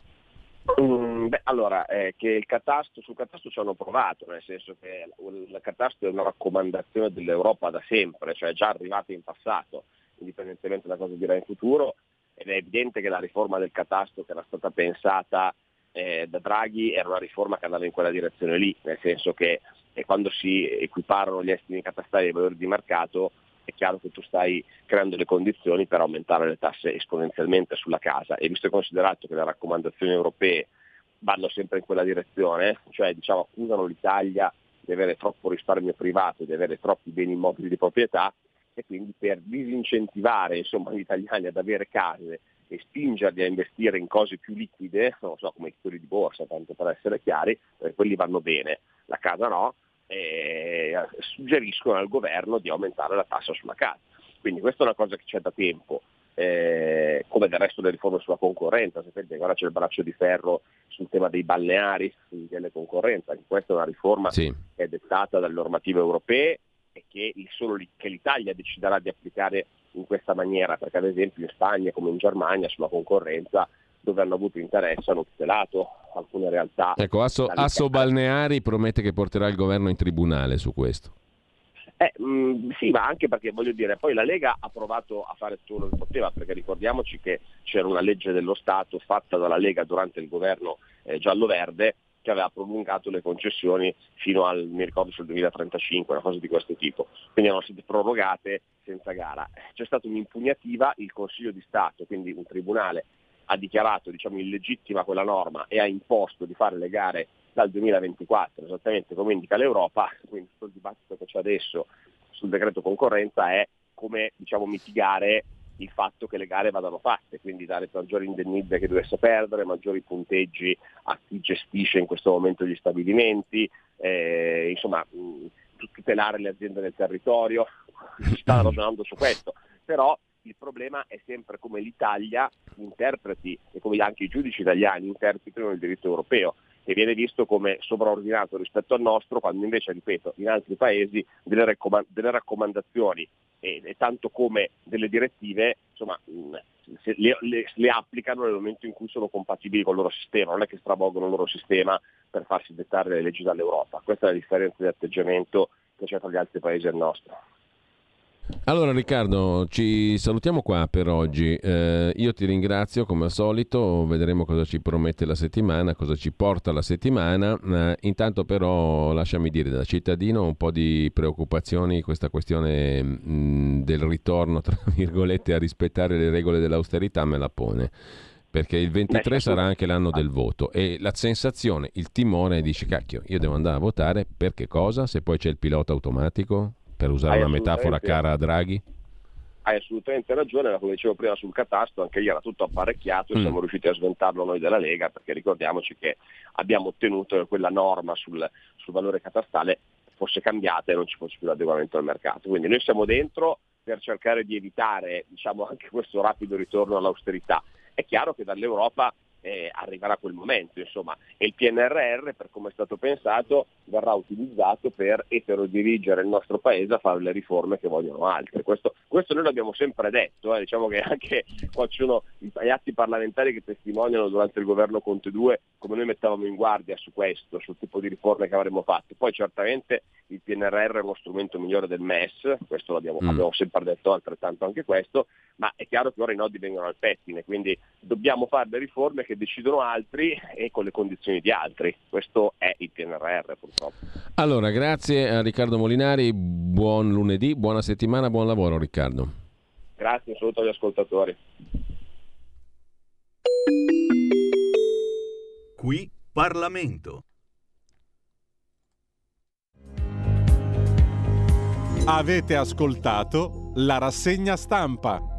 [0.79, 5.07] Mm, beh, allora, eh, che il catasto, sul catasto ci hanno provato, nel senso che
[5.17, 9.85] il catasto è una raccomandazione dell'Europa da sempre, cioè già arrivata in passato
[10.19, 11.95] indipendentemente da cosa dirà in futuro,
[12.33, 15.53] ed è evidente che la riforma del catasto che era stata pensata
[15.91, 19.61] eh, da Draghi era una riforma che andava in quella direzione lì, nel senso che
[19.93, 23.31] eh, quando si equiparano gli estimi catastali ai valori di mercato
[23.69, 28.35] è chiaro che tu stai creando le condizioni per aumentare le tasse esponenzialmente sulla casa.
[28.35, 30.67] E visto e considerato che le raccomandazioni europee
[31.19, 36.53] vanno sempre in quella direzione, cioè diciamo, accusano l'Italia di avere troppo risparmio privato, di
[36.53, 38.33] avere troppi beni immobili di proprietà,
[38.79, 44.07] e quindi per disincentivare insomma, gli italiani ad avere case e spingerli a investire in
[44.07, 47.93] cose più liquide, non so come i titoli di borsa, tanto per essere chiari, eh,
[47.93, 49.73] quelli vanno bene, la casa no,
[50.07, 53.99] e suggeriscono al governo di aumentare la tassa sulla casa.
[54.39, 56.01] Quindi questa è una cosa che c'è da tempo,
[56.35, 60.61] eh, come del resto delle riforme sulla concorrenza, sapete ora c'è il braccio di ferro
[60.87, 64.53] sul tema dei balneari, delle concorrenza, questa è una riforma sì.
[64.75, 66.59] che è dettata dalle normative europee
[66.99, 71.49] e che, solo, che l'Italia deciderà di applicare in questa maniera, perché ad esempio in
[71.49, 73.67] Spagna come in Germania sulla concorrenza
[74.01, 76.93] dove hanno avuto interesse hanno tutelato alcune realtà.
[76.95, 81.13] Ecco, Asso, Asso Balneari promette che porterà il governo in tribunale su questo.
[81.97, 85.35] Eh, mh, mm, sì, ma anche perché voglio dire, poi la Lega ha provato a
[85.37, 89.57] fare tutto quello che poteva, perché ricordiamoci che c'era una legge dello Stato fatta dalla
[89.57, 95.11] Lega durante il governo eh, giallo-verde che aveva prolungato le concessioni fino al, mi ricordo,
[95.11, 97.07] sul 2035, una cosa di questo tipo.
[97.31, 99.47] Quindi erano state prorogate senza gara.
[99.73, 103.05] C'è stata un'impugnativa, il Consiglio di Stato, quindi un tribunale,
[103.45, 108.65] ha dichiarato diciamo, illegittima quella norma e ha imposto di fare le gare dal 2024,
[108.65, 111.87] esattamente come indica l'Europa, quindi tutto il dibattito che c'è adesso
[112.29, 115.43] sul decreto concorrenza è come diciamo, mitigare
[115.79, 120.01] il fatto che le gare vadano fatte, quindi dare maggiori indennizzi che dovesse perdere, maggiori
[120.01, 125.05] punteggi a chi gestisce in questo momento gli stabilimenti, eh, insomma
[125.93, 127.65] tutelare le aziende del territorio,
[128.21, 129.53] si sta ragionando su questo,
[129.83, 135.71] però il problema è sempre come l'Italia interpreti e come anche i giudici italiani interpretano
[135.71, 140.49] il diritto europeo e viene visto come sovraordinato rispetto al nostro, quando invece, ripeto, in
[140.49, 143.27] altri paesi delle, raccomand- delle raccomandazioni
[143.59, 146.55] e, e, tanto come delle direttive, insomma, mh,
[147.03, 150.63] le, le, le, applicano nel momento in cui sono compatibili con il loro sistema, non
[150.63, 151.99] è che stravolgono il loro sistema
[152.29, 154.01] per farsi dettare le leggi dall'Europa.
[154.03, 157.37] Questa è la differenza di atteggiamento che c'è tra gli altri paesi e il nostro.
[158.65, 161.55] Allora Riccardo, ci salutiamo qua per oggi.
[161.55, 166.31] Eh, io ti ringrazio come al solito, vedremo cosa ci promette la settimana, cosa ci
[166.31, 167.59] porta la settimana.
[167.59, 173.81] Eh, intanto però lasciami dire da cittadino un po' di preoccupazioni questa questione mh, mm,
[173.81, 177.89] del ritorno, tra virgolette, a rispettare le regole dell'austerità me la pone.
[178.51, 182.87] Perché il 23 Beh, sarà anche l'anno del voto e la sensazione, il timore dici
[182.87, 185.05] cacchio, io devo andare a votare per che cosa?
[185.05, 186.73] Se poi c'è il pilota automatico?
[186.99, 188.81] Per usare Hai una metafora cara a Draghi?
[189.61, 193.41] Hai assolutamente ragione, come dicevo prima sul catasto, anche lì era tutto apparecchiato e mm.
[193.41, 196.17] siamo riusciti a sventarlo noi della Lega, perché ricordiamoci che
[196.53, 198.45] abbiamo ottenuto che quella norma sul,
[198.75, 199.79] sul valore catastale
[200.17, 202.49] fosse cambiata e non ci fosse più l'adeguamento al mercato.
[202.49, 207.63] Quindi noi siamo dentro per cercare di evitare diciamo, anche questo rapido ritorno all'austerità.
[207.93, 212.71] È chiaro che dall'Europa eh, arriverà quel momento, insomma, e il PNRR, per come è
[212.71, 218.25] stato pensato, verrà utilizzato per eterodirigere il nostro paese a fare le riforme che vogliono
[218.25, 218.63] altri.
[218.63, 220.59] Questo, questo noi l'abbiamo sempre detto, eh.
[220.59, 225.31] diciamo che anche qua ci sono gli atti parlamentari che testimoniano durante il governo Conte
[225.31, 229.15] 2 come noi mettavamo in guardia su questo, sul tipo di riforme che avremmo fatto.
[229.17, 233.29] Poi certamente il PNRR è uno strumento migliore del MES, questo l'abbiamo mm.
[233.29, 236.95] abbiamo sempre detto altrettanto anche questo, ma è chiaro che ora i nodi vengono al
[236.97, 241.95] pettine, quindi dobbiamo fare le riforme che decidono altri e con le condizioni di altri.
[242.09, 243.93] Questo è il PNRR purtroppo.
[244.33, 249.31] Allora, grazie a Riccardo Molinari, buon lunedì, buona settimana, buon lavoro Riccardo.
[249.95, 251.37] Grazie, un saluto agli ascoltatori.
[255.75, 257.23] Qui Parlamento.
[262.05, 265.38] Avete ascoltato la rassegna stampa.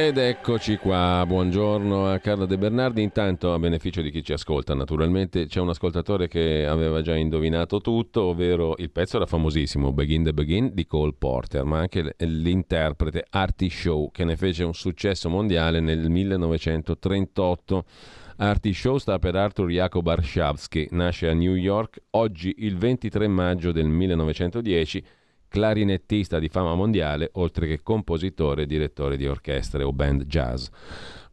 [0.00, 3.02] Ed eccoci qua, buongiorno a Carla De Bernardi.
[3.02, 7.80] Intanto, a beneficio di chi ci ascolta, naturalmente c'è un ascoltatore che aveva già indovinato
[7.80, 13.26] tutto, ovvero il pezzo era famosissimo, Begin the Begin di Cole Porter, ma anche l'interprete
[13.28, 17.84] Artie Shaw che ne fece un successo mondiale nel 1938.
[18.36, 23.72] Artie Shaw sta per Arthur Jacob Arshavsky, nasce a New York oggi il 23 maggio
[23.72, 25.04] del 1910
[25.48, 30.66] clarinettista di fama mondiale, oltre che compositore e direttore di orchestre o band jazz.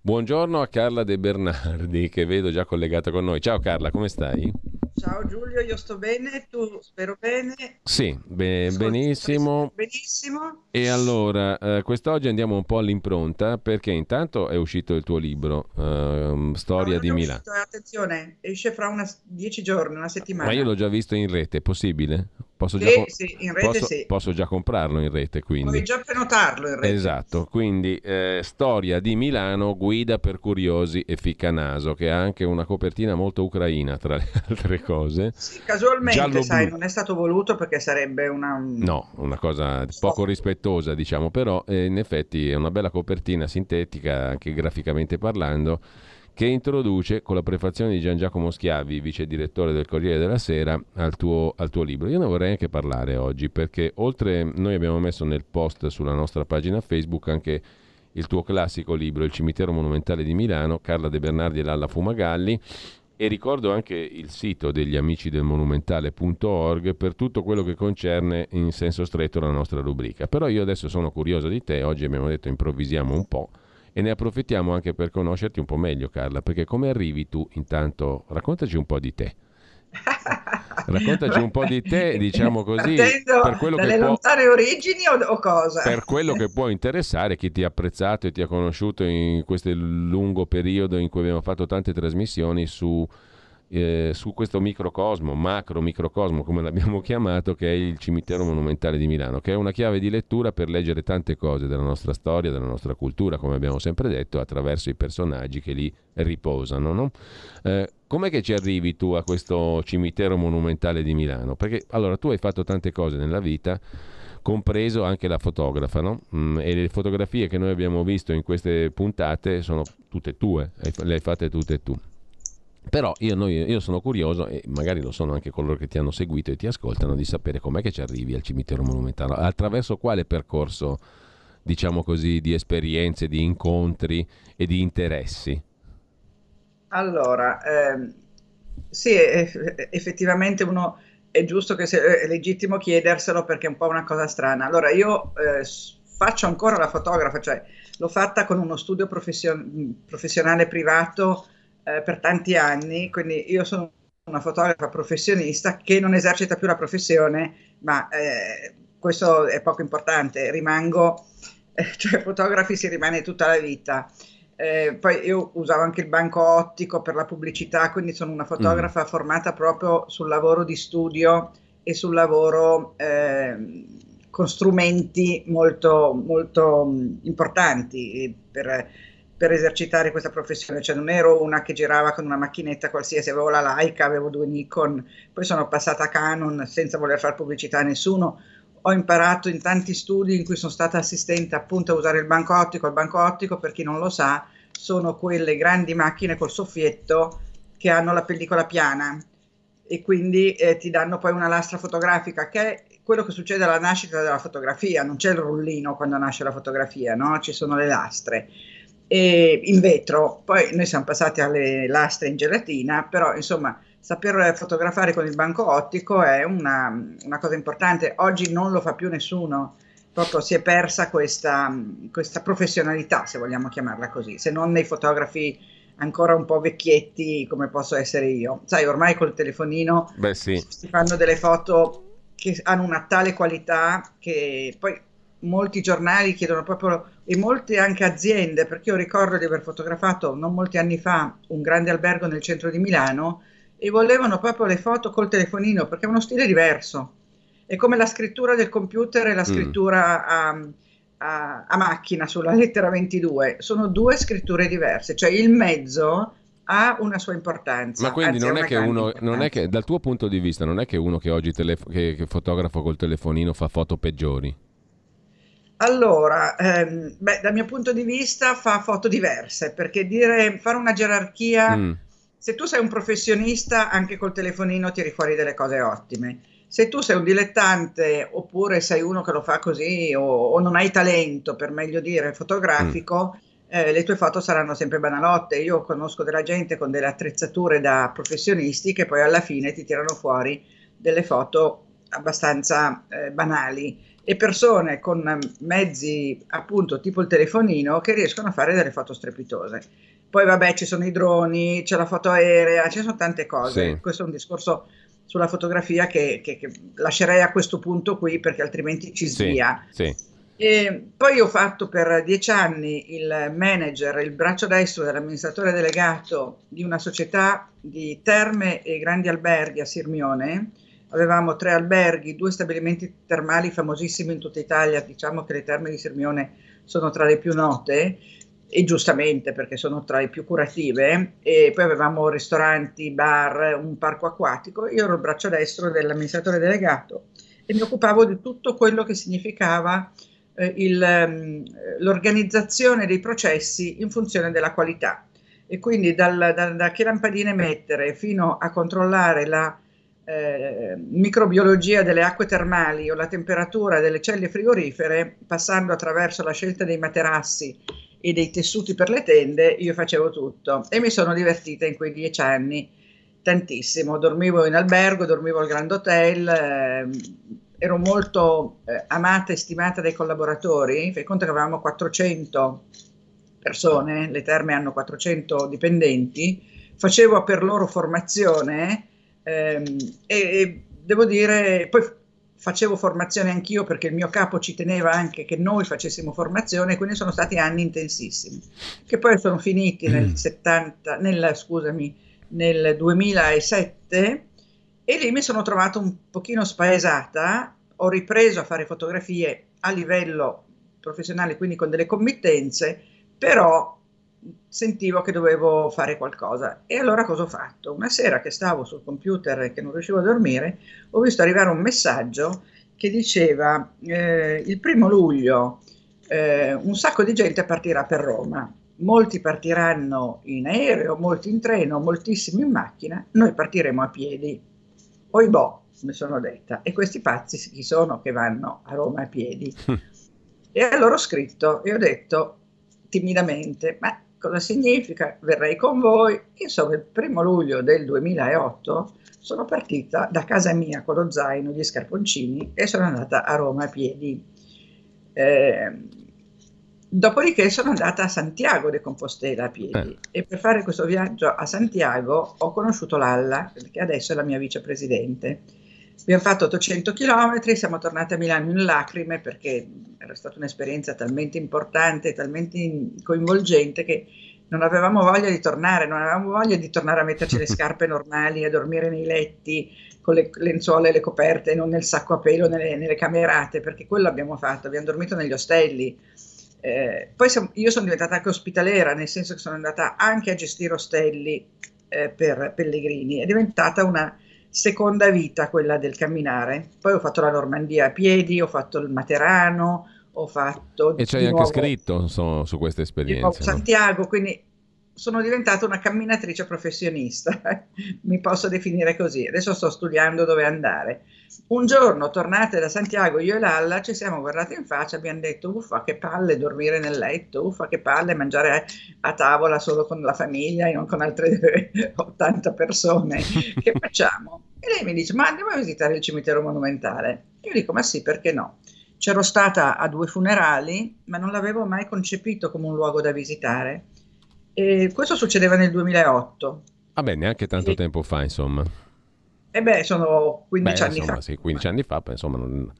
[0.01, 3.41] Buongiorno a Carla De Bernardi, che vedo già collegata con noi.
[3.41, 4.51] Ciao Carla, come stai?
[4.97, 7.55] Ciao Giulio, io sto bene, tu spero bene.
[7.83, 9.71] Sì, be- benissimo.
[9.73, 10.65] Benissimo.
[10.71, 15.69] E allora, eh, quest'oggi andiamo un po' all'impronta perché intanto è uscito il tuo libro,
[15.75, 17.39] eh, Storia No, di Milano.
[17.39, 20.49] uscito, eh, attenzione, esce fra una, dieci giorni, una settimana.
[20.49, 22.27] Ma io l'ho già visto in rete, è possibile?
[22.57, 24.06] Posso, Sì, già, sì, rete posso, sì.
[24.07, 25.72] posso già comprarlo in rete, quindi.
[25.72, 26.94] Puoi già prenotarlo in rete.
[26.94, 32.64] Esatto, quindi eh, Storia di Milano, guida per curiosi e ficcanaso, che ha anche una
[32.64, 35.34] copertina molto ucraina tra le altre cose.
[35.65, 36.44] Casualmente, Giallo-blu.
[36.44, 38.57] sai, non è stato voluto perché sarebbe una...
[38.57, 44.30] No, una cosa poco rispettosa, diciamo, però eh, in effetti è una bella copertina sintetica,
[44.30, 45.82] anche graficamente parlando,
[46.36, 50.78] che introduce con la prefazione di Gian Giacomo Schiavi, vice direttore del Corriere della Sera,
[50.95, 52.10] al tuo, al tuo libro.
[52.10, 56.44] Io ne vorrei anche parlare oggi, perché oltre noi abbiamo messo nel post sulla nostra
[56.44, 57.62] pagina Facebook anche
[58.12, 62.60] il tuo classico libro, Il cimitero monumentale di Milano, Carla De Bernardi e Lalla Fumagalli.
[63.16, 68.74] E ricordo anche il sito degli amici del monumentale.org per tutto quello che concerne in
[68.74, 70.28] senso stretto la nostra rubrica.
[70.28, 73.49] Però io adesso sono curioso di te, oggi abbiamo detto improvvisiamo un po'
[73.97, 78.26] e ne approfittiamo anche per conoscerti un po' meglio Carla, perché come arrivi tu intanto,
[78.27, 79.35] raccontaci un po' di te.
[80.88, 85.07] Raccontaci un po' di te, diciamo così, Partendo per quello, dalle che può, lontane origini
[85.07, 85.81] o, o cosa?
[85.81, 89.72] per quello che può interessare chi ti ha apprezzato e ti ha conosciuto in questo
[89.73, 93.07] lungo periodo in cui abbiamo fatto tante trasmissioni su,
[93.69, 99.07] eh, su questo microcosmo, macro microcosmo come l'abbiamo chiamato, che è il cimitero monumentale di
[99.07, 102.65] Milano, che è una chiave di lettura per leggere tante cose della nostra storia, della
[102.65, 106.93] nostra cultura, come abbiamo sempre detto, attraverso i personaggi che lì riposano.
[106.93, 107.11] No?
[107.63, 111.55] Eh, com'è che ci arrivi tu a questo cimitero monumentale di Milano?
[111.55, 113.79] Perché allora tu hai fatto tante cose nella vita,
[114.41, 116.21] compreso anche la fotografa, no?
[116.35, 120.71] Mm, e le fotografie che noi abbiamo visto in queste puntate sono tutte tue,
[121.03, 121.97] le hai fatte tutte tu.
[122.90, 126.12] Però io, noi- io sono curioso, e magari lo sono anche coloro che ti hanno
[126.12, 130.26] seguito e ti ascoltano, di sapere com'è che ci arrivi al cimitero monumentale, attraverso quale
[130.26, 130.98] percorso,
[131.62, 134.26] diciamo così, di esperienze, di incontri
[134.56, 135.62] e di interessi.
[136.90, 138.14] Allora, ehm,
[138.90, 140.99] sì, eff- effettivamente uno
[141.32, 144.66] è giusto che se, è legittimo chiederselo perché è un po' una cosa strana.
[144.66, 145.66] Allora, io eh,
[146.18, 147.62] faccio ancora la fotografa, cioè
[147.98, 151.48] l'ho fatta con uno studio profession- professionale privato
[151.86, 153.91] eh, per tanti anni, quindi io sono
[154.26, 160.49] una fotografa professionista che non esercita più la professione, ma eh, questo è poco importante,
[160.49, 161.26] rimango,
[161.74, 164.12] eh, cioè fotografi si rimane tutta la vita.
[164.57, 169.06] Eh, poi io usavo anche il banco ottico per la pubblicità, quindi sono una fotografa
[169.06, 171.52] formata proprio sul lavoro di studio
[171.84, 173.99] e sul lavoro ehm,
[174.32, 176.91] con strumenti molto, molto
[177.24, 178.90] importanti eh, per,
[179.38, 180.82] per esercitare questa professione.
[180.82, 184.45] Cioè non ero una che girava con una macchinetta qualsiasi, avevo la Leica, avevo due
[184.45, 188.41] Nikon, poi sono passata a Canon senza voler fare pubblicità a nessuno.
[188.82, 192.56] Ho imparato in tanti studi in cui sono stata assistente appunto a usare il banco
[192.56, 192.88] ottico.
[192.88, 197.41] Il banco ottico, per chi non lo sa, sono quelle grandi macchine col soffietto
[197.78, 199.20] che hanno la pellicola piana
[199.88, 203.80] e quindi eh, ti danno poi una lastra fotografica che è quello che succede alla
[203.80, 207.40] nascita della fotografia, non c'è il rullino quando nasce la fotografia, no?
[207.40, 208.49] ci sono le lastre
[209.07, 215.14] e in vetro, poi noi siamo passati alle lastre in gelatina, però insomma saper fotografare
[215.14, 216.90] con il banco ottico è una,
[217.23, 219.76] una cosa importante, oggi non lo fa più nessuno,
[220.14, 221.76] proprio si è persa questa,
[222.11, 225.60] questa professionalità, se vogliamo chiamarla così, se non nei fotografi
[225.98, 228.61] ancora un po' vecchietti come posso essere io.
[228.65, 232.02] Sai, ormai col telefonino Beh sì, si fanno delle foto
[232.36, 234.99] che hanno una tale qualità che poi
[235.45, 240.53] molti giornali chiedono proprio e molte anche aziende, perché io ricordo di aver fotografato non
[240.53, 243.41] molti anni fa un grande albergo nel centro di Milano
[243.77, 247.13] e volevano proprio le foto col telefonino perché è uno stile diverso.
[247.65, 249.45] È come la scrittura del computer e la Mm.
[249.45, 250.67] scrittura a,
[251.17, 256.34] a- a macchina sulla lettera 22, sono due scritture diverse, cioè il mezzo
[256.65, 258.03] ha una sua importanza.
[258.07, 260.80] ma quindi non è che uno, non è che dal tuo punto di vista, non
[260.80, 264.55] è che uno che oggi telefo- che, che fotografa col telefonino fa foto peggiori.
[265.77, 270.93] Allora, ehm, beh, dal mio punto di vista fa foto diverse, perché dire, fare una
[270.93, 271.91] gerarchia, Mm.
[272.38, 276.41] se tu sei un professionista, anche col telefonino tiri fuori delle cose ottime.
[276.68, 280.76] Se tu sei un dilettante oppure sei uno che lo fa così o, o non
[280.76, 285.57] hai talento, per meglio dire, fotografico, eh, le tue foto saranno sempre banalotte.
[285.57, 290.14] Io conosco della gente con delle attrezzature da professionisti che poi alla fine ti tirano
[290.15, 290.64] fuori
[290.95, 298.47] delle foto abbastanza eh, banali e persone con mezzi appunto tipo il telefonino che riescono
[298.47, 299.81] a fare delle foto strepitose.
[300.30, 303.93] Poi vabbè ci sono i droni, c'è la foto aerea, ci sono tante cose.
[303.93, 303.99] Sì.
[304.02, 304.88] Questo è un discorso
[305.26, 309.85] sulla fotografia che, che- che lascerei a questo punto qui perché altrimenti ci Sì, svia.
[309.91, 310.14] sì.
[310.57, 316.81] E poi ho fatto per dieci anni il manager, il braccio destro dell'amministratore delegato di
[316.84, 320.72] una società di terme e grandi alberghi a Sirmione.
[321.15, 324.99] Avevamo tre alberghi, due stabilimenti termali famosissimi in tutta Italia.
[324.99, 326.51] Diciamo che le terme di Sirmione
[326.83, 328.17] sono tra le più note
[328.67, 331.35] e giustamente perché sono tra le più curative.
[331.41, 334.89] E poi avevamo ristoranti, bar, un parco acquatico.
[334.89, 337.27] Io ero il braccio destro dell'amministratore delegato
[337.65, 340.11] e mi occupavo di tutto quello che significava
[340.53, 341.63] eh, il, ehm,
[341.99, 345.25] l'organizzazione dei processi in funzione della qualità
[345.65, 349.79] e quindi dal- dal- da che lampadine mettere fino a controllare la
[350.26, 356.84] eh, microbiologia delle acque termali o la temperatura delle celle frigorifere, passando attraverso la scelta
[356.84, 357.77] dei materassi
[358.19, 362.11] e dei tessuti per le tende, io facevo tutto e mi sono divertita in quei
[362.11, 362.89] dieci anni
[363.43, 364.18] tantissimo.
[364.18, 367.11] Dormivo in albergo, dormivo al Grand Hotel, ehm,
[367.77, 371.14] ero molto eh, amata e stimata dai collaboratori.
[371.14, 372.84] Fai conto che avevamo 400
[373.60, 376.64] persone, le terme hanno 400 dipendenti,
[376.95, 379.10] facevo per loro formazione
[379.45, 382.01] e, e devo dire, poi
[382.57, 387.15] facevo formazione anch'io perché il mio capo ci teneva anche che noi facessimo formazione, quindi
[387.15, 388.59] sono stati anni intensissimi,
[389.05, 392.15] che poi sono finiti nel 70, nel, scusami,
[392.49, 394.45] nel 2007
[395.03, 400.63] e lì mi sono trovato un pochino spaesata, ho ripreso a fare fotografie a livello
[400.99, 402.99] professionale, quindi con delle committenze,
[403.38, 403.95] però
[404.67, 406.84] sentivo che dovevo fare qualcosa.
[406.85, 407.93] E allora cosa ho fatto?
[407.93, 410.80] Una sera che stavo sul computer e che non riuscivo a dormire,
[411.11, 412.63] ho visto arrivare un messaggio
[412.95, 415.80] che diceva eh, il primo luglio
[416.27, 418.72] eh, un sacco di gente partirà per Roma.
[418.97, 424.61] Molti partiranno in aereo, molti in treno, moltissimi in macchina, noi partiremo a piedi.
[425.30, 429.27] Poi boh, mi sono detta, e questi pazzi chi sono che vanno a Roma a
[429.27, 429.73] piedi?
[430.77, 432.57] E allora ho scritto e ho detto
[433.07, 435.38] timidamente, ma cosa significa?
[435.41, 436.39] Verrei con voi.
[436.55, 441.84] Insomma, il primo luglio del 2008 sono partita da casa mia con lo zaino, gli
[441.84, 444.43] scarponcini e sono andata a Roma a piedi.
[445.34, 445.97] Eh,
[447.09, 451.65] dopodiché sono andata a Santiago de Compostela a piedi e per fare questo viaggio a
[451.65, 455.61] Santiago ho conosciuto Lalla, che adesso è la mia vicepresidente.
[456.21, 459.87] Abbiamo fatto 800 km, siamo tornati a Milano in lacrime perché
[460.17, 464.25] era stata un'esperienza talmente importante, talmente in- coinvolgente che
[464.69, 468.65] non avevamo voglia di tornare, non avevamo voglia di tornare a metterci le scarpe normali,
[468.65, 472.67] a dormire nei letti con le lenzuola e le coperte, non nel sacco a pelo,
[472.67, 476.17] nelle, nelle camerate, perché quello abbiamo fatto, abbiamo dormito negli ostelli.
[476.79, 480.55] Eh, poi siamo- io sono diventata anche ospitalera, nel senso che sono andata anche a
[480.55, 481.67] gestire ostelli
[482.07, 484.35] eh, per pellegrini, è diventata una
[484.76, 486.89] seconda vita quella del camminare.
[486.99, 491.38] Poi ho fatto la Normandia a piedi, ho fatto il Materano, ho fatto E ci
[491.38, 493.43] di hai anche scritto so, su di nuovo esperienze.
[493.43, 493.52] no?
[493.52, 494.61] Santiago, quindi
[495.15, 497.57] sono diventata una camminatrice professionista,
[498.23, 499.47] mi posso definire così.
[499.47, 501.23] Adesso sto studiando dove andare.
[501.67, 505.73] Un giorno, tornate da Santiago, io e Lalla ci siamo guardati in faccia abbiamo detto:
[505.73, 508.85] Uffa, che palle dormire nel letto, uffa, che palle mangiare
[509.21, 513.41] a tavola solo con la famiglia e non con altre 80 persone.
[513.81, 514.63] Che facciamo?
[514.79, 517.43] E lei mi dice: Ma andiamo a visitare il cimitero monumentale.
[517.61, 518.79] Io dico: Ma sì, perché no?
[519.17, 524.07] C'ero stata a due funerali, ma non l'avevo mai concepito come un luogo da visitare.
[524.77, 526.81] E questo succedeva nel 2008.
[527.14, 528.84] Vabbè, neanche tanto tempo fa, insomma.
[529.72, 531.41] E beh, sono 15 Beh, anni insomma, fa.
[531.41, 532.91] sì, 15 anni fa, insomma, non...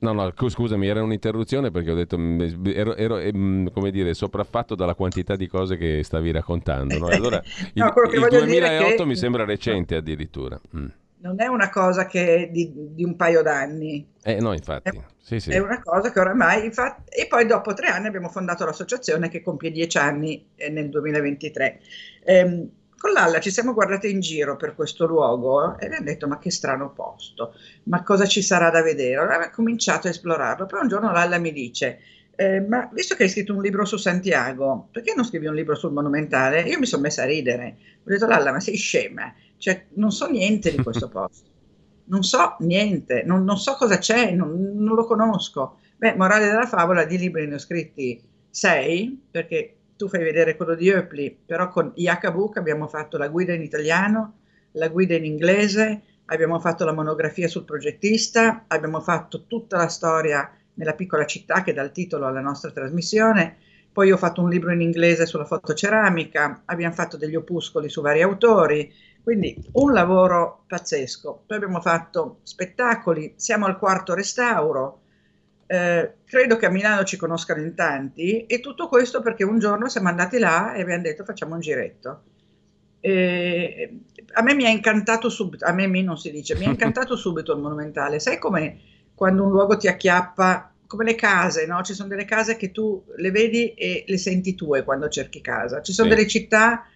[0.00, 4.14] No, no, cu- scusami, era un'interruzione perché ho detto, mh, ero, ero, ehm, come dire,
[4.14, 6.98] sopraffatto dalla quantità di cose che stavi raccontando.
[6.98, 7.06] no?
[7.08, 10.60] Allora, il, No, il è 2008 che- mi sembra recente addirittura.
[10.76, 10.86] Mm.
[11.20, 15.40] Non è una cosa che è di, di un paio d'anni, Eh, no, infatti, sì,
[15.40, 15.50] sì.
[15.50, 19.42] è una cosa che oramai, infatti, e poi dopo tre anni abbiamo fondato l'associazione che
[19.42, 21.80] compie dieci anni eh, nel 2023.
[22.24, 26.38] Ehm, con Lalla ci siamo guardati in giro per questo luogo e abbiamo detto ma
[26.38, 27.54] che strano posto,
[27.84, 29.16] ma cosa ci sarà da vedere?
[29.16, 31.98] Allora abbiamo cominciato a esplorarlo, poi un giorno Lalla mi dice
[32.40, 35.74] eh, ma visto che hai scritto un libro su Santiago, perché non scrivi un libro
[35.74, 36.60] sul monumentale?
[36.62, 40.28] Io mi sono messa a ridere, ho detto Lalla ma sei scema, cioè non so
[40.28, 41.48] niente di questo posto,
[42.04, 45.78] non so niente, non, non so cosa c'è, non, non lo conosco.
[45.96, 50.74] Beh, morale della favola, di libri ne ho scritti sei, perché tu fai vedere quello
[50.74, 54.38] di Eupli, però con Iacabuc abbiamo fatto la guida in italiano,
[54.72, 60.50] la guida in inglese, abbiamo fatto la monografia sul progettista, abbiamo fatto tutta la storia
[60.74, 63.56] nella piccola città che dà il titolo alla nostra trasmissione,
[63.92, 68.22] poi ho fatto un libro in inglese sulla fotoceramica, abbiamo fatto degli opuscoli su vari
[68.22, 68.92] autori,
[69.28, 71.42] quindi un lavoro pazzesco.
[71.46, 75.02] Poi abbiamo fatto spettacoli, siamo al quarto restauro,
[75.66, 79.90] eh, credo che a Milano ci conoscano in tanti e tutto questo perché un giorno
[79.90, 82.22] siamo andati là e abbiamo detto facciamo un giretto.
[83.00, 83.98] E
[84.32, 87.14] a me mi ha incantato subito, a me mi non si dice, mi ha incantato
[87.14, 88.20] subito il monumentale.
[88.20, 88.80] Sai come
[89.14, 91.82] quando un luogo ti acchiappa, come le case, no?
[91.82, 95.82] Ci sono delle case che tu le vedi e le senti tue quando cerchi casa.
[95.82, 96.14] Ci sono sì.
[96.14, 96.86] delle città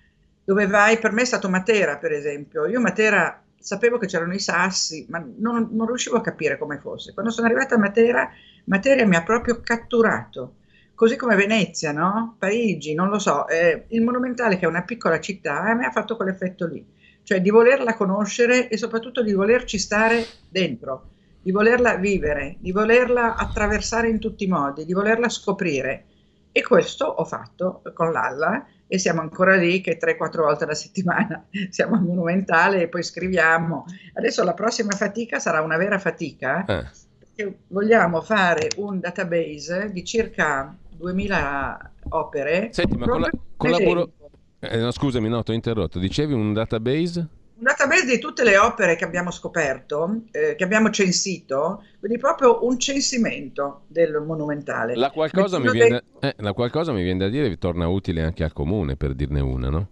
[0.44, 2.66] dove vai, per me è stato Matera per esempio.
[2.66, 7.12] Io Matera sapevo che c'erano i sassi, ma non, non riuscivo a capire come fosse.
[7.12, 8.30] Quando sono arrivata a Matera
[8.64, 10.56] Materia mi ha proprio catturato,
[10.94, 12.36] così come Venezia, no?
[12.38, 15.90] Parigi, non lo so, eh, il Monumentale che è una piccola città, a me ha
[15.90, 16.84] fatto quell'effetto lì,
[17.24, 21.08] cioè di volerla conoscere e soprattutto di volerci stare dentro,
[21.42, 26.06] di volerla vivere, di volerla attraversare in tutti i modi, di volerla scoprire.
[26.52, 31.46] E questo ho fatto con l'Alla e siamo ancora lì che 3-4 volte alla settimana
[31.70, 33.86] siamo al Monumentale e poi scriviamo.
[34.12, 36.62] Adesso la prossima fatica sarà una vera fatica.
[36.66, 37.00] Eh
[37.34, 42.68] che vogliamo fare un database di circa 2000 opere.
[42.72, 44.10] Senti, ma colla- collaboro...
[44.58, 45.98] Eh, no, scusami, no, ti ho interrotto.
[45.98, 47.26] Dicevi un database?
[47.62, 52.66] Un database di tutte le opere che abbiamo scoperto, eh, che abbiamo censito, quindi proprio
[52.66, 54.96] un censimento del monumentale.
[54.96, 58.52] La qualcosa, mi viene, eh, la qualcosa mi viene da dire torna utile anche al
[58.52, 59.88] comune, per dirne una, no?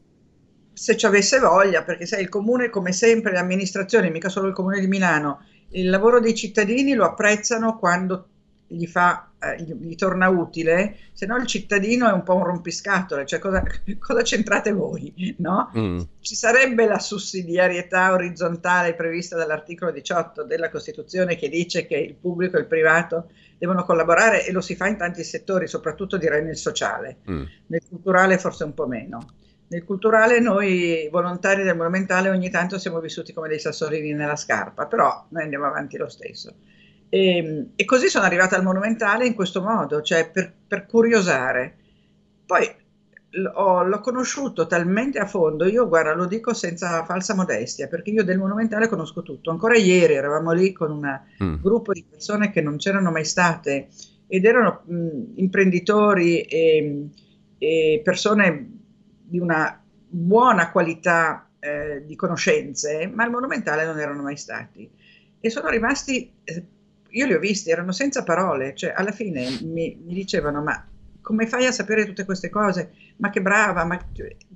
[0.72, 4.52] Se ci avesse voglia, perché sai, il comune, come sempre, le amministrazioni, mica solo il
[4.52, 8.30] comune di Milano, il lavoro dei cittadini lo apprezzano quando
[8.72, 13.26] gli, fa, eh, gli, torna utile, se no il cittadino è un po' un rompiscatole,
[13.26, 13.62] cioè cosa,
[13.98, 15.34] cosa c'entrate voi?
[15.38, 15.70] No?
[15.76, 16.00] Mm.
[16.20, 22.56] Ci sarebbe la sussidiarietà orizzontale prevista dall'articolo 18 della Costituzione che dice che il pubblico
[22.56, 26.56] e il privato devono collaborare e lo si fa in tanti settori, soprattutto direi nel
[26.56, 27.42] sociale, mm.
[27.66, 29.26] nel culturale forse un po' meno.
[29.66, 34.86] Nel culturale noi volontari del monumentale ogni tanto siamo vissuti come dei sassolini nella scarpa,
[34.86, 36.54] però noi andiamo avanti lo stesso.
[37.10, 41.76] E, e così sono arrivata al monumentale in questo modo, cioè per, per curiosare.
[42.46, 42.66] Poi
[43.30, 48.24] l'ho, l'ho, conosciuto talmente a fondo, io guarda, lo dico senza falsa modestia, perché io
[48.24, 49.50] del monumentale conosco tutto.
[49.50, 51.56] Ancora ieri eravamo lì con un mm.
[51.60, 53.88] gruppo di persone che non c'erano mai state
[54.26, 57.08] ed erano mh, imprenditori e,
[57.58, 58.70] e persone
[59.22, 64.90] di una buona qualità eh, di conoscenze, ma al Monumentale non erano mai stati.
[65.40, 66.64] E sono rimasti, eh,
[67.10, 70.86] io li ho visti, erano senza parole, cioè alla fine mi, mi, dicevano ma
[71.20, 72.92] come fai a sapere tutte queste cose?
[73.16, 73.98] Ma che brava, ma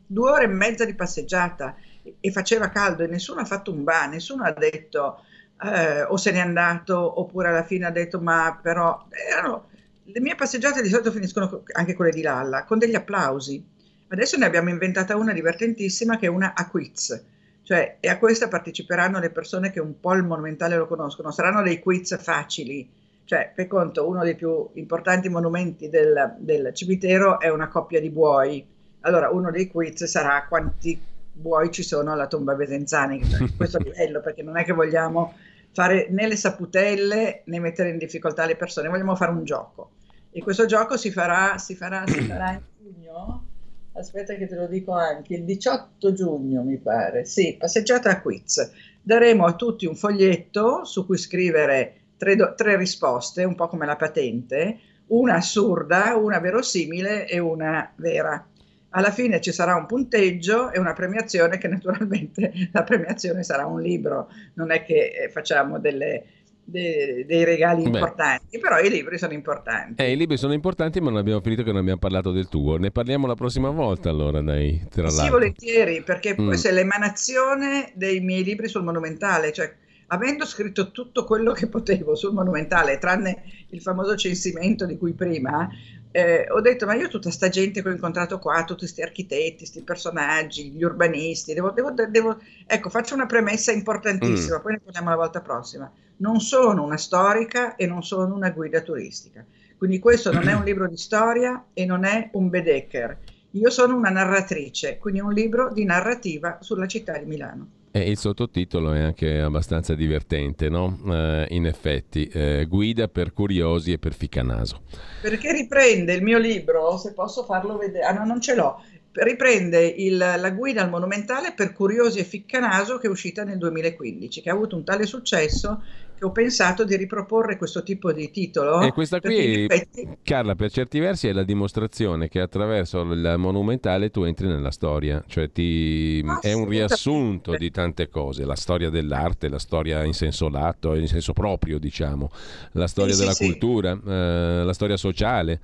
[0.07, 1.77] due ore e mezza di passeggiata
[2.21, 5.25] e faceva caldo e nessuno ha fatto un ba, nessuno ha detto
[5.63, 9.69] eh, o se n'è andato oppure alla fine ha detto ma però erano,
[10.05, 13.73] le mie passeggiate di solito finiscono anche quelle di Lalla con degli applausi
[14.15, 17.21] Adesso ne abbiamo inventata una divertentissima che è una a quiz,
[17.65, 21.63] cioè e a questa parteciperanno le persone che un po' il monumentale lo conoscono, saranno
[21.63, 22.89] dei quiz facili,
[23.25, 28.11] cioè per conto uno dei più importanti monumenti del, del cimitero è una coppia di
[28.11, 28.65] buoi,
[29.01, 31.01] allora uno dei quiz sarà quanti
[31.33, 35.33] buoi ci sono alla tomba Besenzani, cioè, questo livello, perché non è che vogliamo
[35.73, 39.93] fare né le saputelle né mettere in difficoltà le persone, vogliamo fare un gioco.
[40.31, 43.53] E questo gioco si farà, si farà, si farà in giugno
[43.95, 48.71] aspetta che te lo dico anche, il 18 giugno mi pare, sì, passeggiata a quiz.
[49.03, 53.87] Daremo a tutti un foglietto su cui scrivere tre, do, tre risposte, un po' come
[53.87, 58.47] la patente, una assurda, una verosimile e una vera.
[58.91, 63.81] Alla fine ci sarà un punteggio e una premiazione che naturalmente la premiazione sarà un
[63.81, 66.25] libro, non è che eh, facciamo delle
[66.65, 67.89] de, dei regali Beh.
[67.89, 70.03] importanti, però i libri sono importanti.
[70.03, 72.77] Eh, i libri sono importanti, ma non abbiamo finito che non abbiamo parlato del tuo.
[72.77, 76.47] Ne parliamo la prossima volta allora, dai, tra Sì, volentieri, perché mm.
[76.47, 79.73] questa è l'emanazione dei miei libri sul monumentale, cioè
[80.09, 85.69] avendo scritto tutto quello che potevo sul monumentale, tranne il famoso censimento di cui prima,
[86.17, 89.57] eh, ho detto, ma io tutta sta gente che ho incontrato qua, tutti questi architetti,
[89.57, 92.39] questi personaggi, gli urbanisti, devo, devo, devo...
[92.67, 94.61] ecco, faccio una premessa importantissima, mm.
[94.61, 95.91] poi ne parliamo la volta prossima.
[96.19, 99.45] Non sono una storica e non sono una guida turistica.
[99.77, 103.19] Quindi questo non è un libro di storia e non è un Bedecker.
[103.51, 107.69] Io sono una narratrice, quindi un libro di narrativa sulla città di Milano.
[107.97, 110.99] E il sottotitolo è anche abbastanza divertente, no?
[111.07, 114.81] Eh, in effetti, eh, guida per curiosi e per ficcanaso.
[115.23, 119.87] Perché riprende il mio libro, se posso farlo vedere, ah no, non ce l'ho, riprende
[119.87, 124.51] il, la guida al monumentale per curiosi e ficcanaso che è uscita nel 2015, che
[124.51, 125.81] ha avuto un tale successo
[126.17, 128.81] che ho pensato di riproporre questo tipo di titolo.
[128.83, 130.09] E questa qui, effetti...
[130.23, 135.23] Carla, per certi versi è la dimostrazione che attraverso il monumentale tu entri nella storia,
[135.27, 136.25] cioè ti...
[136.41, 141.09] è un riassunto di tante cose, la storia dell'arte, la storia in senso lato, in
[141.09, 142.31] senso proprio, diciamo,
[142.73, 144.11] la storia sì, della sì, cultura, sì.
[144.11, 145.61] Eh, la storia sociale.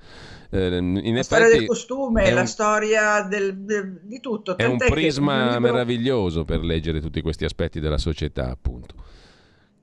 [0.49, 2.33] Eh, in la storia del costume, un...
[2.33, 4.57] la storia del, del, di tutto.
[4.57, 8.95] È un prisma meraviglioso per leggere tutti questi aspetti della società, appunto.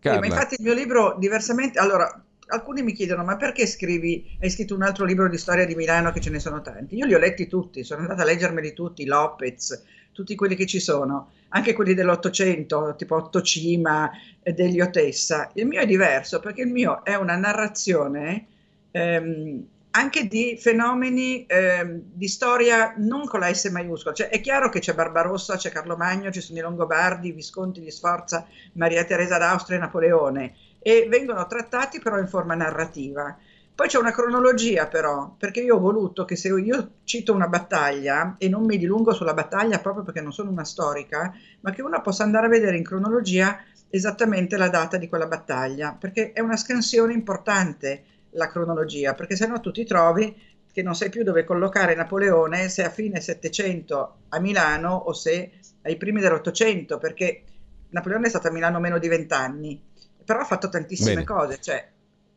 [0.00, 4.50] Sì, ma infatti il mio libro, diversamente, allora, alcuni mi chiedono, ma perché scrivi, hai
[4.50, 6.96] scritto un altro libro di storia di Milano che ce ne sono tanti?
[6.96, 10.80] Io li ho letti tutti, sono andata a leggermeli tutti, Lopez, tutti quelli che ci
[10.80, 14.10] sono, anche quelli dell'Ottocento, tipo Otto Cima,
[14.42, 15.50] e degli Otessa.
[15.54, 18.46] Il mio è diverso perché il mio è una narrazione
[18.90, 19.66] ehm,
[19.98, 24.78] anche di fenomeni eh, di storia non con la S maiuscola, cioè è chiaro che
[24.78, 29.38] c'è Barbarossa, c'è Carlo Magno, ci sono i Longobardi, i Visconti di Sforza, Maria Teresa
[29.38, 33.36] d'Austria e Napoleone e vengono trattati però in forma narrativa.
[33.74, 38.36] Poi c'è una cronologia però, perché io ho voluto che se io cito una battaglia
[38.38, 42.00] e non mi dilungo sulla battaglia proprio perché non sono una storica, ma che uno
[42.00, 43.58] possa andare a vedere in cronologia
[43.90, 49.46] esattamente la data di quella battaglia, perché è una scansione importante la cronologia, perché se
[49.46, 50.34] no tu ti trovi
[50.72, 55.52] che non sai più dove collocare Napoleone se a fine 700 a Milano o se
[55.82, 57.42] ai primi dell'Ottocento, perché
[57.90, 59.82] Napoleone è stato a Milano meno di vent'anni,
[60.24, 61.24] però ha fatto tantissime Bene.
[61.24, 61.88] cose, cioè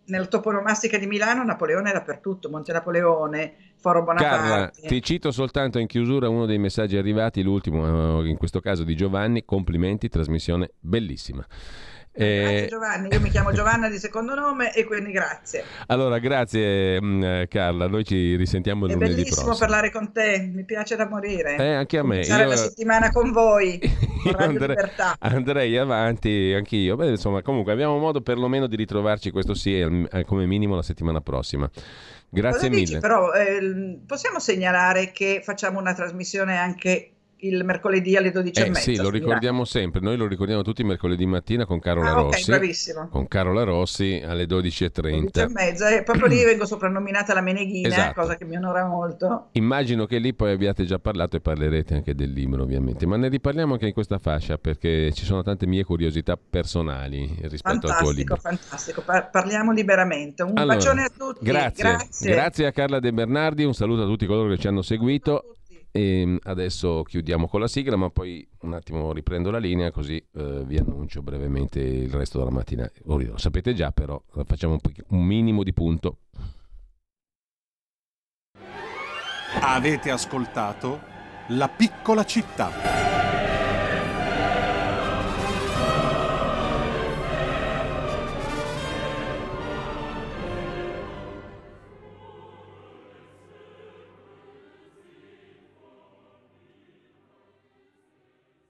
[0.03, 4.37] nella toponomastica di Milano Napoleone era per tutto, Monte Napoleone, Foro Bonaparte.
[4.37, 8.95] Carla, ti cito soltanto in chiusura uno dei messaggi arrivati, l'ultimo, in questo caso di
[8.95, 11.45] Giovanni, complimenti, trasmissione bellissima.
[12.13, 15.63] Grazie eh, Giovanni, io mi chiamo Giovanna di secondo nome e quindi grazie.
[15.87, 19.29] Allora, grazie mh, mm, Carla, noi ci risentiamo È lunedì prossimo.
[19.29, 21.55] È bellissimo parlare con te, mi piace da morire.
[21.55, 22.17] Eh, anche a me.
[22.17, 22.49] Passare io...
[22.49, 23.79] la settimana con voi,
[24.29, 24.75] con andrei,
[25.19, 26.97] andrei, avanti anch'io.
[26.97, 31.21] Beh, insomma, comunque abbiamo modo perlomeno di ritrovarci, questo sì, eh, come minimo la settimana
[31.21, 31.69] prossima.
[32.27, 32.85] Grazie Cosa mille.
[32.85, 37.11] Dici, però eh, possiamo segnalare che facciamo una trasmissione anche
[37.41, 38.69] il mercoledì alle 12.30.
[38.69, 42.51] Eh, sì, lo ricordiamo sempre, noi lo ricordiamo tutti mercoledì mattina con Carola ah, Rossi.
[42.51, 43.07] Bravissimo.
[43.09, 45.29] Con Carola Rossi alle 12.30.
[45.33, 48.21] 12.30 e proprio lì vengo soprannominata la Meneghina, esatto.
[48.21, 49.49] cosa che mi onora molto.
[49.53, 53.27] Immagino che lì poi abbiate già parlato e parlerete anche del libro ovviamente, ma ne
[53.29, 57.99] riparliamo anche in questa fascia perché ci sono tante mie curiosità personali rispetto fantastico, al
[57.99, 58.35] tuo libro.
[58.35, 60.43] Fantastico, Par- parliamo liberamente.
[60.43, 61.43] Un allora, bacione a tutti.
[61.43, 61.83] Grazie.
[61.83, 62.31] grazie.
[62.31, 65.55] Grazie a Carla De Bernardi, un saluto a tutti coloro che ci hanno seguito.
[65.91, 70.15] E ehm, adesso chiudiamo con la sigla, ma poi un attimo riprendo la linea così
[70.33, 72.89] eh, vi annuncio brevemente il resto della mattina.
[73.03, 76.19] Lo sapete già, però facciamo un, un minimo di punto.
[79.59, 81.01] Avete ascoltato
[81.49, 83.60] La piccola città.